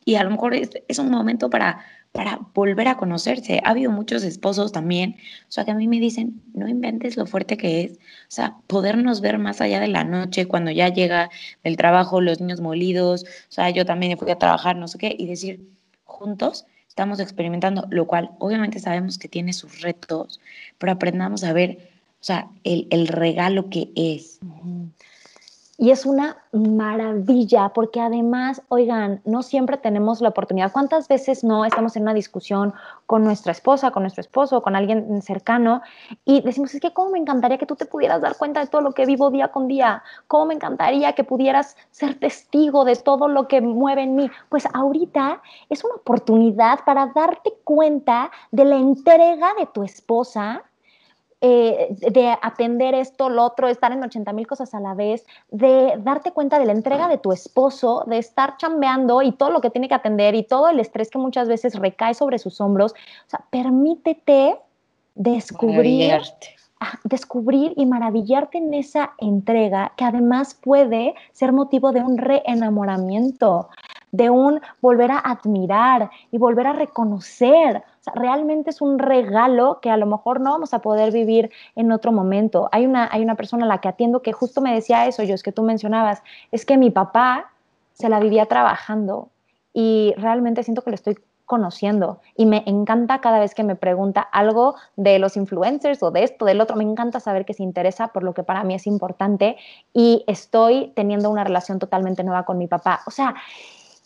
Y 0.05 0.15
a 0.15 0.23
lo 0.23 0.29
mejor 0.29 0.53
es, 0.53 0.69
es 0.87 0.99
un 0.99 1.09
momento 1.09 1.49
para 1.49 1.83
para 2.13 2.39
volver 2.53 2.87
a 2.87 2.95
conocerse. 2.95 3.59
Ha 3.65 3.71
habido 3.71 3.91
muchos 3.91 4.23
esposos 4.23 4.71
también, 4.71 5.17
o 5.49 5.51
sea, 5.51 5.65
que 5.65 5.71
a 5.71 5.75
mí 5.75 5.87
me 5.87 5.99
dicen, 5.99 6.41
no 6.53 6.69
inventes 6.69 7.17
lo 7.17 7.25
fuerte 7.25 7.57
que 7.57 7.81
es, 7.81 7.93
o 7.93 8.29
sea, 8.29 8.55
podernos 8.67 9.19
ver 9.19 9.39
más 9.39 9.59
allá 9.61 9.79
de 9.81 9.87
la 9.87 10.03
noche, 10.05 10.47
cuando 10.47 10.71
ya 10.71 10.89
llega 10.89 11.29
el 11.63 11.75
trabajo, 11.75 12.21
los 12.21 12.39
niños 12.39 12.61
molidos, 12.61 13.23
o 13.23 13.51
sea, 13.51 13.71
yo 13.71 13.85
también 13.85 14.17
fui 14.17 14.31
a 14.31 14.37
trabajar, 14.37 14.75
no 14.77 14.87
sé 14.87 14.99
qué, 14.99 15.15
y 15.17 15.25
decir, 15.25 15.67
juntos 16.05 16.65
estamos 16.87 17.19
experimentando, 17.19 17.87
lo 17.89 18.05
cual 18.05 18.29
obviamente 18.37 18.79
sabemos 18.79 19.17
que 19.17 19.27
tiene 19.27 19.51
sus 19.51 19.81
retos, 19.81 20.39
pero 20.77 20.91
aprendamos 20.91 21.43
a 21.43 21.51
ver, 21.51 21.89
o 22.21 22.23
sea, 22.23 22.47
el, 22.63 22.87
el 22.91 23.07
regalo 23.07 23.71
que 23.71 23.89
es. 23.95 24.39
Y 25.75 25.89
es 25.89 26.05
una 26.05 26.37
maravilla 26.51 27.69
porque 27.69 27.99
además, 27.99 28.61
oigan, 28.69 29.21
no 29.25 29.41
siempre 29.41 29.77
tenemos 29.77 30.21
la 30.21 30.29
oportunidad. 30.29 30.71
¿Cuántas 30.71 31.07
veces 31.07 31.43
no 31.43 31.65
estamos 31.65 31.95
en 31.95 32.03
una 32.03 32.13
discusión 32.13 32.75
con 33.07 33.23
nuestra 33.23 33.51
esposa, 33.51 33.89
con 33.89 34.03
nuestro 34.03 34.21
esposo, 34.21 34.61
con 34.61 34.75
alguien 34.75 35.21
cercano 35.23 35.81
y 36.25 36.41
decimos, 36.41 36.75
es 36.75 36.79
que 36.79 36.93
cómo 36.93 37.09
me 37.09 37.17
encantaría 37.17 37.57
que 37.57 37.65
tú 37.65 37.75
te 37.75 37.87
pudieras 37.87 38.21
dar 38.21 38.37
cuenta 38.37 38.59
de 38.59 38.67
todo 38.67 38.81
lo 38.81 38.91
que 38.91 39.07
vivo 39.07 39.31
día 39.31 39.47
con 39.47 39.67
día? 39.67 40.03
¿Cómo 40.27 40.45
me 40.45 40.53
encantaría 40.53 41.13
que 41.13 41.23
pudieras 41.23 41.75
ser 41.89 42.19
testigo 42.19 42.85
de 42.85 42.95
todo 42.95 43.27
lo 43.27 43.47
que 43.47 43.59
mueve 43.59 44.03
en 44.03 44.15
mí? 44.15 44.29
Pues 44.49 44.67
ahorita 44.73 45.41
es 45.69 45.83
una 45.83 45.95
oportunidad 45.95 46.81
para 46.85 47.07
darte 47.07 47.51
cuenta 47.63 48.29
de 48.51 48.65
la 48.65 48.75
entrega 48.75 49.55
de 49.57 49.65
tu 49.65 49.81
esposa 49.81 50.63
eh, 51.45 51.89
de 51.89 52.37
atender 52.41 52.93
esto, 52.93 53.27
lo 53.27 53.43
otro, 53.43 53.67
estar 53.67 53.91
en 53.91 54.01
80 54.01 54.31
mil 54.31 54.47
cosas 54.47 54.73
a 54.73 54.79
la 54.79 54.93
vez, 54.93 55.25
de 55.51 55.95
darte 55.97 56.31
cuenta 56.31 56.57
de 56.57 56.65
la 56.65 56.71
entrega 56.71 57.09
de 57.09 57.17
tu 57.17 57.33
esposo, 57.33 58.05
de 58.07 58.17
estar 58.17 58.55
chambeando 58.55 59.21
y 59.21 59.33
todo 59.33 59.49
lo 59.49 59.59
que 59.59 59.69
tiene 59.69 59.89
que 59.89 59.93
atender 59.93 60.35
y 60.35 60.43
todo 60.43 60.69
el 60.69 60.79
estrés 60.79 61.09
que 61.09 61.17
muchas 61.17 61.49
veces 61.49 61.75
recae 61.75 62.13
sobre 62.13 62.39
sus 62.39 62.61
hombros. 62.61 62.93
O 62.93 63.29
sea, 63.29 63.43
permítete 63.49 64.55
descubrir, 65.15 66.21
ah, 66.79 66.97
descubrir 67.03 67.73
y 67.75 67.87
maravillarte 67.87 68.59
en 68.59 68.73
esa 68.73 69.11
entrega 69.17 69.91
que 69.97 70.05
además 70.05 70.53
puede 70.53 71.13
ser 71.33 71.51
motivo 71.51 71.91
de 71.91 71.99
un 71.99 72.19
reenamoramiento 72.19 73.67
de 74.13 74.29
un 74.29 74.61
volver 74.79 75.11
a 75.11 75.17
admirar 75.17 76.11
y 76.31 76.37
volver 76.37 76.67
a 76.67 76.73
reconocer. 76.73 77.77
O 77.77 78.03
sea, 78.03 78.13
realmente 78.15 78.69
es 78.69 78.79
un 78.79 78.99
regalo 78.99 79.79
que 79.81 79.89
a 79.89 79.97
lo 79.97 80.05
mejor 80.05 80.39
no 80.39 80.51
vamos 80.51 80.73
a 80.73 80.79
poder 80.79 81.11
vivir 81.11 81.51
en 81.75 81.91
otro 81.91 82.11
momento. 82.11 82.69
Hay 82.71 82.85
una, 82.85 83.09
hay 83.11 83.23
una 83.23 83.35
persona 83.35 83.65
a 83.65 83.67
la 83.67 83.79
que 83.79 83.89
atiendo 83.89 84.21
que 84.21 84.31
justo 84.31 84.61
me 84.61 84.73
decía 84.73 85.07
eso, 85.07 85.23
yo 85.23 85.33
es 85.33 85.41
que 85.41 85.51
tú 85.51 85.63
mencionabas, 85.63 86.21
es 86.51 86.63
que 86.63 86.77
mi 86.77 86.91
papá 86.91 87.51
se 87.93 88.07
la 88.07 88.19
vivía 88.19 88.45
trabajando 88.45 89.29
y 89.73 90.13
realmente 90.17 90.61
siento 90.63 90.83
que 90.83 90.91
lo 90.91 90.95
estoy 90.95 91.17
conociendo 91.45 92.21
y 92.37 92.45
me 92.45 92.63
encanta 92.67 93.19
cada 93.19 93.39
vez 93.39 93.55
que 93.55 93.63
me 93.63 93.75
pregunta 93.75 94.21
algo 94.21 94.75
de 94.95 95.17
los 95.17 95.37
influencers 95.37 96.01
o 96.03 96.11
de 96.11 96.23
esto, 96.23 96.45
del 96.45 96.61
otro, 96.61 96.75
me 96.75 96.83
encanta 96.83 97.19
saber 97.19 97.45
que 97.45 97.53
se 97.55 97.63
interesa 97.63 98.09
por 98.09 98.23
lo 98.23 98.33
que 98.33 98.43
para 98.43 98.63
mí 98.63 98.75
es 98.75 98.85
importante 98.85 99.57
y 99.91 100.23
estoy 100.27 100.93
teniendo 100.95 101.31
una 101.31 101.43
relación 101.43 101.79
totalmente 101.79 102.23
nueva 102.23 102.45
con 102.45 102.59
mi 102.59 102.67
papá. 102.67 103.01
O 103.07 103.11
sea, 103.11 103.35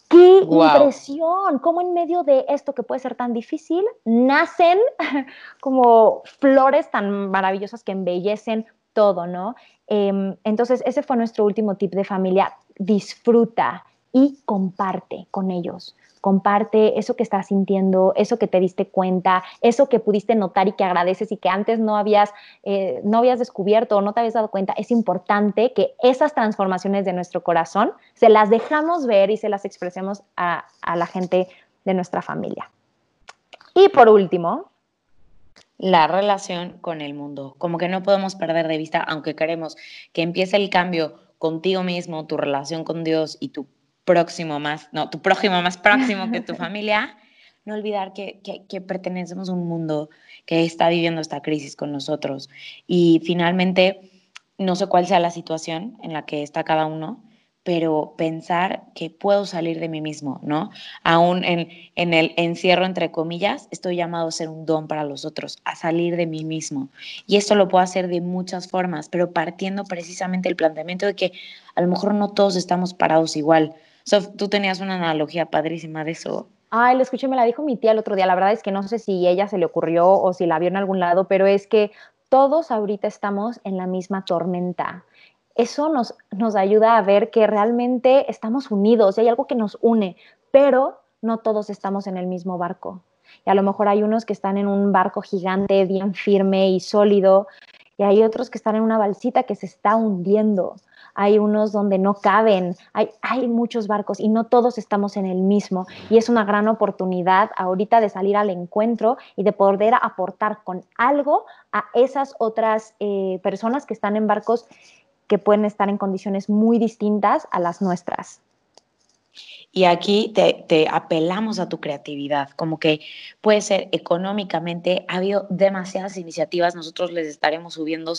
¡Qué 0.07 0.39
impresión! 0.39 1.59
Cómo 1.59 1.81
en 1.81 1.93
medio 1.93 2.23
de 2.23 2.45
esto 2.47 2.73
que 2.73 2.83
puede 2.83 2.99
ser 2.99 3.15
tan 3.15 3.33
difícil, 3.33 3.83
nacen 4.05 4.79
como 5.61 6.21
flores 6.39 6.89
tan 6.91 7.29
maravillosas 7.29 7.83
que 7.83 7.91
embellecen 7.91 8.65
todo, 8.93 9.27
¿no? 9.27 9.55
Em, 9.87 10.35
entonces, 10.43 10.81
ese 10.85 11.03
fue 11.03 11.17
nuestro 11.17 11.45
último 11.45 11.75
tip 11.75 11.93
de 11.93 12.03
familia. 12.03 12.55
Disfruta 12.77 13.85
y 14.11 14.39
comparte 14.45 15.27
con 15.31 15.51
ellos 15.51 15.95
comparte 16.21 16.97
eso 16.99 17.15
que 17.15 17.23
estás 17.23 17.47
sintiendo, 17.47 18.13
eso 18.15 18.37
que 18.37 18.47
te 18.47 18.59
diste 18.59 18.87
cuenta, 18.87 19.43
eso 19.61 19.89
que 19.89 19.99
pudiste 19.99 20.35
notar 20.35 20.67
y 20.67 20.73
que 20.73 20.83
agradeces 20.83 21.31
y 21.31 21.37
que 21.37 21.49
antes 21.49 21.79
no 21.79 21.97
habías, 21.97 22.33
eh, 22.63 23.01
no 23.03 23.19
habías 23.19 23.39
descubierto 23.39 23.97
o 23.97 24.01
no 24.01 24.13
te 24.13 24.21
habías 24.21 24.33
dado 24.33 24.49
cuenta. 24.49 24.73
Es 24.77 24.91
importante 24.91 25.73
que 25.73 25.93
esas 26.01 26.33
transformaciones 26.33 27.05
de 27.05 27.13
nuestro 27.13 27.43
corazón 27.43 27.91
se 28.13 28.29
las 28.29 28.49
dejamos 28.49 29.05
ver 29.05 29.29
y 29.29 29.37
se 29.37 29.49
las 29.49 29.65
expresemos 29.65 30.23
a, 30.35 30.65
a 30.81 30.95
la 30.95 31.05
gente 31.05 31.47
de 31.85 31.93
nuestra 31.93 32.21
familia. 32.21 32.69
Y 33.73 33.89
por 33.89 34.09
último, 34.09 34.71
la 35.77 36.07
relación 36.07 36.77
con 36.81 37.01
el 37.01 37.13
mundo. 37.13 37.55
Como 37.57 37.77
que 37.77 37.87
no 37.87 38.03
podemos 38.03 38.35
perder 38.35 38.67
de 38.67 38.77
vista, 38.77 38.99
aunque 38.99 39.35
queremos 39.35 39.77
que 40.13 40.23
empiece 40.23 40.57
el 40.57 40.69
cambio 40.69 41.19
contigo 41.37 41.83
mismo, 41.83 42.25
tu 42.25 42.37
relación 42.37 42.83
con 42.83 43.03
Dios 43.03 43.37
y 43.39 43.49
tu 43.49 43.67
próximo 44.07 44.59
más, 44.59 44.87
no, 44.93 45.09
tu 45.09 45.21
prójimo 45.21 45.61
más 45.61 45.77
próximo 45.77 46.31
que 46.31 46.39
tu 46.39 46.55
familia, 46.63 47.17
no 47.65 47.75
olvidar 47.75 48.13
que, 48.13 48.39
que, 48.41 48.81
pertenecemos 48.81 49.49
a 49.49 49.53
un 49.53 49.67
mundo 49.67 50.09
que 50.45 50.63
está 50.63 50.87
viviendo 50.87 51.19
esta 51.19 51.41
crisis 51.41 51.75
con 51.75 51.91
nosotros. 51.91 52.49
Y 52.87 53.21
finalmente, 53.25 54.09
no 54.57 54.77
sé 54.77 54.87
cuál 54.87 55.05
sea 55.05 55.19
la 55.19 55.31
situación 55.31 55.97
en 56.01 56.13
la 56.13 56.25
que 56.25 56.41
está 56.41 56.63
cada 56.63 56.85
uno, 56.85 57.21
pero 57.63 58.13
pensar 58.17 58.83
que 58.95 59.09
puedo 59.09 59.45
salir 59.45 59.81
de 59.81 59.89
mí 59.89 59.99
mismo, 59.99 60.39
¿no? 60.41 60.69
Aún 61.03 61.43
en, 61.43 61.67
en, 61.95 62.13
el 62.13 62.33
encierro, 62.37 62.85
entre 62.85 63.11
comillas, 63.11 63.67
estoy 63.71 63.97
llamado 63.97 64.29
a 64.29 64.31
ser 64.31 64.47
un 64.47 64.65
don 64.65 64.87
para 64.87 65.03
los 65.03 65.25
otros, 65.25 65.57
a 65.65 65.75
salir 65.75 66.15
de 66.15 66.27
mí 66.27 66.45
mismo. 66.45 66.87
Y 67.25 67.35
esto 67.35 67.55
lo 67.55 67.67
puedo 67.67 67.83
hacer 67.83 68.07
de 68.07 68.21
muchas 68.21 68.69
formas, 68.69 69.09
pero 69.09 69.33
partiendo 69.33 69.83
precisamente 69.83 70.47
del 70.47 70.55
planteamiento 70.55 71.05
de 71.05 71.15
que 71.15 71.33
a 71.75 71.81
lo 71.81 71.89
mejor 71.89 72.13
no 72.13 72.29
todos 72.29 72.55
estamos 72.55 72.93
parados 72.93 73.35
igual, 73.35 73.75
tú 74.37 74.47
tenías 74.47 74.79
una 74.79 74.95
analogía 74.95 75.47
padrísima 75.47 76.03
de 76.03 76.11
eso. 76.11 76.47
Ay, 76.69 76.95
lo 76.95 77.01
escuché, 77.01 77.27
me 77.27 77.35
la 77.35 77.45
dijo 77.45 77.63
mi 77.63 77.77
tía 77.77 77.91
el 77.91 77.99
otro 77.99 78.15
día. 78.15 78.25
La 78.25 78.35
verdad 78.35 78.51
es 78.51 78.61
que 78.61 78.71
no 78.71 78.83
sé 78.83 78.99
si 78.99 79.27
ella 79.27 79.47
se 79.47 79.57
le 79.57 79.65
ocurrió 79.65 80.09
o 80.09 80.33
si 80.33 80.45
la 80.45 80.59
vio 80.59 80.67
en 80.67 80.77
algún 80.77 80.99
lado, 80.99 81.27
pero 81.27 81.45
es 81.45 81.67
que 81.67 81.91
todos 82.29 82.71
ahorita 82.71 83.07
estamos 83.07 83.59
en 83.63 83.77
la 83.77 83.87
misma 83.87 84.25
tormenta. 84.25 85.05
Eso 85.55 85.89
nos, 85.89 86.13
nos 86.31 86.55
ayuda 86.55 86.97
a 86.97 87.01
ver 87.01 87.31
que 87.31 87.47
realmente 87.47 88.29
estamos 88.29 88.69
unidos 88.69 89.17
y 89.17 89.21
hay 89.21 89.27
algo 89.29 89.47
que 89.47 89.55
nos 89.55 89.77
une, 89.81 90.17
pero 90.51 90.99
no 91.21 91.37
todos 91.37 91.69
estamos 91.69 92.05
en 92.05 92.17
el 92.17 92.27
mismo 92.27 92.57
barco. 92.57 93.01
Y 93.45 93.49
a 93.49 93.55
lo 93.55 93.63
mejor 93.63 93.87
hay 93.87 94.03
unos 94.03 94.25
que 94.25 94.33
están 94.33 94.57
en 94.57 94.67
un 94.67 94.91
barco 94.91 95.21
gigante, 95.21 95.85
bien 95.85 96.13
firme 96.13 96.69
y 96.69 96.79
sólido, 96.79 97.47
y 97.97 98.03
hay 98.03 98.23
otros 98.23 98.49
que 98.49 98.57
están 98.57 98.75
en 98.75 98.83
una 98.83 98.97
balsita 98.97 99.43
que 99.43 99.55
se 99.55 99.65
está 99.65 99.95
hundiendo 99.95 100.75
hay 101.17 101.39
unos 101.39 101.71
donde 101.71 101.97
no 101.97 102.13
caben, 102.13 102.75
hay, 102.93 103.09
hay 103.21 103.47
muchos 103.47 103.87
barcos 103.87 104.19
y 104.19 104.29
no 104.29 104.45
todos 104.45 104.77
estamos 104.77 105.17
en 105.17 105.25
el 105.25 105.39
mismo. 105.39 105.87
Y 106.11 106.17
es 106.17 106.29
una 106.29 106.45
gran 106.45 106.67
oportunidad 106.67 107.49
ahorita 107.57 107.99
de 107.99 108.09
salir 108.09 108.37
al 108.37 108.51
encuentro 108.51 109.17
y 109.35 109.43
de 109.43 109.51
poder 109.51 109.95
aportar 109.99 110.59
con 110.63 110.85
algo 110.95 111.45
a 111.71 111.85
esas 111.95 112.35
otras 112.37 112.93
eh, 112.99 113.39
personas 113.41 113.87
que 113.87 113.95
están 113.95 114.15
en 114.15 114.27
barcos 114.27 114.67
que 115.27 115.39
pueden 115.39 115.65
estar 115.65 115.89
en 115.89 115.97
condiciones 115.97 116.49
muy 116.49 116.77
distintas 116.77 117.47
a 117.51 117.59
las 117.59 117.81
nuestras. 117.81 118.39
Y 119.71 119.83
aquí 119.83 120.33
te, 120.33 120.87
apelamos 120.89 121.59
a 121.59 121.69
tu 121.69 121.79
creatividad, 121.79 122.49
como 122.51 122.79
que 122.79 123.01
puede 123.41 123.61
ser 123.61 123.89
económicamente, 123.91 125.05
ha 125.07 125.17
habido 125.17 125.45
demasiadas 125.49 126.17
iniciativas, 126.17 126.73
nosotros 126.73 127.11
les 127.11 127.27
estaremos 127.27 127.75
subiendo, 127.75 128.13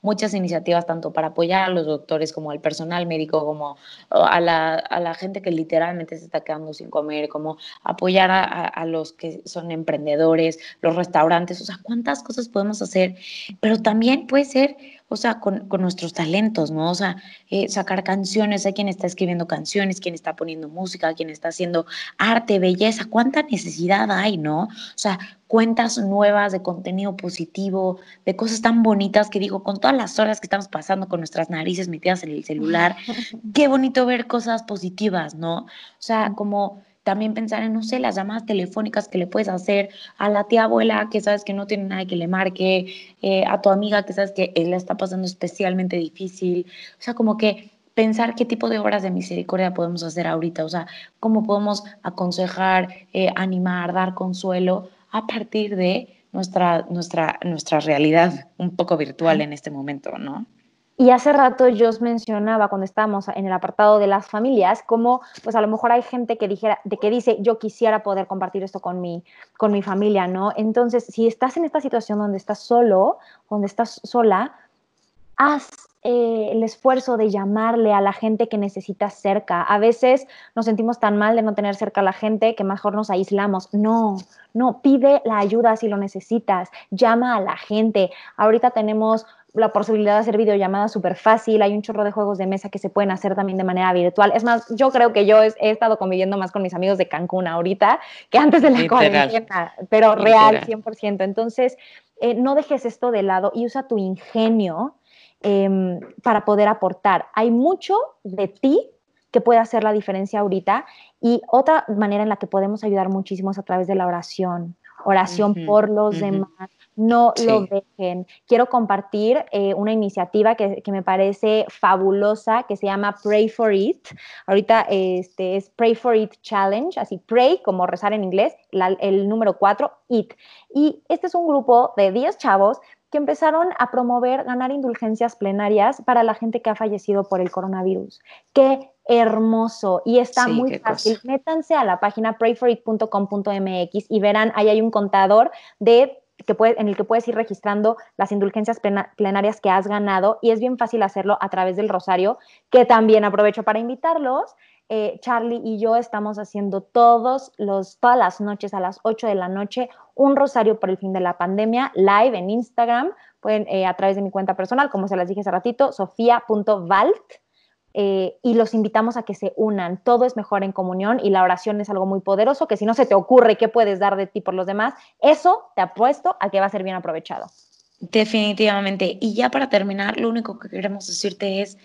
muchas 0.00 0.32
iniciativas 0.32 0.86
tanto 0.86 1.12
para 1.12 1.28
apoyar 1.28 1.64
a 1.64 1.72
los 1.72 1.86
doctores 1.86 2.32
como 2.32 2.50
al 2.50 2.60
personal 2.60 3.06
médico, 3.06 3.44
como 3.44 3.76
a 4.08 4.40
la, 4.40 5.14
gente 5.18 5.42
que 5.42 5.50
literalmente 5.50 6.16
se 6.16 6.24
está 6.24 6.40
quedando 6.40 6.72
sin 6.72 6.88
comer, 6.88 7.28
como 7.28 7.58
apoyar 7.82 8.30
a, 8.30 8.42
a 8.66 8.86
los 8.86 9.12
que 9.12 9.42
son 9.44 9.70
emprendedores, 9.70 10.58
los 10.80 10.96
restaurantes, 10.96 11.60
o 11.60 11.64
sea, 11.64 11.78
cuántas 11.82 12.22
cosas 12.22 12.48
podemos 12.48 12.80
hacer, 12.80 13.16
pero 13.60 13.82
también 13.82 14.26
puede 14.26 14.44
ser 14.46 14.76
o 15.12 15.16
sea, 15.16 15.40
con, 15.40 15.68
nuestros 15.78 16.14
talentos, 16.14 16.70
¿no? 16.70 16.90
O 16.90 16.94
sea, 16.94 17.16
eh, 17.50 17.68
sacar 17.68 18.02
canciones, 18.02 18.64
hay 18.64 18.72
quien 18.72 18.88
está 18.88 19.06
escribiendo 19.06 19.46
canciones, 19.46 20.00
quien 20.00 20.14
está 20.14 20.34
poniendo 20.36 20.68
música, 20.68 21.12
quien 21.14 21.28
está 21.28 21.48
haciendo 21.48 21.86
arte, 22.18 22.58
belleza, 22.58 23.04
cuánta 23.04 23.42
necesidad 23.42 24.10
hay, 24.10 24.38
¿no? 24.38 24.62
O 24.64 24.68
sea, 24.96 25.18
cuentas 25.48 25.98
nuevas 25.98 26.52
de 26.52 26.62
contenido 26.62 27.14
positivo, 27.16 27.98
de 28.24 28.34
cosas 28.36 28.62
tan 28.62 28.82
bonitas 28.82 29.28
que 29.28 29.38
digo, 29.38 29.62
con 29.62 29.78
todas 29.78 29.96
las 29.96 30.18
horas 30.18 30.40
que 30.40 30.46
estamos 30.46 30.68
pasando 30.68 31.08
con 31.08 31.20
nuestras 31.20 31.50
narices 31.50 31.88
metidas 31.88 32.22
en 32.22 32.30
el 32.30 32.44
celular, 32.44 32.96
qué 33.54 33.68
bonito 33.68 34.06
ver 34.06 34.26
cosas 34.26 34.62
positivas, 34.62 35.34
¿no? 35.34 35.58
O 35.58 35.66
sea, 35.98 36.32
como 36.34 36.82
también 37.02 37.34
pensar 37.34 37.62
en, 37.62 37.72
no 37.72 37.82
sé, 37.82 37.98
las 37.98 38.14
llamadas 38.14 38.46
telefónicas 38.46 39.08
que 39.08 39.18
le 39.18 39.26
puedes 39.26 39.48
hacer 39.48 39.90
a 40.18 40.28
la 40.28 40.44
tía 40.44 40.64
abuela 40.64 41.08
que 41.10 41.20
sabes 41.20 41.44
que 41.44 41.52
no 41.52 41.66
tiene 41.66 41.84
nadie 41.84 42.06
que 42.06 42.16
le 42.16 42.28
marque, 42.28 42.94
eh, 43.22 43.44
a 43.46 43.60
tu 43.60 43.70
amiga 43.70 44.04
que 44.04 44.12
sabes 44.12 44.32
que 44.32 44.52
la 44.66 44.76
está 44.76 44.96
pasando 44.96 45.26
especialmente 45.26 45.96
difícil. 45.96 46.66
O 46.98 47.02
sea, 47.02 47.14
como 47.14 47.36
que 47.36 47.70
pensar 47.94 48.34
qué 48.34 48.44
tipo 48.44 48.68
de 48.68 48.78
obras 48.78 49.02
de 49.02 49.10
misericordia 49.10 49.74
podemos 49.74 50.02
hacer 50.02 50.26
ahorita, 50.26 50.64
o 50.64 50.68
sea, 50.68 50.86
cómo 51.20 51.44
podemos 51.44 51.84
aconsejar, 52.02 52.88
eh, 53.12 53.30
animar, 53.36 53.92
dar 53.92 54.14
consuelo 54.14 54.88
a 55.10 55.26
partir 55.26 55.76
de 55.76 56.16
nuestra, 56.32 56.86
nuestra, 56.88 57.38
nuestra 57.44 57.80
realidad 57.80 58.48
un 58.58 58.74
poco 58.74 58.96
virtual 58.96 59.40
en 59.40 59.52
este 59.52 59.70
momento, 59.70 60.16
¿no? 60.18 60.46
Y 61.02 61.10
hace 61.10 61.32
rato 61.32 61.66
yo 61.66 61.88
os 61.88 62.00
mencionaba 62.00 62.68
cuando 62.68 62.84
estábamos 62.84 63.26
en 63.26 63.44
el 63.44 63.52
apartado 63.52 63.98
de 63.98 64.06
las 64.06 64.28
familias, 64.28 64.84
como 64.84 65.20
pues 65.42 65.56
a 65.56 65.60
lo 65.60 65.66
mejor 65.66 65.90
hay 65.90 66.02
gente 66.02 66.38
que 66.38 66.46
dijera, 66.46 66.78
de 66.84 66.96
que 66.96 67.10
dice, 67.10 67.38
yo 67.40 67.58
quisiera 67.58 68.04
poder 68.04 68.28
compartir 68.28 68.62
esto 68.62 68.78
con 68.78 69.00
mi, 69.00 69.24
con 69.58 69.72
mi 69.72 69.82
familia, 69.82 70.28
¿no? 70.28 70.52
Entonces, 70.54 71.04
si 71.06 71.26
estás 71.26 71.56
en 71.56 71.64
esta 71.64 71.80
situación 71.80 72.20
donde 72.20 72.36
estás 72.36 72.60
solo, 72.60 73.18
donde 73.50 73.66
estás 73.66 74.00
sola, 74.04 74.54
haz 75.36 75.70
eh, 76.04 76.50
el 76.50 76.62
esfuerzo 76.62 77.16
de 77.16 77.30
llamarle 77.30 77.92
a 77.92 78.00
la 78.00 78.12
gente 78.12 78.48
que 78.48 78.58
necesitas 78.58 79.14
cerca. 79.14 79.62
A 79.62 79.78
veces 79.78 80.26
nos 80.54 80.66
sentimos 80.66 81.00
tan 81.00 81.16
mal 81.16 81.34
de 81.34 81.42
no 81.42 81.54
tener 81.54 81.74
cerca 81.74 82.00
a 82.00 82.04
la 82.04 82.12
gente 82.12 82.54
que 82.54 82.64
mejor 82.64 82.94
nos 82.94 83.10
aislamos. 83.10 83.72
No, 83.72 84.18
no, 84.54 84.82
pide 84.82 85.22
la 85.24 85.38
ayuda 85.38 85.76
si 85.76 85.86
lo 85.86 85.96
necesitas, 85.96 86.70
llama 86.90 87.36
a 87.36 87.40
la 87.40 87.56
gente. 87.56 88.10
Ahorita 88.36 88.70
tenemos 88.70 89.26
la 89.54 89.72
posibilidad 89.72 90.14
de 90.14 90.20
hacer 90.20 90.38
videollamadas 90.38 90.92
súper 90.92 91.14
fácil, 91.14 91.60
hay 91.60 91.74
un 91.74 91.82
chorro 91.82 92.04
de 92.04 92.10
juegos 92.10 92.38
de 92.38 92.46
mesa 92.46 92.70
que 92.70 92.78
se 92.78 92.88
pueden 92.88 93.10
hacer 93.10 93.34
también 93.34 93.58
de 93.58 93.64
manera 93.64 93.92
virtual. 93.92 94.32
Es 94.34 94.44
más, 94.44 94.66
yo 94.74 94.90
creo 94.90 95.12
que 95.12 95.26
yo 95.26 95.42
he, 95.42 95.52
estado 95.58 95.98
conviviendo 95.98 96.38
más 96.38 96.52
con 96.52 96.62
mis 96.62 96.72
amigos 96.72 96.96
de 96.96 97.08
Cancún 97.08 97.46
ahorita 97.46 98.00
que 98.30 98.38
antes 98.38 98.62
de 98.62 98.70
la 98.70 98.88
cuarentena, 98.88 99.74
pero 99.90 100.14
real, 100.14 100.62
100%. 100.62 101.22
Entonces, 101.22 101.76
eh, 102.20 102.34
no 102.34 102.54
dejes 102.54 102.86
esto 102.86 103.10
de 103.10 103.22
lado 103.22 103.52
y 103.54 103.66
usa 103.66 103.86
tu 103.88 103.98
ingenio 103.98 104.94
em, 105.42 106.00
para 106.22 106.44
poder 106.44 106.68
aportar. 106.68 107.26
Hay 107.34 107.50
mucho 107.50 107.96
de 108.22 108.48
ti 108.48 108.88
que 109.30 109.40
puede 109.40 109.60
hacer 109.60 109.82
la 109.82 109.92
diferencia 109.92 110.40
ahorita 110.40 110.86
y 111.20 111.42
otra 111.48 111.84
manera 111.88 112.22
en 112.22 112.28
la 112.28 112.36
que 112.36 112.46
podemos 112.46 112.84
ayudar 112.84 113.08
muchísimo 113.08 113.50
es 113.50 113.58
a 113.58 113.62
través 113.62 113.86
de 113.86 113.96
la 113.96 114.06
oración 114.06 114.76
oración 115.04 115.54
por 115.66 115.88
los 115.88 116.18
demás, 116.18 116.70
no 116.96 117.32
lo 117.44 117.62
dejen. 117.62 118.26
Quiero 118.46 118.66
compartir 118.66 119.44
eh, 119.50 119.74
una 119.74 119.92
iniciativa 119.92 120.54
que, 120.54 120.82
me 120.86 121.02
parece 121.02 121.64
fabulosa 121.68 122.64
que 122.64 122.76
se 122.76 122.86
llama 122.86 123.16
Pray 123.22 123.48
for 123.48 123.72
It. 123.72 124.08
Ahorita 124.46 124.86
este, 124.90 125.56
es 125.56 125.70
Pray 125.70 125.94
for 125.94 126.14
It 126.14 126.34
Challenge, 126.42 126.98
así 127.00 127.18
pray 127.18 127.60
como 127.62 127.86
rezar 127.86 128.12
en 128.12 128.24
inglés, 128.24 128.54
el 129.00 129.28
número 129.28 129.58
4, 129.58 129.90
It. 130.08 130.34
Y 130.74 131.02
este 131.08 131.28
es 131.28 131.34
un 131.34 131.46
grupo 131.46 131.92
de 131.96 132.12
10 132.12 132.38
chavos 132.38 132.78
que 133.12 133.18
empezaron 133.18 133.68
a 133.78 133.90
promover 133.90 134.42
ganar 134.44 134.72
indulgencias 134.72 135.36
plenarias 135.36 136.02
para 136.04 136.22
la 136.22 136.34
gente 136.34 136.62
que 136.62 136.70
ha 136.70 136.74
fallecido 136.74 137.24
por 137.24 137.42
el 137.42 137.50
coronavirus. 137.50 138.20
Qué 138.54 138.90
hermoso 139.04 140.00
y 140.06 140.18
está 140.18 140.48
muy 140.48 140.78
fácil. 140.78 141.18
Métanse 141.22 141.74
a 141.74 141.84
la 141.84 142.00
página 142.00 142.38
prayforit.com.mx 142.38 144.06
y 144.08 144.20
verán, 144.20 144.50
ahí 144.54 144.70
hay 144.70 144.80
un 144.80 144.90
contador 144.90 145.50
de 145.78 146.22
que 146.46 146.56
en 146.58 146.88
el 146.88 146.96
que 146.96 147.04
puedes 147.04 147.28
ir 147.28 147.34
registrando 147.34 147.98
las 148.16 148.32
indulgencias 148.32 148.80
plenarias 149.16 149.60
que 149.60 149.70
has 149.70 149.86
ganado 149.86 150.38
y 150.40 150.50
es 150.50 150.58
bien 150.58 150.78
fácil 150.78 151.02
hacerlo 151.02 151.38
a 151.40 151.50
través 151.50 151.76
del 151.76 151.88
rosario, 151.88 152.38
que 152.70 152.84
también 152.84 153.24
aprovecho 153.24 153.62
para 153.62 153.78
invitarlos. 153.78 154.54
Eh, 154.88 155.18
Charlie 155.20 155.60
y 155.64 155.78
yo 155.78 155.96
estamos 155.96 156.38
haciendo 156.38 156.82
todos 156.82 157.52
los, 157.56 157.98
todas 157.98 158.18
las 158.18 158.40
noches 158.40 158.74
a 158.74 158.80
las 158.80 159.00
8 159.04 159.26
de 159.26 159.34
la 159.34 159.48
noche 159.48 159.88
un 160.14 160.36
rosario 160.36 160.78
por 160.78 160.90
el 160.90 160.98
fin 160.98 161.12
de 161.12 161.20
la 161.20 161.38
pandemia 161.38 161.92
live 161.94 162.36
en 162.36 162.50
Instagram, 162.50 163.10
pueden 163.40 163.66
eh, 163.68 163.86
a 163.86 163.94
través 163.94 164.16
de 164.16 164.22
mi 164.22 164.30
cuenta 164.30 164.54
personal, 164.54 164.90
como 164.90 165.08
se 165.08 165.16
las 165.16 165.28
dije 165.28 165.40
hace 165.40 165.50
ratito, 165.50 165.92
sofia.valt. 165.92 167.16
Eh, 167.94 168.38
y 168.42 168.54
los 168.54 168.72
invitamos 168.72 169.18
a 169.18 169.22
que 169.22 169.34
se 169.34 169.52
unan. 169.54 170.02
Todo 170.02 170.24
es 170.24 170.34
mejor 170.34 170.64
en 170.64 170.72
comunión 170.72 171.20
y 171.22 171.28
la 171.28 171.42
oración 171.42 171.78
es 171.82 171.90
algo 171.90 172.06
muy 172.06 172.20
poderoso 172.20 172.66
que 172.66 172.78
si 172.78 172.86
no 172.86 172.94
se 172.94 173.04
te 173.04 173.14
ocurre 173.14 173.58
qué 173.58 173.68
puedes 173.68 173.98
dar 173.98 174.16
de 174.16 174.26
ti 174.26 174.40
por 174.40 174.54
los 174.54 174.66
demás, 174.66 174.94
eso 175.20 175.64
te 175.76 175.82
apuesto 175.82 176.36
a 176.40 176.48
que 176.48 176.58
va 176.58 176.66
a 176.66 176.70
ser 176.70 176.84
bien 176.84 176.96
aprovechado. 176.96 177.50
Definitivamente. 178.00 179.18
Y 179.20 179.34
ya 179.34 179.50
para 179.50 179.68
terminar, 179.68 180.18
lo 180.18 180.28
único 180.28 180.58
que 180.58 180.68
queremos 180.68 181.06
decirte 181.06 181.60
es, 181.60 181.76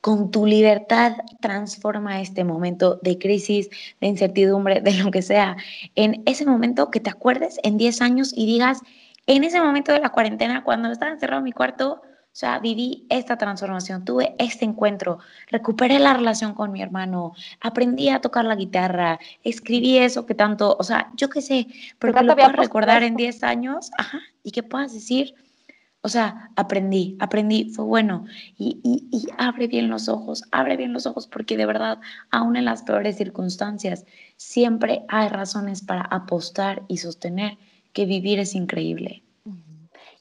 con 0.00 0.30
tu 0.30 0.46
libertad 0.46 1.16
transforma 1.40 2.20
este 2.20 2.44
momento 2.44 2.98
de 3.02 3.18
crisis, 3.18 3.68
de 4.00 4.06
incertidumbre, 4.06 4.80
de 4.80 4.94
lo 4.94 5.10
que 5.10 5.22
sea, 5.22 5.56
en 5.94 6.22
ese 6.26 6.46
momento 6.46 6.90
que 6.90 7.00
te 7.00 7.10
acuerdes 7.10 7.58
en 7.62 7.78
10 7.78 8.00
años 8.02 8.32
y 8.34 8.46
digas, 8.46 8.80
en 9.26 9.44
ese 9.44 9.60
momento 9.60 9.92
de 9.92 10.00
la 10.00 10.10
cuarentena, 10.10 10.64
cuando 10.64 10.90
estaba 10.90 11.12
encerrado 11.12 11.40
en 11.40 11.44
mi 11.44 11.52
cuarto, 11.52 12.00
o 12.38 12.40
sea, 12.40 12.60
viví 12.60 13.04
esta 13.10 13.36
transformación, 13.36 14.04
tuve 14.04 14.34
este 14.38 14.64
encuentro, 14.64 15.18
recuperé 15.48 15.98
la 15.98 16.14
relación 16.14 16.54
con 16.54 16.70
mi 16.70 16.80
hermano, 16.80 17.32
aprendí 17.60 18.10
a 18.10 18.20
tocar 18.20 18.44
la 18.44 18.54
guitarra, 18.54 19.18
escribí 19.42 19.98
eso 19.98 20.24
que 20.24 20.34
tanto, 20.34 20.76
o 20.78 20.84
sea, 20.84 21.10
yo 21.16 21.28
qué 21.30 21.42
sé, 21.42 21.66
pero 21.98 22.14
que 22.14 22.22
lo 22.22 22.36
puedas 22.36 22.52
recordar 22.52 23.02
en 23.02 23.16
10 23.16 23.42
años, 23.42 23.90
ajá, 23.98 24.20
y 24.44 24.52
que 24.52 24.62
puedas 24.62 24.92
decir, 24.92 25.34
o 26.02 26.08
sea, 26.08 26.50
aprendí, 26.56 27.16
aprendí, 27.20 27.70
fue 27.70 27.84
bueno. 27.84 28.24
Y, 28.56 28.80
y, 28.82 29.08
y, 29.10 29.26
abre 29.36 29.66
bien 29.66 29.88
los 29.88 30.08
ojos, 30.08 30.44
abre 30.52 30.76
bien 30.76 30.92
los 30.92 31.06
ojos, 31.06 31.26
porque 31.26 31.56
de 31.56 31.66
verdad, 31.66 31.98
aún 32.30 32.56
en 32.56 32.64
las 32.64 32.82
peores 32.82 33.16
circunstancias, 33.16 34.04
siempre 34.36 35.04
hay 35.08 35.28
razones 35.28 35.82
para 35.82 36.02
apostar 36.02 36.82
y 36.88 36.98
sostener 36.98 37.58
que 37.92 38.06
vivir 38.06 38.38
es 38.38 38.54
increíble. 38.54 39.22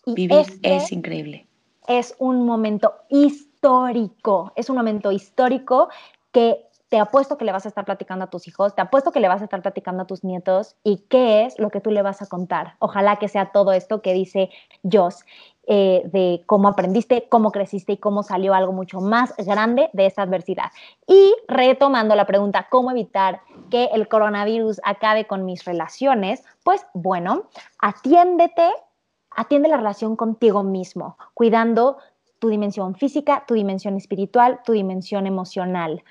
vivir 0.05 0.31
este 0.31 0.75
es 0.77 0.91
increíble 0.91 1.47
es 1.87 2.15
un 2.19 2.45
momento 2.45 2.93
histórico, 3.09 4.51
es 4.55 4.69
un 4.69 4.75
momento 4.75 5.11
histórico 5.11 5.89
que 6.31 6.65
te 6.89 6.99
apuesto 6.99 7.37
que 7.37 7.43
le 7.43 7.51
vas 7.51 7.65
a 7.65 7.69
estar 7.69 7.83
platicando 7.83 8.25
a 8.25 8.29
tus 8.29 8.47
hijos, 8.47 8.75
te 8.75 8.81
apuesto 8.81 9.11
que 9.11 9.19
le 9.19 9.27
vas 9.27 9.41
a 9.41 9.45
estar 9.45 9.61
platicando 9.61 10.03
a 10.03 10.07
tus 10.07 10.23
nietos 10.23 10.75
y 10.83 10.99
qué 11.09 11.45
es 11.45 11.59
lo 11.59 11.69
que 11.69 11.81
tú 11.81 11.91
le 11.91 12.01
vas 12.01 12.21
a 12.21 12.27
contar. 12.27 12.75
Ojalá 12.79 13.17
que 13.17 13.27
sea 13.27 13.51
todo 13.51 13.73
esto 13.73 14.01
que 14.01 14.13
dice 14.13 14.49
Joss, 14.89 15.25
eh, 15.67 16.03
de 16.11 16.43
cómo 16.45 16.69
aprendiste, 16.69 17.27
cómo 17.29 17.51
creciste 17.51 17.93
y 17.93 17.97
cómo 17.97 18.23
salió 18.23 18.53
algo 18.53 18.73
mucho 18.73 19.01
más 19.01 19.33
grande 19.37 19.89
de 19.93 20.05
esta 20.05 20.21
adversidad. 20.23 20.71
Y 21.05 21.35
retomando 21.47 22.15
la 22.15 22.25
pregunta, 22.25 22.67
¿cómo 22.69 22.91
evitar 22.91 23.41
que 23.69 23.89
el 23.93 24.07
coronavirus 24.07 24.79
acabe 24.83 25.25
con 25.25 25.45
mis 25.45 25.65
relaciones? 25.65 26.43
Pues 26.63 26.85
bueno, 26.93 27.43
atiéndete 27.79 28.71
atiende 29.37 29.69
la 29.69 29.77
relación 29.77 30.15
contigo 30.15 30.63
mismo, 30.63 31.15
cuidando 31.33 31.97
tu 32.39 32.49
dimensión 32.49 32.95
física, 32.95 33.45
tu 33.47 33.53
dimensión 33.53 33.95
espiritual, 33.95 34.59
tu 34.65 34.73
dimensión 34.73 35.25
emocional. 35.27 36.03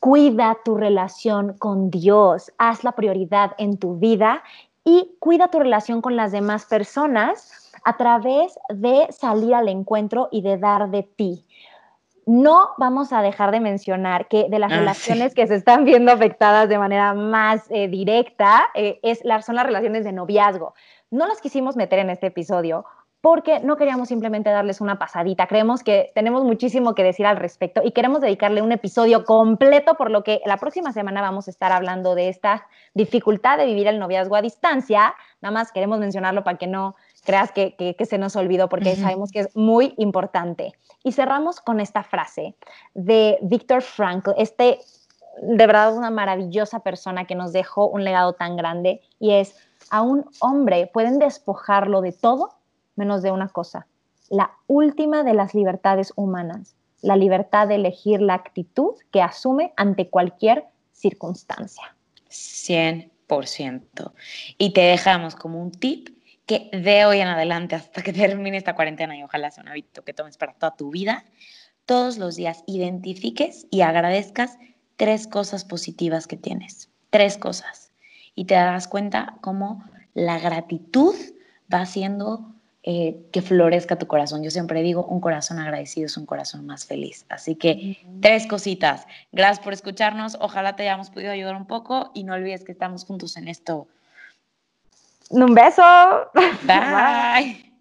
Cuida 0.00 0.58
tu 0.64 0.76
relación 0.76 1.54
con 1.54 1.90
Dios, 1.90 2.52
haz 2.58 2.84
la 2.84 2.92
prioridad 2.92 3.52
en 3.58 3.78
tu 3.78 3.96
vida 3.96 4.42
y 4.84 5.14
cuida 5.20 5.48
tu 5.48 5.60
relación 5.60 6.02
con 6.02 6.16
las 6.16 6.32
demás 6.32 6.66
personas 6.66 7.61
a 7.84 7.96
través 7.96 8.58
de 8.68 9.06
salir 9.10 9.54
al 9.54 9.68
encuentro 9.68 10.28
y 10.30 10.42
de 10.42 10.58
dar 10.58 10.90
de 10.90 11.02
ti. 11.02 11.46
No 12.24 12.70
vamos 12.78 13.12
a 13.12 13.20
dejar 13.20 13.50
de 13.50 13.58
mencionar 13.58 14.28
que 14.28 14.46
de 14.48 14.58
las 14.60 14.72
ah, 14.72 14.76
relaciones 14.76 15.34
que 15.34 15.46
se 15.46 15.56
están 15.56 15.84
viendo 15.84 16.12
afectadas 16.12 16.68
de 16.68 16.78
manera 16.78 17.14
más 17.14 17.64
eh, 17.70 17.88
directa 17.88 18.70
eh, 18.74 19.00
es, 19.02 19.22
son 19.44 19.56
las 19.56 19.66
relaciones 19.66 20.04
de 20.04 20.12
noviazgo. 20.12 20.74
No 21.10 21.26
las 21.26 21.40
quisimos 21.40 21.76
meter 21.76 21.98
en 21.98 22.10
este 22.10 22.28
episodio 22.28 22.84
porque 23.22 23.60
no 23.60 23.76
queríamos 23.76 24.08
simplemente 24.08 24.50
darles 24.50 24.80
una 24.80 24.98
pasadita. 24.98 25.46
Creemos 25.46 25.84
que 25.84 26.10
tenemos 26.12 26.42
muchísimo 26.42 26.94
que 26.94 27.04
decir 27.04 27.24
al 27.24 27.36
respecto 27.36 27.80
y 27.84 27.92
queremos 27.92 28.20
dedicarle 28.20 28.62
un 28.62 28.72
episodio 28.72 29.24
completo, 29.24 29.94
por 29.94 30.10
lo 30.10 30.24
que 30.24 30.40
la 30.44 30.56
próxima 30.56 30.92
semana 30.92 31.22
vamos 31.22 31.46
a 31.46 31.52
estar 31.52 31.70
hablando 31.70 32.16
de 32.16 32.28
esta 32.28 32.66
dificultad 32.94 33.58
de 33.58 33.66
vivir 33.66 33.86
el 33.86 34.00
noviazgo 34.00 34.34
a 34.34 34.42
distancia. 34.42 35.14
Nada 35.40 35.52
más 35.52 35.70
queremos 35.70 36.00
mencionarlo 36.00 36.42
para 36.42 36.58
que 36.58 36.66
no 36.66 36.96
creas 37.24 37.52
que, 37.52 37.96
se 38.04 38.18
nos 38.18 38.36
olvidó, 38.36 38.68
porque 38.68 38.96
sabemos 38.96 39.30
que 39.30 39.40
es 39.40 39.56
muy 39.56 39.94
importante. 39.96 40.72
Y 41.04 41.12
cerramos 41.12 41.60
con 41.60 41.80
esta 41.80 42.02
frase 42.02 42.56
de 42.94 43.38
Viktor 43.42 43.82
Frankl, 43.82 44.30
este 44.36 44.78
de 45.40 45.66
verdad 45.66 45.96
una 45.96 46.10
maravillosa 46.10 46.80
persona 46.80 47.24
que 47.24 47.34
nos 47.34 47.52
dejó 47.52 47.86
un 47.86 48.04
legado 48.04 48.34
tan 48.34 48.54
grande 48.54 49.00
y 49.18 49.32
es 49.32 49.56
a 49.90 50.02
un 50.02 50.26
hombre 50.40 50.90
pueden 50.92 51.18
despojarlo 51.18 52.02
de 52.02 52.12
todo 52.12 52.50
menos 52.96 53.22
de 53.22 53.30
una 53.30 53.48
cosa, 53.48 53.86
la 54.28 54.52
última 54.66 55.24
de 55.24 55.34
las 55.34 55.54
libertades 55.54 56.12
humanas, 56.16 56.76
la 57.00 57.16
libertad 57.16 57.68
de 57.68 57.76
elegir 57.76 58.20
la 58.20 58.34
actitud 58.34 58.94
que 59.10 59.22
asume 59.22 59.72
ante 59.76 60.08
cualquier 60.08 60.66
circunstancia. 60.92 61.96
100%. 62.30 64.12
Y 64.58 64.72
te 64.72 64.82
dejamos 64.82 65.34
como 65.34 65.60
un 65.60 65.70
tip 65.70 66.08
que 66.52 66.76
de 66.76 67.04
hoy 67.06 67.20
en 67.20 67.28
adelante 67.28 67.76
hasta 67.76 68.02
que 68.02 68.12
termine 68.12 68.56
esta 68.56 68.74
cuarentena 68.74 69.16
y 69.16 69.22
ojalá 69.22 69.50
sea 69.50 69.62
un 69.62 69.68
hábito 69.68 70.04
que 70.04 70.12
tomes 70.12 70.36
para 70.36 70.52
toda 70.52 70.76
tu 70.76 70.90
vida, 70.90 71.24
todos 71.86 72.18
los 72.18 72.36
días 72.36 72.62
identifiques 72.66 73.66
y 73.70 73.80
agradezcas 73.80 74.58
tres 74.96 75.26
cosas 75.26 75.64
positivas 75.64 76.26
que 76.26 76.36
tienes. 76.36 76.90
Tres 77.10 77.38
cosas 77.38 77.92
y 78.34 78.44
te 78.44 78.54
darás 78.54 78.88
cuenta 78.88 79.36
cómo 79.40 79.84
la 80.14 80.38
gratitud 80.38 81.14
va 81.72 81.80
haciendo 81.80 82.52
eh, 82.82 83.28
que 83.32 83.40
florezca 83.40 83.98
tu 83.98 84.06
corazón. 84.06 84.42
Yo 84.42 84.50
siempre 84.50 84.82
digo, 84.82 85.06
un 85.06 85.20
corazón 85.20 85.58
agradecido 85.58 86.06
es 86.06 86.16
un 86.16 86.26
corazón 86.26 86.66
más 86.66 86.84
feliz. 86.84 87.24
Así 87.28 87.54
que 87.54 87.98
tres 88.20 88.46
cositas. 88.46 89.06
Gracias 89.30 89.64
por 89.64 89.72
escucharnos. 89.72 90.36
Ojalá 90.40 90.76
te 90.76 90.82
hayamos 90.82 91.10
podido 91.10 91.32
ayudar 91.32 91.56
un 91.56 91.66
poco 91.66 92.10
y 92.14 92.24
no 92.24 92.34
olvides 92.34 92.64
que 92.64 92.72
estamos 92.72 93.04
juntos 93.04 93.36
en 93.36 93.48
esto. 93.48 93.88
Un 95.32 95.54
beso. 95.54 95.82
Bye. 96.62 97.71